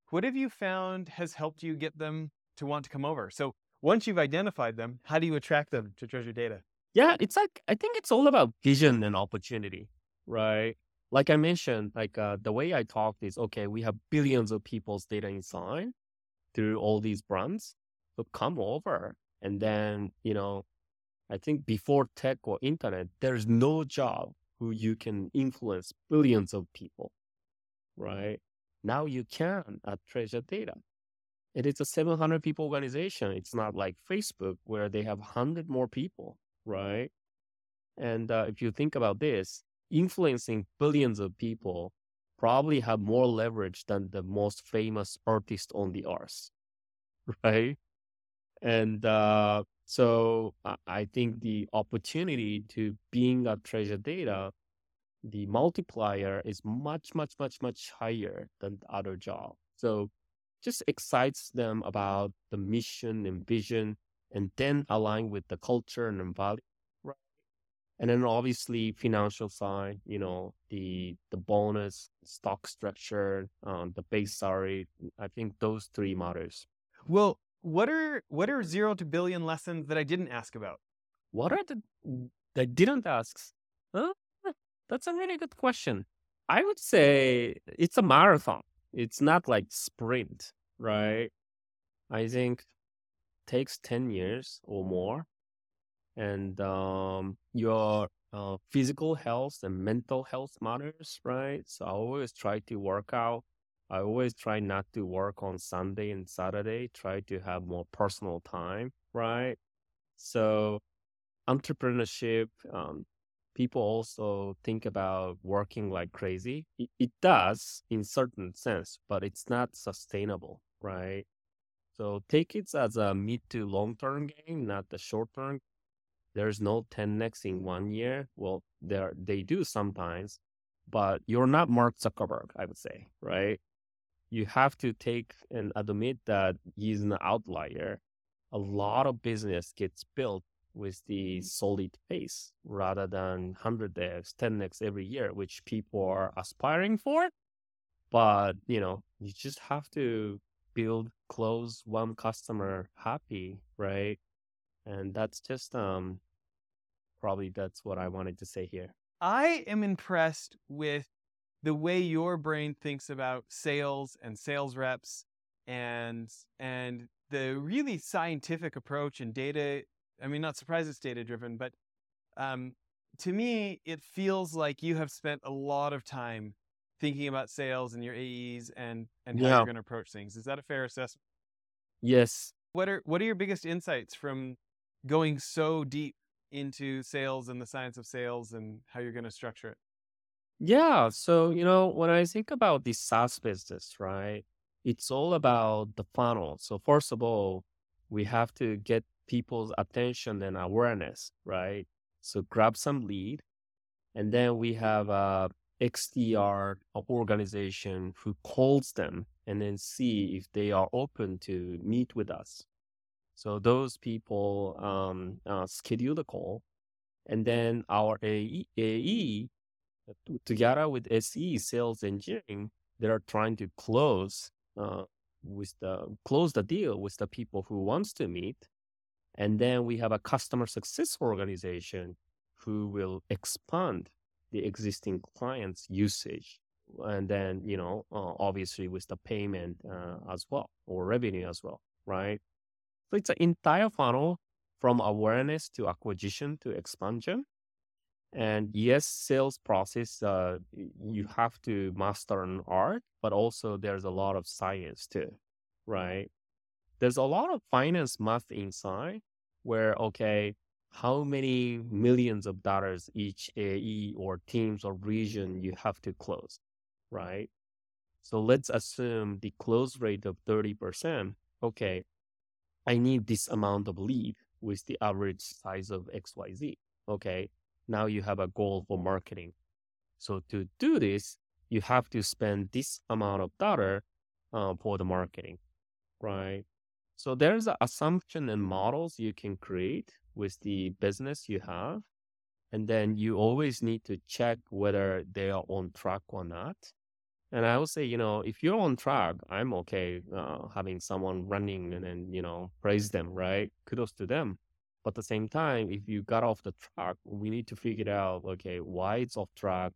What 0.09 0.23
have 0.23 0.35
you 0.35 0.49
found 0.49 1.09
has 1.09 1.33
helped 1.33 1.63
you 1.63 1.75
get 1.75 1.97
them 1.97 2.31
to 2.57 2.65
want 2.65 2.85
to 2.85 2.89
come 2.89 3.05
over? 3.05 3.29
So 3.29 3.53
once 3.81 4.07
you've 4.07 4.17
identified 4.17 4.77
them, 4.77 4.99
how 5.03 5.19
do 5.19 5.27
you 5.27 5.35
attract 5.35 5.71
them 5.71 5.93
to 5.97 6.07
treasure 6.07 6.31
data? 6.31 6.61
Yeah, 6.93 7.17
it's 7.19 7.35
like, 7.35 7.61
I 7.67 7.75
think 7.75 7.97
it's 7.97 8.11
all 8.11 8.27
about 8.27 8.53
vision 8.63 9.03
and 9.03 9.15
opportunity, 9.15 9.89
right? 10.25 10.77
Like 11.15 11.31
I 11.31 11.37
mentioned, 11.37 11.93
like 11.95 12.19
uh, 12.19 12.37
the 12.41 12.53
way 12.53 12.75
I 12.75 12.83
talked 12.83 13.23
is 13.23 13.39
okay, 13.39 13.67
we 13.67 13.83
have 13.83 13.95
billions 14.11 14.51
of 14.51 14.63
people's 14.65 15.07
data 15.07 15.29
inside 15.29 15.89
through 16.55 16.79
all 16.79 17.01
these 17.01 17.21
brands. 17.21 17.75
So 18.17 18.25
come 18.33 18.59
over 18.59 19.15
and 19.41 19.59
then, 19.61 20.11
you 20.23 20.33
know, 20.35 20.65
I 21.29 21.37
think 21.39 21.65
before 21.65 22.09
tech 22.15 22.39
or 22.43 22.59
internet, 22.61 23.07
there's 23.21 23.47
no 23.47 23.83
job 23.85 24.33
who 24.59 24.71
you 24.71 24.95
can 24.97 25.31
influence 25.33 25.93
billions 26.09 26.53
of 26.53 26.67
people, 26.73 27.11
right? 27.97 28.39
Now 28.83 29.05
you 29.05 29.25
can 29.25 29.81
at 29.87 29.99
Treasure 30.07 30.41
Data. 30.41 30.73
And 31.55 31.65
It 31.67 31.69
is 31.75 31.81
a 31.81 31.85
700 31.85 32.43
people 32.43 32.65
organization. 32.65 33.31
It's 33.33 33.55
not 33.55 33.75
like 33.75 33.97
Facebook 34.09 34.57
where 34.65 34.89
they 34.89 35.03
have 35.03 35.19
100 35.19 35.69
more 35.69 35.87
people, 35.89 36.37
right? 36.65 37.11
And 37.97 38.31
uh, 38.31 38.45
if 38.49 38.61
you 38.61 38.71
think 38.71 38.95
about 38.95 39.19
this, 39.19 39.63
influencing 39.91 40.67
billions 40.79 41.19
of 41.19 41.37
people 41.37 41.93
probably 42.37 42.81
have 42.81 42.99
more 42.99 43.27
leverage 43.27 43.85
than 43.85 44.09
the 44.11 44.23
most 44.23 44.67
famous 44.67 45.17
artist 45.25 45.71
on 45.75 45.91
the 45.93 46.05
earth, 46.07 46.49
right? 47.43 47.77
And 48.61 49.05
uh, 49.05 49.63
so 49.85 50.55
I 50.87 51.05
think 51.05 51.41
the 51.41 51.69
opportunity 51.73 52.61
to 52.69 52.97
being 53.11 53.47
a 53.47 53.57
treasure 53.57 53.97
data, 53.97 54.51
the 55.23 55.45
multiplier 55.47 56.41
is 56.45 56.61
much, 56.63 57.15
much, 57.15 57.35
much, 57.39 57.61
much 57.61 57.91
higher 57.99 58.49
than 58.59 58.79
the 58.79 58.87
other 58.93 59.15
job. 59.17 59.55
So 59.75 60.11
just 60.63 60.83
excites 60.87 61.51
them 61.51 61.83
about 61.85 62.33
the 62.51 62.57
mission 62.57 63.25
and 63.25 63.45
vision 63.47 63.97
and 64.31 64.51
then 64.57 64.85
align 64.89 65.29
with 65.29 65.47
the 65.47 65.57
culture 65.57 66.07
and 66.09 66.35
value. 66.35 66.61
And 67.99 68.09
then 68.09 68.23
obviously 68.25 68.91
financial 68.91 69.47
side, 69.47 70.01
you 70.05 70.19
know, 70.19 70.53
the 70.69 71.15
the 71.31 71.37
bonus, 71.37 72.09
stock 72.23 72.67
structure, 72.67 73.47
um, 73.63 73.93
the 73.95 74.01
base 74.03 74.35
salary. 74.35 74.87
I 75.17 75.29
think 75.29 75.53
those 75.59 75.89
three 75.93 76.13
matters. 76.13 76.67
Well, 77.07 77.39
what 77.61 77.89
are 77.89 78.23
what 78.27 78.49
are 78.49 78.63
zero 78.63 78.95
to 78.95 79.05
billion 79.05 79.45
lessons 79.45 79.87
that 79.87 79.97
I 79.97 80.03
didn't 80.03 80.27
ask 80.27 80.55
about? 80.55 80.79
What 81.31 81.53
are 81.53 81.63
the 81.67 81.81
I 82.57 82.65
didn't 82.65 83.07
ask? 83.07 83.39
Huh? 83.93 84.13
That's 84.89 85.07
a 85.07 85.13
really 85.13 85.37
good 85.37 85.55
question. 85.57 86.05
I 86.47 86.63
would 86.63 86.79
say 86.79 87.55
it's 87.65 87.97
a 87.97 88.01
marathon. 88.01 88.61
It's 88.93 89.19
not 89.19 89.47
like 89.47 89.65
sprint, 89.69 90.53
right? 90.77 91.31
I 92.09 92.27
think 92.27 92.63
takes 93.47 93.77
10 93.79 94.11
years 94.11 94.61
or 94.63 94.85
more 94.85 95.25
and 96.17 96.59
um, 96.61 97.37
your 97.53 98.09
uh, 98.33 98.57
physical 98.71 99.15
health 99.15 99.59
and 99.63 99.77
mental 99.83 100.23
health 100.23 100.51
matters, 100.61 101.19
right? 101.23 101.63
So 101.67 101.85
I 101.85 101.89
always 101.89 102.33
try 102.33 102.59
to 102.67 102.75
work 102.79 103.11
out. 103.13 103.43
I 103.89 103.99
always 103.99 104.33
try 104.33 104.59
not 104.59 104.85
to 104.93 105.05
work 105.05 105.43
on 105.43 105.57
Sunday 105.59 106.11
and 106.11 106.27
Saturday, 106.27 106.89
try 106.93 107.21
to 107.21 107.39
have 107.41 107.65
more 107.65 107.85
personal 107.91 108.41
time, 108.41 108.91
right? 109.13 109.57
So 110.17 110.81
entrepreneurship, 111.49 112.49
um, 112.73 113.05
people 113.55 113.81
also 113.81 114.57
think 114.63 114.85
about 114.85 115.37
working 115.43 115.89
like 115.89 116.11
crazy. 116.11 116.65
It, 116.77 116.89
it 116.99 117.11
does 117.21 117.83
in 117.89 118.03
certain 118.03 118.53
sense, 118.55 118.99
but 119.09 119.23
it's 119.23 119.45
not 119.49 119.75
sustainable, 119.75 120.61
right? 120.81 121.25
So 121.97 122.23
take 122.29 122.55
it 122.55 122.73
as 122.75 122.97
a 122.97 123.15
mid 123.15 123.41
to 123.49 123.65
long 123.65 123.95
term 123.97 124.27
game, 124.27 124.65
not 124.65 124.89
the 124.89 124.97
short 124.97 125.29
term 125.35 125.61
there's 126.35 126.61
no 126.61 126.85
10x 126.91 127.45
in 127.45 127.63
one 127.63 127.91
year. 127.91 128.27
Well, 128.35 128.63
there 128.81 129.13
they 129.17 129.41
do 129.43 129.63
sometimes, 129.63 130.39
but 130.89 131.21
you're 131.27 131.47
not 131.47 131.69
Mark 131.69 131.97
Zuckerberg, 131.97 132.51
I 132.57 132.65
would 132.65 132.77
say, 132.77 133.07
right? 133.21 133.59
You 134.29 134.45
have 134.47 134.77
to 134.79 134.93
take 134.93 135.33
and 135.51 135.71
admit 135.75 136.19
that 136.25 136.57
he's 136.75 137.01
an 137.01 137.17
outlier. 137.21 138.01
A 138.51 138.57
lot 138.57 139.07
of 139.07 139.21
business 139.21 139.73
gets 139.75 140.03
built 140.15 140.43
with 140.73 141.01
the 141.07 141.41
solid 141.41 141.97
pace 142.09 142.51
rather 142.65 143.07
than 143.07 143.55
100x, 143.63 144.33
10x 144.35 144.81
every 144.81 145.05
year, 145.05 145.33
which 145.33 145.63
people 145.65 146.03
are 146.05 146.33
aspiring 146.37 146.97
for. 146.97 147.29
But, 148.11 148.53
you 148.67 148.79
know, 148.79 149.03
you 149.19 149.31
just 149.33 149.59
have 149.59 149.89
to 149.91 150.39
build, 150.73 151.11
close 151.29 151.81
one 151.85 152.15
customer 152.15 152.89
happy, 152.95 153.59
right? 153.77 154.19
And 154.85 155.13
that's 155.13 155.39
just 155.39 155.75
um 155.75 156.19
probably 157.21 157.49
that's 157.49 157.83
what 157.83 157.97
I 157.97 158.07
wanted 158.07 158.37
to 158.39 158.45
say 158.45 158.65
here. 158.65 158.93
I 159.21 159.63
am 159.67 159.83
impressed 159.83 160.57
with 160.69 161.07
the 161.63 161.73
way 161.73 161.99
your 161.99 162.37
brain 162.37 162.75
thinks 162.79 163.09
about 163.09 163.45
sales 163.49 164.15
and 164.21 164.37
sales 164.37 164.77
reps 164.77 165.25
and 165.67 166.29
and 166.59 167.07
the 167.31 167.57
really 167.57 167.97
scientific 167.97 168.75
approach 168.75 169.19
and 169.19 169.33
data 169.33 169.81
i 170.23 170.27
mean 170.27 170.41
not 170.41 170.55
surprised 170.55 170.87
it's 170.87 170.99
data 170.99 171.23
driven 171.23 171.57
but 171.57 171.73
um, 172.37 172.73
to 173.17 173.31
me 173.31 173.81
it 173.85 174.03
feels 174.03 174.53
like 174.53 174.83
you 174.83 174.95
have 174.95 175.09
spent 175.09 175.41
a 175.43 175.49
lot 175.49 175.91
of 175.93 176.03
time 176.03 176.53
thinking 176.99 177.27
about 177.27 177.49
sales 177.49 177.93
and 177.93 178.03
your 178.03 178.13
aes 178.13 178.69
and 178.77 179.07
and 179.25 179.39
how 179.39 179.47
yeah. 179.47 179.55
you're 179.57 179.65
going 179.65 179.75
to 179.75 179.81
approach 179.81 180.11
things 180.11 180.35
is 180.35 180.45
that 180.45 180.59
a 180.59 180.61
fair 180.61 180.83
assessment 180.83 181.23
yes 182.01 182.53
what 182.73 182.87
are 182.87 183.01
what 183.05 183.21
are 183.21 183.25
your 183.25 183.35
biggest 183.35 183.65
insights 183.65 184.13
from 184.13 184.55
going 185.07 185.39
so 185.39 185.83
deep 185.83 186.15
into 186.55 187.03
sales 187.03 187.49
and 187.49 187.61
the 187.61 187.65
science 187.65 187.97
of 187.97 188.05
sales 188.05 188.53
and 188.53 188.81
how 188.87 188.99
you're 189.01 189.11
going 189.11 189.25
to 189.25 189.31
structure 189.31 189.69
it? 189.69 189.77
Yeah. 190.59 191.09
So, 191.09 191.51
you 191.51 191.63
know, 191.65 191.87
when 191.87 192.09
I 192.09 192.25
think 192.25 192.51
about 192.51 192.83
the 192.83 192.93
SaaS 192.93 193.39
business, 193.39 193.95
right, 193.99 194.45
it's 194.83 195.11
all 195.11 195.33
about 195.33 195.95
the 195.95 196.05
funnel. 196.13 196.57
So, 196.59 196.79
first 196.79 197.11
of 197.11 197.21
all, 197.21 197.65
we 198.09 198.23
have 198.25 198.53
to 198.55 198.77
get 198.77 199.03
people's 199.27 199.73
attention 199.77 200.41
and 200.43 200.57
awareness, 200.57 201.31
right? 201.43 201.87
So, 202.21 202.43
grab 202.43 202.77
some 202.77 203.05
lead. 203.05 203.41
And 204.15 204.33
then 204.33 204.57
we 204.57 204.75
have 204.75 205.09
a 205.09 205.49
XDR 205.81 206.77
organization 207.09 208.13
who 208.23 208.35
calls 208.43 208.93
them 208.93 209.25
and 209.45 209.61
then 209.61 209.77
see 209.77 210.37
if 210.37 210.47
they 210.53 210.71
are 210.71 210.89
open 210.93 211.37
to 211.39 211.79
meet 211.83 212.15
with 212.15 212.31
us. 212.31 212.63
So 213.35 213.59
those 213.59 213.97
people 213.97 214.77
um, 214.79 215.39
uh, 215.45 215.67
schedule 215.67 216.15
the 216.15 216.23
call, 216.23 216.63
and 217.27 217.45
then 217.45 217.83
our 217.89 218.17
AE, 218.23 218.65
AE 218.77 219.49
uh, 220.09 220.13
together 220.45 220.87
with 220.87 221.11
SE 221.11 221.57
sales 221.57 222.03
engineering, 222.03 222.71
they 222.99 223.07
are 223.07 223.21
trying 223.27 223.57
to 223.57 223.69
close 223.77 224.51
uh, 224.79 225.03
with 225.43 225.73
the 225.81 226.05
close 226.23 226.53
the 226.53 226.63
deal 226.63 226.99
with 226.99 227.17
the 227.17 227.27
people 227.27 227.65
who 227.67 227.83
wants 227.83 228.13
to 228.13 228.27
meet, 228.27 228.69
and 229.35 229.59
then 229.59 229.85
we 229.85 229.97
have 229.97 230.11
a 230.13 230.19
customer 230.19 230.65
success 230.65 231.17
organization 231.21 232.15
who 232.57 232.87
will 232.87 233.21
expand 233.29 234.09
the 234.51 234.65
existing 234.65 235.21
clients' 235.37 235.87
usage, 235.89 236.61
and 237.03 237.27
then 237.27 237.61
you 237.65 237.75
know 237.75 238.05
uh, 238.13 238.33
obviously 238.39 238.87
with 238.87 239.05
the 239.07 239.17
payment 239.17 239.77
uh, 239.89 240.17
as 240.31 240.45
well 240.49 240.69
or 240.87 241.05
revenue 241.05 241.47
as 241.49 241.61
well, 241.63 241.81
right? 242.05 242.41
So 243.11 243.17
it's 243.17 243.29
an 243.29 243.37
entire 243.39 243.89
funnel 243.89 244.39
from 244.79 244.99
awareness 244.99 245.69
to 245.69 245.87
acquisition 245.87 246.57
to 246.61 246.71
expansion. 246.71 247.45
And 248.33 248.75
yes, 248.75 249.05
sales 249.07 249.57
process, 249.57 250.21
uh, 250.21 250.59
you 250.73 251.25
have 251.27 251.61
to 251.63 251.93
master 251.95 252.43
an 252.43 252.61
art, 252.67 253.03
but 253.21 253.33
also 253.33 253.77
there's 253.77 254.03
a 254.03 254.09
lot 254.09 254.35
of 254.35 254.47
science 254.47 255.07
too, 255.07 255.37
right? 255.85 256.31
There's 256.99 257.17
a 257.17 257.23
lot 257.23 257.53
of 257.53 257.61
finance 257.71 258.19
math 258.19 258.51
inside 258.51 259.21
where, 259.63 259.95
okay, 259.95 260.55
how 260.91 261.23
many 261.23 261.77
millions 261.79 262.45
of 262.47 262.61
dollars 262.63 263.09
each 263.15 263.49
AE 263.57 264.13
or 264.17 264.41
teams 264.47 264.83
or 264.85 264.93
region 264.95 265.61
you 265.61 265.73
have 265.83 266.01
to 266.01 266.13
close, 266.13 266.59
right? 267.11 267.49
So 268.21 268.41
let's 268.41 268.69
assume 268.69 269.39
the 269.39 269.53
close 269.59 269.99
rate 269.99 270.25
of 270.25 270.37
30%. 270.45 271.35
Okay, 271.63 272.03
I 272.87 272.97
need 272.97 273.27
this 273.27 273.47
amount 273.47 273.87
of 273.87 273.97
lead 273.97 274.35
with 274.61 274.85
the 274.85 274.97
average 275.01 275.41
size 275.41 275.89
of 275.89 276.09
XYZ. 276.13 276.77
Okay. 277.07 277.49
Now 277.87 278.05
you 278.07 278.21
have 278.23 278.39
a 278.39 278.47
goal 278.47 278.83
for 278.87 278.97
marketing. 278.97 279.53
So 280.17 280.41
to 280.49 280.67
do 280.79 280.99
this, 280.99 281.37
you 281.69 281.81
have 281.81 282.09
to 282.11 282.23
spend 282.23 282.69
this 282.71 282.99
amount 283.09 283.41
of 283.41 283.51
dollar 283.59 284.03
uh, 284.53 284.73
for 284.79 284.97
the 284.97 285.05
marketing, 285.05 285.57
right? 286.21 286.63
So 287.15 287.35
there's 287.35 287.67
an 287.67 287.75
assumption 287.81 288.49
and 288.49 288.61
models 288.61 289.19
you 289.19 289.33
can 289.33 289.57
create 289.57 290.13
with 290.35 290.59
the 290.61 290.89
business 290.99 291.47
you 291.47 291.59
have. 291.65 292.01
And 292.71 292.87
then 292.87 293.15
you 293.15 293.37
always 293.37 293.81
need 293.81 294.03
to 294.05 294.17
check 294.27 294.59
whether 294.69 295.23
they 295.31 295.49
are 295.49 295.63
on 295.67 295.91
track 295.93 296.21
or 296.27 296.43
not. 296.43 296.75
And 297.55 297.65
I 297.65 297.77
would 297.77 297.87
say, 297.87 298.03
you 298.03 298.17
know, 298.17 298.41
if 298.41 298.61
you're 298.61 298.77
on 298.77 298.97
track, 298.97 299.35
I'm 299.49 299.73
okay 299.75 300.21
uh, 300.35 300.67
having 300.75 300.99
someone 300.99 301.47
running 301.47 301.93
and 301.93 302.03
then, 302.03 302.27
you 302.29 302.41
know, 302.41 302.69
praise 302.81 303.09
them, 303.11 303.29
right? 303.29 303.71
Kudos 303.85 304.11
to 304.15 304.25
them. 304.25 304.59
But 305.05 305.11
at 305.11 305.15
the 305.15 305.23
same 305.23 305.47
time, 305.47 305.89
if 305.89 306.05
you 306.05 306.23
got 306.23 306.43
off 306.43 306.61
the 306.63 306.73
track, 306.73 307.15
we 307.23 307.49
need 307.49 307.65
to 307.67 307.77
figure 307.77 308.11
out, 308.11 308.43
okay, 308.43 308.81
why 308.81 309.17
it's 309.23 309.37
off 309.37 309.47
track, 309.55 309.93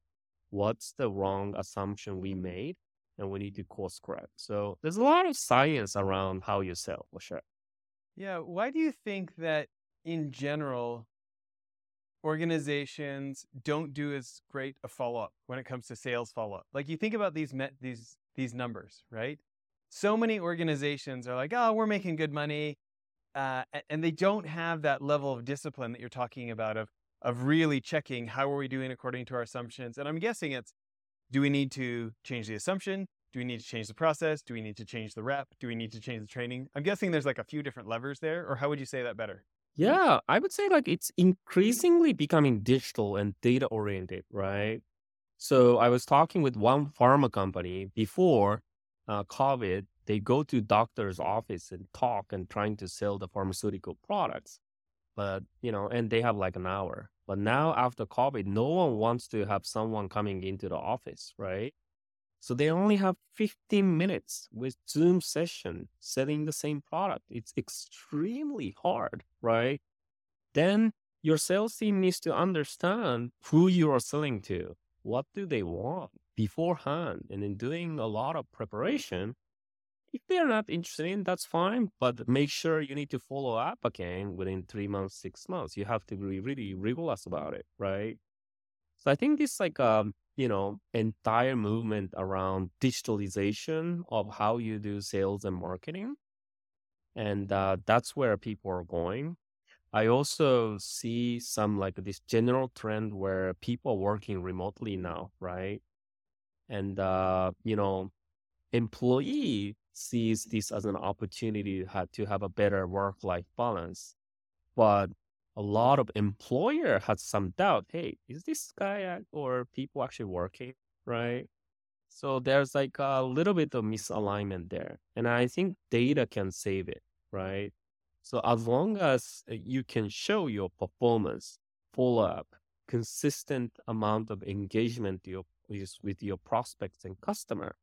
what's 0.51 0.93
the 0.97 1.11
wrong 1.11 1.53
assumption 1.57 2.21
we 2.21 2.33
made, 2.33 2.77
and 3.17 3.29
we 3.29 3.39
need 3.39 3.55
to 3.55 3.65
course 3.65 3.99
correct. 4.01 4.31
So 4.37 4.77
there's 4.81 4.95
a 4.95 5.03
lot 5.03 5.25
of 5.25 5.35
science 5.35 5.97
around 5.97 6.43
how 6.45 6.61
you 6.61 6.75
sell 6.75 7.07
for 7.11 7.19
sure. 7.19 7.41
Yeah. 8.15 8.37
Why 8.37 8.71
do 8.71 8.79
you 8.79 8.93
think 8.93 9.35
that 9.35 9.67
in 10.05 10.31
general, 10.31 11.08
organizations 12.23 13.45
don't 13.63 13.93
do 13.93 14.13
as 14.13 14.41
great 14.51 14.77
a 14.83 14.87
follow 14.87 15.21
up 15.21 15.33
when 15.47 15.59
it 15.59 15.65
comes 15.65 15.87
to 15.87 15.95
sales 15.95 16.31
follow 16.31 16.55
up. 16.55 16.65
Like 16.73 16.89
you 16.89 16.97
think 16.97 17.13
about 17.13 17.33
these 17.33 17.53
met, 17.53 17.73
these 17.81 18.17
these 18.35 18.53
numbers, 18.53 19.03
right? 19.11 19.39
So 19.89 20.15
many 20.15 20.39
organizations 20.39 21.27
are 21.27 21.35
like, 21.35 21.53
"Oh, 21.55 21.73
we're 21.73 21.87
making 21.87 22.15
good 22.15 22.33
money," 22.33 22.77
uh, 23.35 23.63
and 23.89 24.03
they 24.03 24.11
don't 24.11 24.45
have 24.47 24.81
that 24.83 25.01
level 25.01 25.33
of 25.33 25.45
discipline 25.45 25.91
that 25.93 25.99
you're 25.99 26.09
talking 26.09 26.51
about 26.51 26.77
of 26.77 26.89
of 27.21 27.43
really 27.43 27.81
checking 27.81 28.27
how 28.27 28.49
are 28.51 28.57
we 28.57 28.67
doing 28.67 28.91
according 28.91 29.25
to 29.25 29.35
our 29.35 29.41
assumptions. 29.41 29.97
And 29.97 30.07
I'm 30.07 30.19
guessing 30.19 30.53
it's, 30.53 30.73
do 31.31 31.41
we 31.41 31.49
need 31.49 31.71
to 31.73 32.11
change 32.23 32.47
the 32.47 32.55
assumption? 32.55 33.07
Do 33.33 33.39
we 33.39 33.45
need 33.45 33.59
to 33.59 33.65
change 33.65 33.87
the 33.87 33.93
process? 33.93 34.41
Do 34.41 34.53
we 34.53 34.61
need 34.61 34.77
to 34.77 34.85
change 34.85 35.13
the 35.13 35.23
rep? 35.23 35.47
Do 35.59 35.67
we 35.67 35.75
need 35.75 35.91
to 35.91 35.99
change 35.99 36.21
the 36.21 36.27
training? 36.27 36.67
I'm 36.75 36.83
guessing 36.83 37.11
there's 37.11 37.25
like 37.25 37.37
a 37.37 37.43
few 37.43 37.61
different 37.61 37.87
levers 37.89 38.19
there, 38.19 38.47
or 38.47 38.55
how 38.55 38.69
would 38.69 38.79
you 38.79 38.85
say 38.85 39.03
that 39.03 39.17
better? 39.17 39.43
Yeah, 39.79 40.19
I 40.27 40.39
would 40.39 40.51
say 40.51 40.67
like 40.67 40.87
it's 40.87 41.11
increasingly 41.17 42.11
becoming 42.13 42.61
digital 42.61 43.15
and 43.15 43.39
data 43.41 43.65
oriented, 43.67 44.25
right? 44.29 44.81
So 45.37 45.77
I 45.79 45.89
was 45.89 46.05
talking 46.05 46.41
with 46.41 46.57
one 46.57 46.87
pharma 46.87 47.31
company 47.31 47.87
before 47.95 48.63
uh, 49.07 49.25
COVID. 49.25 49.87
They 50.07 50.19
go 50.21 50.43
to 50.43 50.61
doctor's 50.61 51.19
office 51.19 51.71
and 51.71 51.87
talk 51.93 52.33
and 52.33 52.49
trying 52.49 52.77
to 52.77 52.89
sell 52.89 53.19
the 53.19 53.27
pharmaceutical 53.29 53.97
products. 54.07 54.59
but 55.15 55.43
you 55.61 55.71
know, 55.71 55.87
and 55.89 56.09
they 56.11 56.21
have 56.21 56.37
like 56.37 56.55
an 56.57 56.67
hour. 56.67 57.09
But 57.27 57.39
now 57.39 57.75
after 57.75 58.05
COVID, 58.07 58.45
no 58.47 58.67
one 58.69 58.97
wants 58.97 59.27
to 59.29 59.45
have 59.47 59.65
someone 59.65 60.09
coming 60.09 60.43
into 60.43 60.69
the 60.69 60.77
office, 60.77 61.33
right? 61.39 61.73
So 62.39 62.53
they 62.53 62.69
only 62.69 62.97
have 62.97 63.17
15 63.35 63.97
minutes 63.97 64.47
with 64.51 64.77
Zoom 64.89 65.21
session 65.21 65.89
selling 65.99 66.45
the 66.45 66.53
same 66.53 66.81
product. 66.81 67.25
It's 67.29 67.53
extremely 67.57 68.75
hard, 68.81 69.23
right? 69.41 69.81
Then 70.53 70.93
your 71.21 71.37
sales 71.37 71.75
team 71.75 71.99
needs 72.01 72.19
to 72.21 72.35
understand 72.35 73.31
who 73.45 73.67
you 73.67 73.91
are 73.91 73.99
selling 73.99 74.41
to. 74.43 74.75
What 75.03 75.25
do 75.33 75.45
they 75.45 75.63
want 75.63 76.11
beforehand? 76.35 77.27
And 77.29 77.43
in 77.43 77.55
doing 77.57 77.99
a 77.99 78.07
lot 78.07 78.35
of 78.35 78.51
preparation, 78.51 79.35
if 80.13 80.21
they're 80.27 80.47
not 80.47 80.65
interested 80.69 81.05
in, 81.05 81.23
that's 81.23 81.45
fine. 81.45 81.91
But 81.99 82.27
make 82.27 82.49
sure 82.49 82.81
you 82.81 82.95
need 82.95 83.09
to 83.11 83.19
follow 83.19 83.55
up 83.55 83.79
again 83.83 84.35
within 84.35 84.63
three 84.63 84.87
months, 84.87 85.15
six 85.15 85.47
months. 85.49 85.77
You 85.77 85.85
have 85.85 86.05
to 86.07 86.15
be 86.15 86.39
really 86.39 86.73
rigorous 86.73 87.25
about 87.25 87.53
it, 87.53 87.65
right? 87.77 88.17
So 88.97 89.11
I 89.11 89.15
think 89.15 89.39
this 89.39 89.59
like 89.59 89.79
um, 89.79 90.13
you 90.39 90.47
know, 90.47 90.79
entire 90.93 91.55
movement 91.57 92.13
around 92.17 92.71
digitalization 92.81 94.03
of 94.09 94.25
how 94.35 94.57
you 94.57 94.79
do 94.79 95.01
sales 95.01 95.45
and 95.45 95.55
marketing. 95.57 96.15
And 97.15 97.51
uh, 97.51 97.77
that's 97.85 98.15
where 98.15 98.37
people 98.37 98.71
are 98.71 98.83
going. 98.83 99.37
I 99.93 100.07
also 100.07 100.77
see 100.79 101.39
some 101.39 101.79
like 101.79 101.95
this 101.95 102.21
general 102.21 102.69
trend 102.69 103.13
where 103.15 103.53
people 103.55 103.93
are 103.93 103.97
working 104.11 104.43
remotely 104.43 104.97
now, 104.97 105.31
right? 105.39 105.81
And 106.69 106.99
uh, 106.99 107.51
you 107.63 107.75
know, 107.75 108.11
employee 108.73 109.77
sees 109.93 110.45
this 110.45 110.71
as 110.71 110.85
an 110.85 110.95
opportunity 110.95 111.85
to 112.13 112.25
have, 112.27 112.43
a 112.43 112.49
better 112.49 112.87
work-life 112.87 113.45
balance. 113.57 114.15
But 114.75 115.11
a 115.59 115.61
lot 115.61 115.99
of 115.99 116.09
employer 116.15 116.99
had 116.99 117.19
some 117.19 117.53
doubt. 117.57 117.85
Hey, 117.89 118.17
is 118.29 118.43
this 118.43 118.71
guy 118.79 119.19
or 119.33 119.65
people 119.75 120.01
actually 120.01 120.31
working, 120.31 120.73
right? 121.05 121.47
So 122.07 122.39
there's 122.39 122.73
like 122.73 122.95
a 122.97 123.21
little 123.21 123.53
bit 123.53 123.75
of 123.75 123.83
misalignment 123.83 124.69
there. 124.69 124.99
And 125.17 125.27
I 125.27 125.47
think 125.47 125.75
data 125.91 126.25
can 126.25 126.49
save 126.51 126.87
it, 126.87 127.01
right? 127.33 127.73
So 128.21 128.39
as 128.45 128.67
long 128.67 128.97
as 128.99 129.43
uh, 129.51 129.55
you 129.61 129.83
can 129.83 130.07
show 130.07 130.47
your 130.47 130.69
performance, 130.79 131.59
follow 131.93 132.23
up, 132.23 132.47
consistent 132.87 133.71
amount 133.85 134.29
of 134.29 134.41
engagement 134.43 135.21
your, 135.25 135.43
with 135.67 136.23
your 136.23 136.37
prospects 136.37 137.03
and 137.03 137.19
customer, 137.19 137.75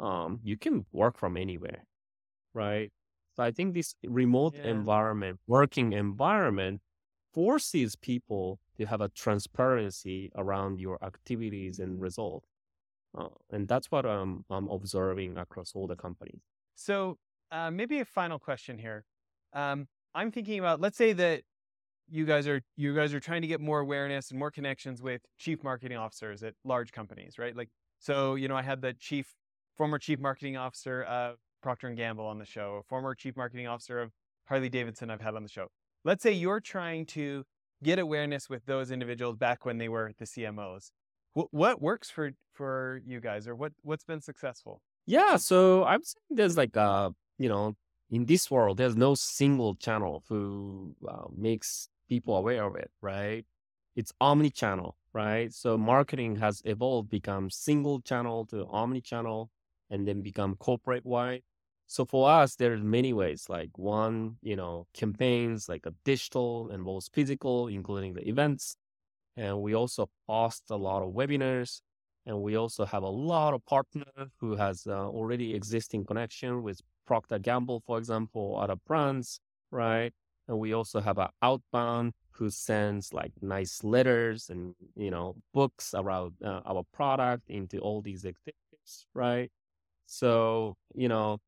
um, 0.00 0.40
you 0.42 0.56
can 0.56 0.84
work 0.90 1.16
from 1.16 1.36
anywhere, 1.36 1.84
right? 2.54 2.90
So 3.36 3.44
I 3.44 3.52
think 3.52 3.74
this 3.74 3.94
remote 4.04 4.56
yeah. 4.56 4.70
environment, 4.70 5.38
working 5.46 5.92
environment, 5.92 6.80
forces 7.32 7.96
people 7.96 8.58
to 8.78 8.86
have 8.86 9.00
a 9.00 9.08
transparency 9.08 10.30
around 10.36 10.80
your 10.80 11.02
activities 11.04 11.78
and 11.78 12.00
results. 12.00 12.48
Uh, 13.16 13.28
and 13.50 13.66
that's 13.66 13.90
what 13.90 14.06
I'm, 14.06 14.44
I'm 14.50 14.68
observing 14.68 15.36
across 15.36 15.72
all 15.74 15.86
the 15.86 15.96
companies. 15.96 16.40
So 16.74 17.18
uh, 17.50 17.70
maybe 17.70 18.00
a 18.00 18.04
final 18.04 18.38
question 18.38 18.78
here. 18.78 19.04
Um, 19.52 19.88
I'm 20.14 20.30
thinking 20.30 20.58
about, 20.58 20.80
let's 20.80 20.96
say 20.96 21.12
that 21.14 21.42
you 22.08 22.24
guys 22.24 22.48
are 22.48 22.60
you 22.76 22.94
guys 22.94 23.14
are 23.14 23.20
trying 23.20 23.42
to 23.42 23.48
get 23.48 23.60
more 23.60 23.78
awareness 23.78 24.30
and 24.30 24.38
more 24.38 24.50
connections 24.50 25.00
with 25.00 25.22
chief 25.38 25.62
marketing 25.62 25.96
officers 25.96 26.42
at 26.42 26.54
large 26.64 26.90
companies, 26.90 27.38
right? 27.38 27.56
Like, 27.56 27.68
so 28.00 28.34
you 28.34 28.48
know, 28.48 28.56
I 28.56 28.62
had 28.62 28.82
the 28.82 28.94
chief 28.94 29.32
former 29.76 29.98
chief 29.98 30.18
marketing 30.18 30.56
officer 30.56 31.02
of 31.04 31.36
Procter 31.62 31.86
and 31.86 31.96
Gamble 31.96 32.26
on 32.26 32.38
the 32.38 32.44
show, 32.44 32.82
former 32.88 33.14
chief 33.14 33.36
marketing 33.36 33.68
officer 33.68 34.00
of 34.00 34.10
Harley 34.46 34.68
Davidson 34.68 35.10
I've 35.10 35.20
had 35.20 35.36
on 35.36 35.42
the 35.42 35.48
show. 35.48 35.68
Let's 36.04 36.22
say 36.22 36.32
you're 36.32 36.60
trying 36.60 37.06
to 37.06 37.44
get 37.82 37.98
awareness 37.98 38.48
with 38.48 38.64
those 38.66 38.90
individuals 38.90 39.36
back 39.36 39.64
when 39.64 39.78
they 39.78 39.88
were 39.88 40.12
the 40.18 40.24
CMOs. 40.24 40.90
What, 41.32 41.48
what 41.50 41.82
works 41.82 42.10
for 42.10 42.32
for 42.52 43.00
you 43.06 43.20
guys, 43.20 43.46
or 43.46 43.54
what 43.54 43.72
what's 43.82 44.04
been 44.04 44.20
successful? 44.20 44.82
Yeah, 45.06 45.36
so 45.36 45.84
I'm 45.84 46.02
saying 46.02 46.22
there's 46.30 46.56
like 46.56 46.76
uh 46.76 47.10
you 47.38 47.48
know 47.48 47.76
in 48.10 48.26
this 48.26 48.50
world 48.50 48.78
there's 48.78 48.96
no 48.96 49.14
single 49.14 49.74
channel 49.76 50.24
who 50.28 50.94
uh, 51.08 51.26
makes 51.36 51.88
people 52.08 52.36
aware 52.36 52.64
of 52.64 52.76
it, 52.76 52.90
right? 53.00 53.46
It's 53.96 54.12
omni-channel, 54.20 54.96
right? 55.12 55.52
So 55.52 55.76
marketing 55.78 56.36
has 56.36 56.62
evolved, 56.64 57.10
become 57.10 57.50
single 57.50 58.00
channel 58.00 58.46
to 58.46 58.66
omni-channel, 58.70 59.50
and 59.90 60.06
then 60.06 60.22
become 60.22 60.56
corporate 60.56 61.04
wide. 61.04 61.42
So 61.90 62.04
for 62.04 62.30
us, 62.30 62.54
there's 62.54 62.80
many 62.84 63.12
ways. 63.12 63.46
Like 63.48 63.76
one, 63.76 64.36
you 64.42 64.54
know, 64.54 64.86
campaigns 64.94 65.68
like 65.68 65.86
a 65.86 65.94
digital 66.04 66.70
and 66.70 66.84
both 66.84 67.08
physical, 67.12 67.66
including 67.66 68.14
the 68.14 68.28
events. 68.28 68.76
And 69.36 69.60
we 69.60 69.74
also 69.74 70.08
host 70.28 70.64
a 70.70 70.76
lot 70.76 71.02
of 71.02 71.12
webinars. 71.14 71.80
And 72.26 72.42
we 72.42 72.54
also 72.56 72.84
have 72.84 73.02
a 73.02 73.08
lot 73.08 73.54
of 73.54 73.66
partner 73.66 74.04
who 74.38 74.54
has 74.54 74.86
uh, 74.86 75.08
already 75.08 75.52
existing 75.52 76.04
connection 76.04 76.62
with 76.62 76.80
Procter 77.06 77.40
Gamble, 77.40 77.82
for 77.84 77.98
example, 77.98 78.56
other 78.62 78.76
brands, 78.86 79.40
right? 79.72 80.12
And 80.46 80.60
we 80.60 80.72
also 80.74 81.00
have 81.00 81.18
an 81.18 81.30
outbound 81.42 82.12
who 82.30 82.50
sends 82.50 83.12
like 83.12 83.32
nice 83.42 83.82
letters 83.82 84.48
and 84.48 84.74
you 84.96 85.10
know 85.10 85.34
books 85.52 85.92
around 85.94 86.34
uh, 86.44 86.60
our 86.66 86.84
product 86.92 87.50
into 87.50 87.78
all 87.80 88.00
these 88.00 88.24
activities, 88.24 89.06
right? 89.12 89.50
So 90.06 90.76
you 90.94 91.08
know 91.08 91.40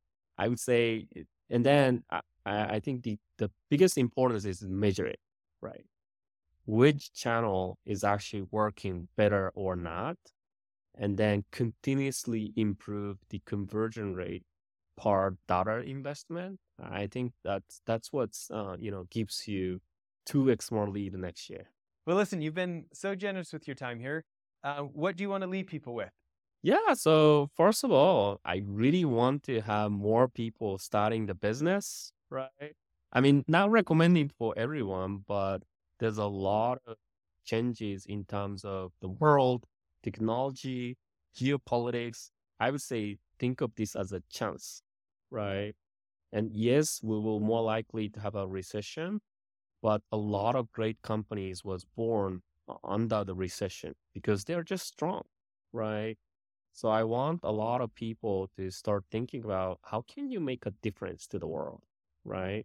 I 0.42 0.48
would 0.48 0.58
say, 0.58 1.06
and 1.50 1.64
then 1.64 2.02
I, 2.10 2.20
I 2.44 2.80
think 2.80 3.04
the, 3.04 3.16
the 3.38 3.48
biggest 3.70 3.96
importance 3.96 4.44
is 4.44 4.62
measure 4.62 5.06
it, 5.06 5.20
right? 5.60 5.84
Which 6.66 7.12
channel 7.12 7.78
is 7.86 8.02
actually 8.02 8.46
working 8.50 9.06
better 9.16 9.52
or 9.54 9.76
not, 9.76 10.16
and 10.98 11.16
then 11.16 11.44
continuously 11.52 12.52
improve 12.56 13.18
the 13.30 13.40
conversion 13.46 14.14
rate 14.14 14.42
per 14.96 15.36
dollar 15.46 15.78
investment. 15.80 16.58
I 16.82 17.06
think 17.06 17.34
that's 17.44 17.80
that's 17.86 18.12
what's 18.12 18.50
uh, 18.50 18.76
you 18.80 18.90
know 18.90 19.04
gives 19.10 19.46
you 19.46 19.80
two 20.26 20.50
x 20.50 20.72
more 20.72 20.90
lead 20.90 21.14
next 21.14 21.48
year. 21.50 21.66
Well, 22.04 22.16
listen, 22.16 22.42
you've 22.42 22.54
been 22.54 22.86
so 22.92 23.14
generous 23.14 23.52
with 23.52 23.68
your 23.68 23.76
time 23.76 24.00
here. 24.00 24.24
Uh, 24.64 24.80
what 24.80 25.16
do 25.16 25.22
you 25.22 25.30
want 25.30 25.42
to 25.42 25.48
leave 25.48 25.68
people 25.68 25.94
with? 25.94 26.10
Yeah. 26.62 26.94
So 26.94 27.48
first 27.56 27.84
of 27.84 27.90
all, 27.90 28.40
I 28.44 28.62
really 28.64 29.04
want 29.04 29.42
to 29.44 29.60
have 29.62 29.90
more 29.90 30.28
people 30.28 30.78
starting 30.78 31.26
the 31.26 31.34
business, 31.34 32.12
right? 32.30 32.50
I 33.12 33.20
mean, 33.20 33.44
not 33.48 33.70
recommending 33.70 34.28
for 34.28 34.54
everyone, 34.56 35.24
but 35.26 35.62
there's 35.98 36.18
a 36.18 36.26
lot 36.26 36.78
of 36.86 36.96
changes 37.44 38.06
in 38.06 38.24
terms 38.24 38.64
of 38.64 38.92
the 39.00 39.08
world, 39.08 39.66
technology, 40.02 40.96
geopolitics. 41.36 42.30
I 42.60 42.70
would 42.70 42.80
say 42.80 43.18
think 43.38 43.60
of 43.60 43.74
this 43.74 43.96
as 43.96 44.12
a 44.12 44.22
chance, 44.30 44.82
right? 45.30 45.74
And 46.32 46.52
yes, 46.52 47.00
we 47.02 47.18
will 47.20 47.40
more 47.40 47.62
likely 47.62 48.08
to 48.10 48.20
have 48.20 48.34
a 48.36 48.46
recession, 48.48 49.20
but 49.82 50.02
a 50.12 50.16
lot 50.16 50.56
of 50.56 50.72
great 50.72 51.02
companies 51.02 51.64
was 51.64 51.84
born 51.84 52.42
under 52.84 53.24
the 53.24 53.34
recession 53.34 53.94
because 54.14 54.44
they're 54.44 54.64
just 54.64 54.86
strong, 54.86 55.22
right? 55.72 56.18
So 56.72 56.88
I 56.88 57.04
want 57.04 57.40
a 57.42 57.52
lot 57.52 57.80
of 57.80 57.94
people 57.94 58.48
to 58.56 58.70
start 58.70 59.04
thinking 59.10 59.44
about 59.44 59.78
how 59.84 60.02
can 60.02 60.30
you 60.30 60.40
make 60.40 60.66
a 60.66 60.72
difference 60.82 61.26
to 61.28 61.38
the 61.38 61.46
world, 61.46 61.82
right? 62.24 62.64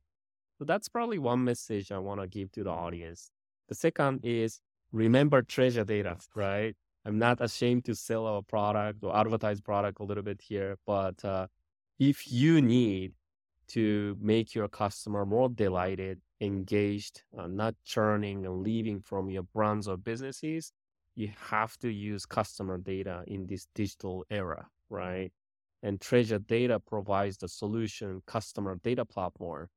So 0.57 0.65
that's 0.65 0.89
probably 0.89 1.19
one 1.19 1.43
message 1.43 1.91
I 1.91 1.99
want 1.99 2.21
to 2.21 2.27
give 2.27 2.51
to 2.53 2.63
the 2.63 2.71
audience. 2.71 3.31
The 3.67 3.75
second 3.75 4.21
is 4.23 4.61
remember 4.91 5.41
treasure 5.41 5.83
data, 5.83 6.17
right? 6.35 6.75
I'm 7.05 7.19
not 7.19 7.41
ashamed 7.41 7.85
to 7.85 7.95
sell 7.95 8.25
our 8.25 8.41
product 8.41 9.03
or 9.03 9.15
advertise 9.15 9.61
product 9.61 9.99
a 9.99 10.03
little 10.03 10.23
bit 10.23 10.41
here, 10.41 10.77
but 10.85 11.23
uh, 11.23 11.47
if 11.99 12.31
you 12.31 12.61
need 12.61 13.13
to 13.69 14.17
make 14.19 14.55
your 14.55 14.67
customer 14.67 15.25
more 15.25 15.49
delighted, 15.49 16.21
engaged, 16.41 17.23
uh, 17.37 17.47
not 17.47 17.75
churning 17.85 18.45
and 18.45 18.61
leaving 18.61 19.01
from 19.01 19.29
your 19.29 19.43
brands 19.43 19.87
or 19.87 19.97
businesses, 19.97 20.71
you 21.17 21.29
have 21.49 21.75
to 21.79 21.89
use 21.89 22.25
customer 22.27 22.77
data 22.77 23.23
in 23.25 23.47
this 23.47 23.65
digital 23.73 24.23
era, 24.29 24.67
right? 24.89 25.31
And 25.81 25.99
Treasure 25.99 26.37
Data 26.37 26.79
provides 26.79 27.37
the 27.37 27.49
solution 27.49 28.21
customer 28.27 28.79
data 28.83 29.03
platform 29.03 29.67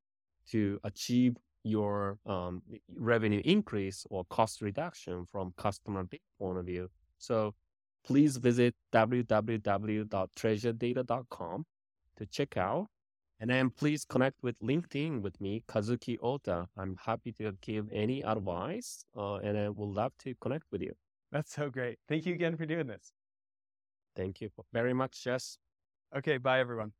to 0.50 0.78
achieve 0.84 1.38
your 1.64 2.18
um, 2.26 2.60
revenue 2.94 3.40
increase 3.44 4.04
or 4.10 4.24
cost 4.28 4.60
reduction 4.60 5.24
from 5.24 5.54
customer 5.56 6.04
data 6.04 6.22
point 6.38 6.58
of 6.58 6.66
view. 6.66 6.90
So 7.18 7.54
please 8.04 8.36
visit 8.36 8.74
www.treasuredata.com 8.92 11.64
to 12.18 12.26
check 12.26 12.58
out. 12.58 12.88
And 13.40 13.48
then 13.48 13.70
please 13.70 14.04
connect 14.04 14.42
with 14.42 14.58
LinkedIn 14.60 15.22
with 15.22 15.40
me, 15.40 15.64
Kazuki 15.66 16.18
Ohta. 16.18 16.66
I'm 16.76 16.96
happy 17.02 17.32
to 17.32 17.52
give 17.62 17.88
any 17.90 18.22
advice 18.22 19.06
uh, 19.16 19.36
and 19.36 19.56
I 19.56 19.70
would 19.70 19.88
love 19.88 20.12
to 20.24 20.34
connect 20.42 20.66
with 20.70 20.82
you. 20.82 20.92
That's 21.32 21.52
so 21.52 21.70
great. 21.70 21.98
Thank 22.08 22.26
you 22.26 22.34
again 22.34 22.56
for 22.56 22.66
doing 22.66 22.86
this. 22.86 23.12
Thank 24.16 24.40
you 24.40 24.50
very 24.72 24.92
much, 24.92 25.22
Jess. 25.22 25.58
Okay, 26.14 26.38
bye 26.38 26.60
everyone. 26.60 26.92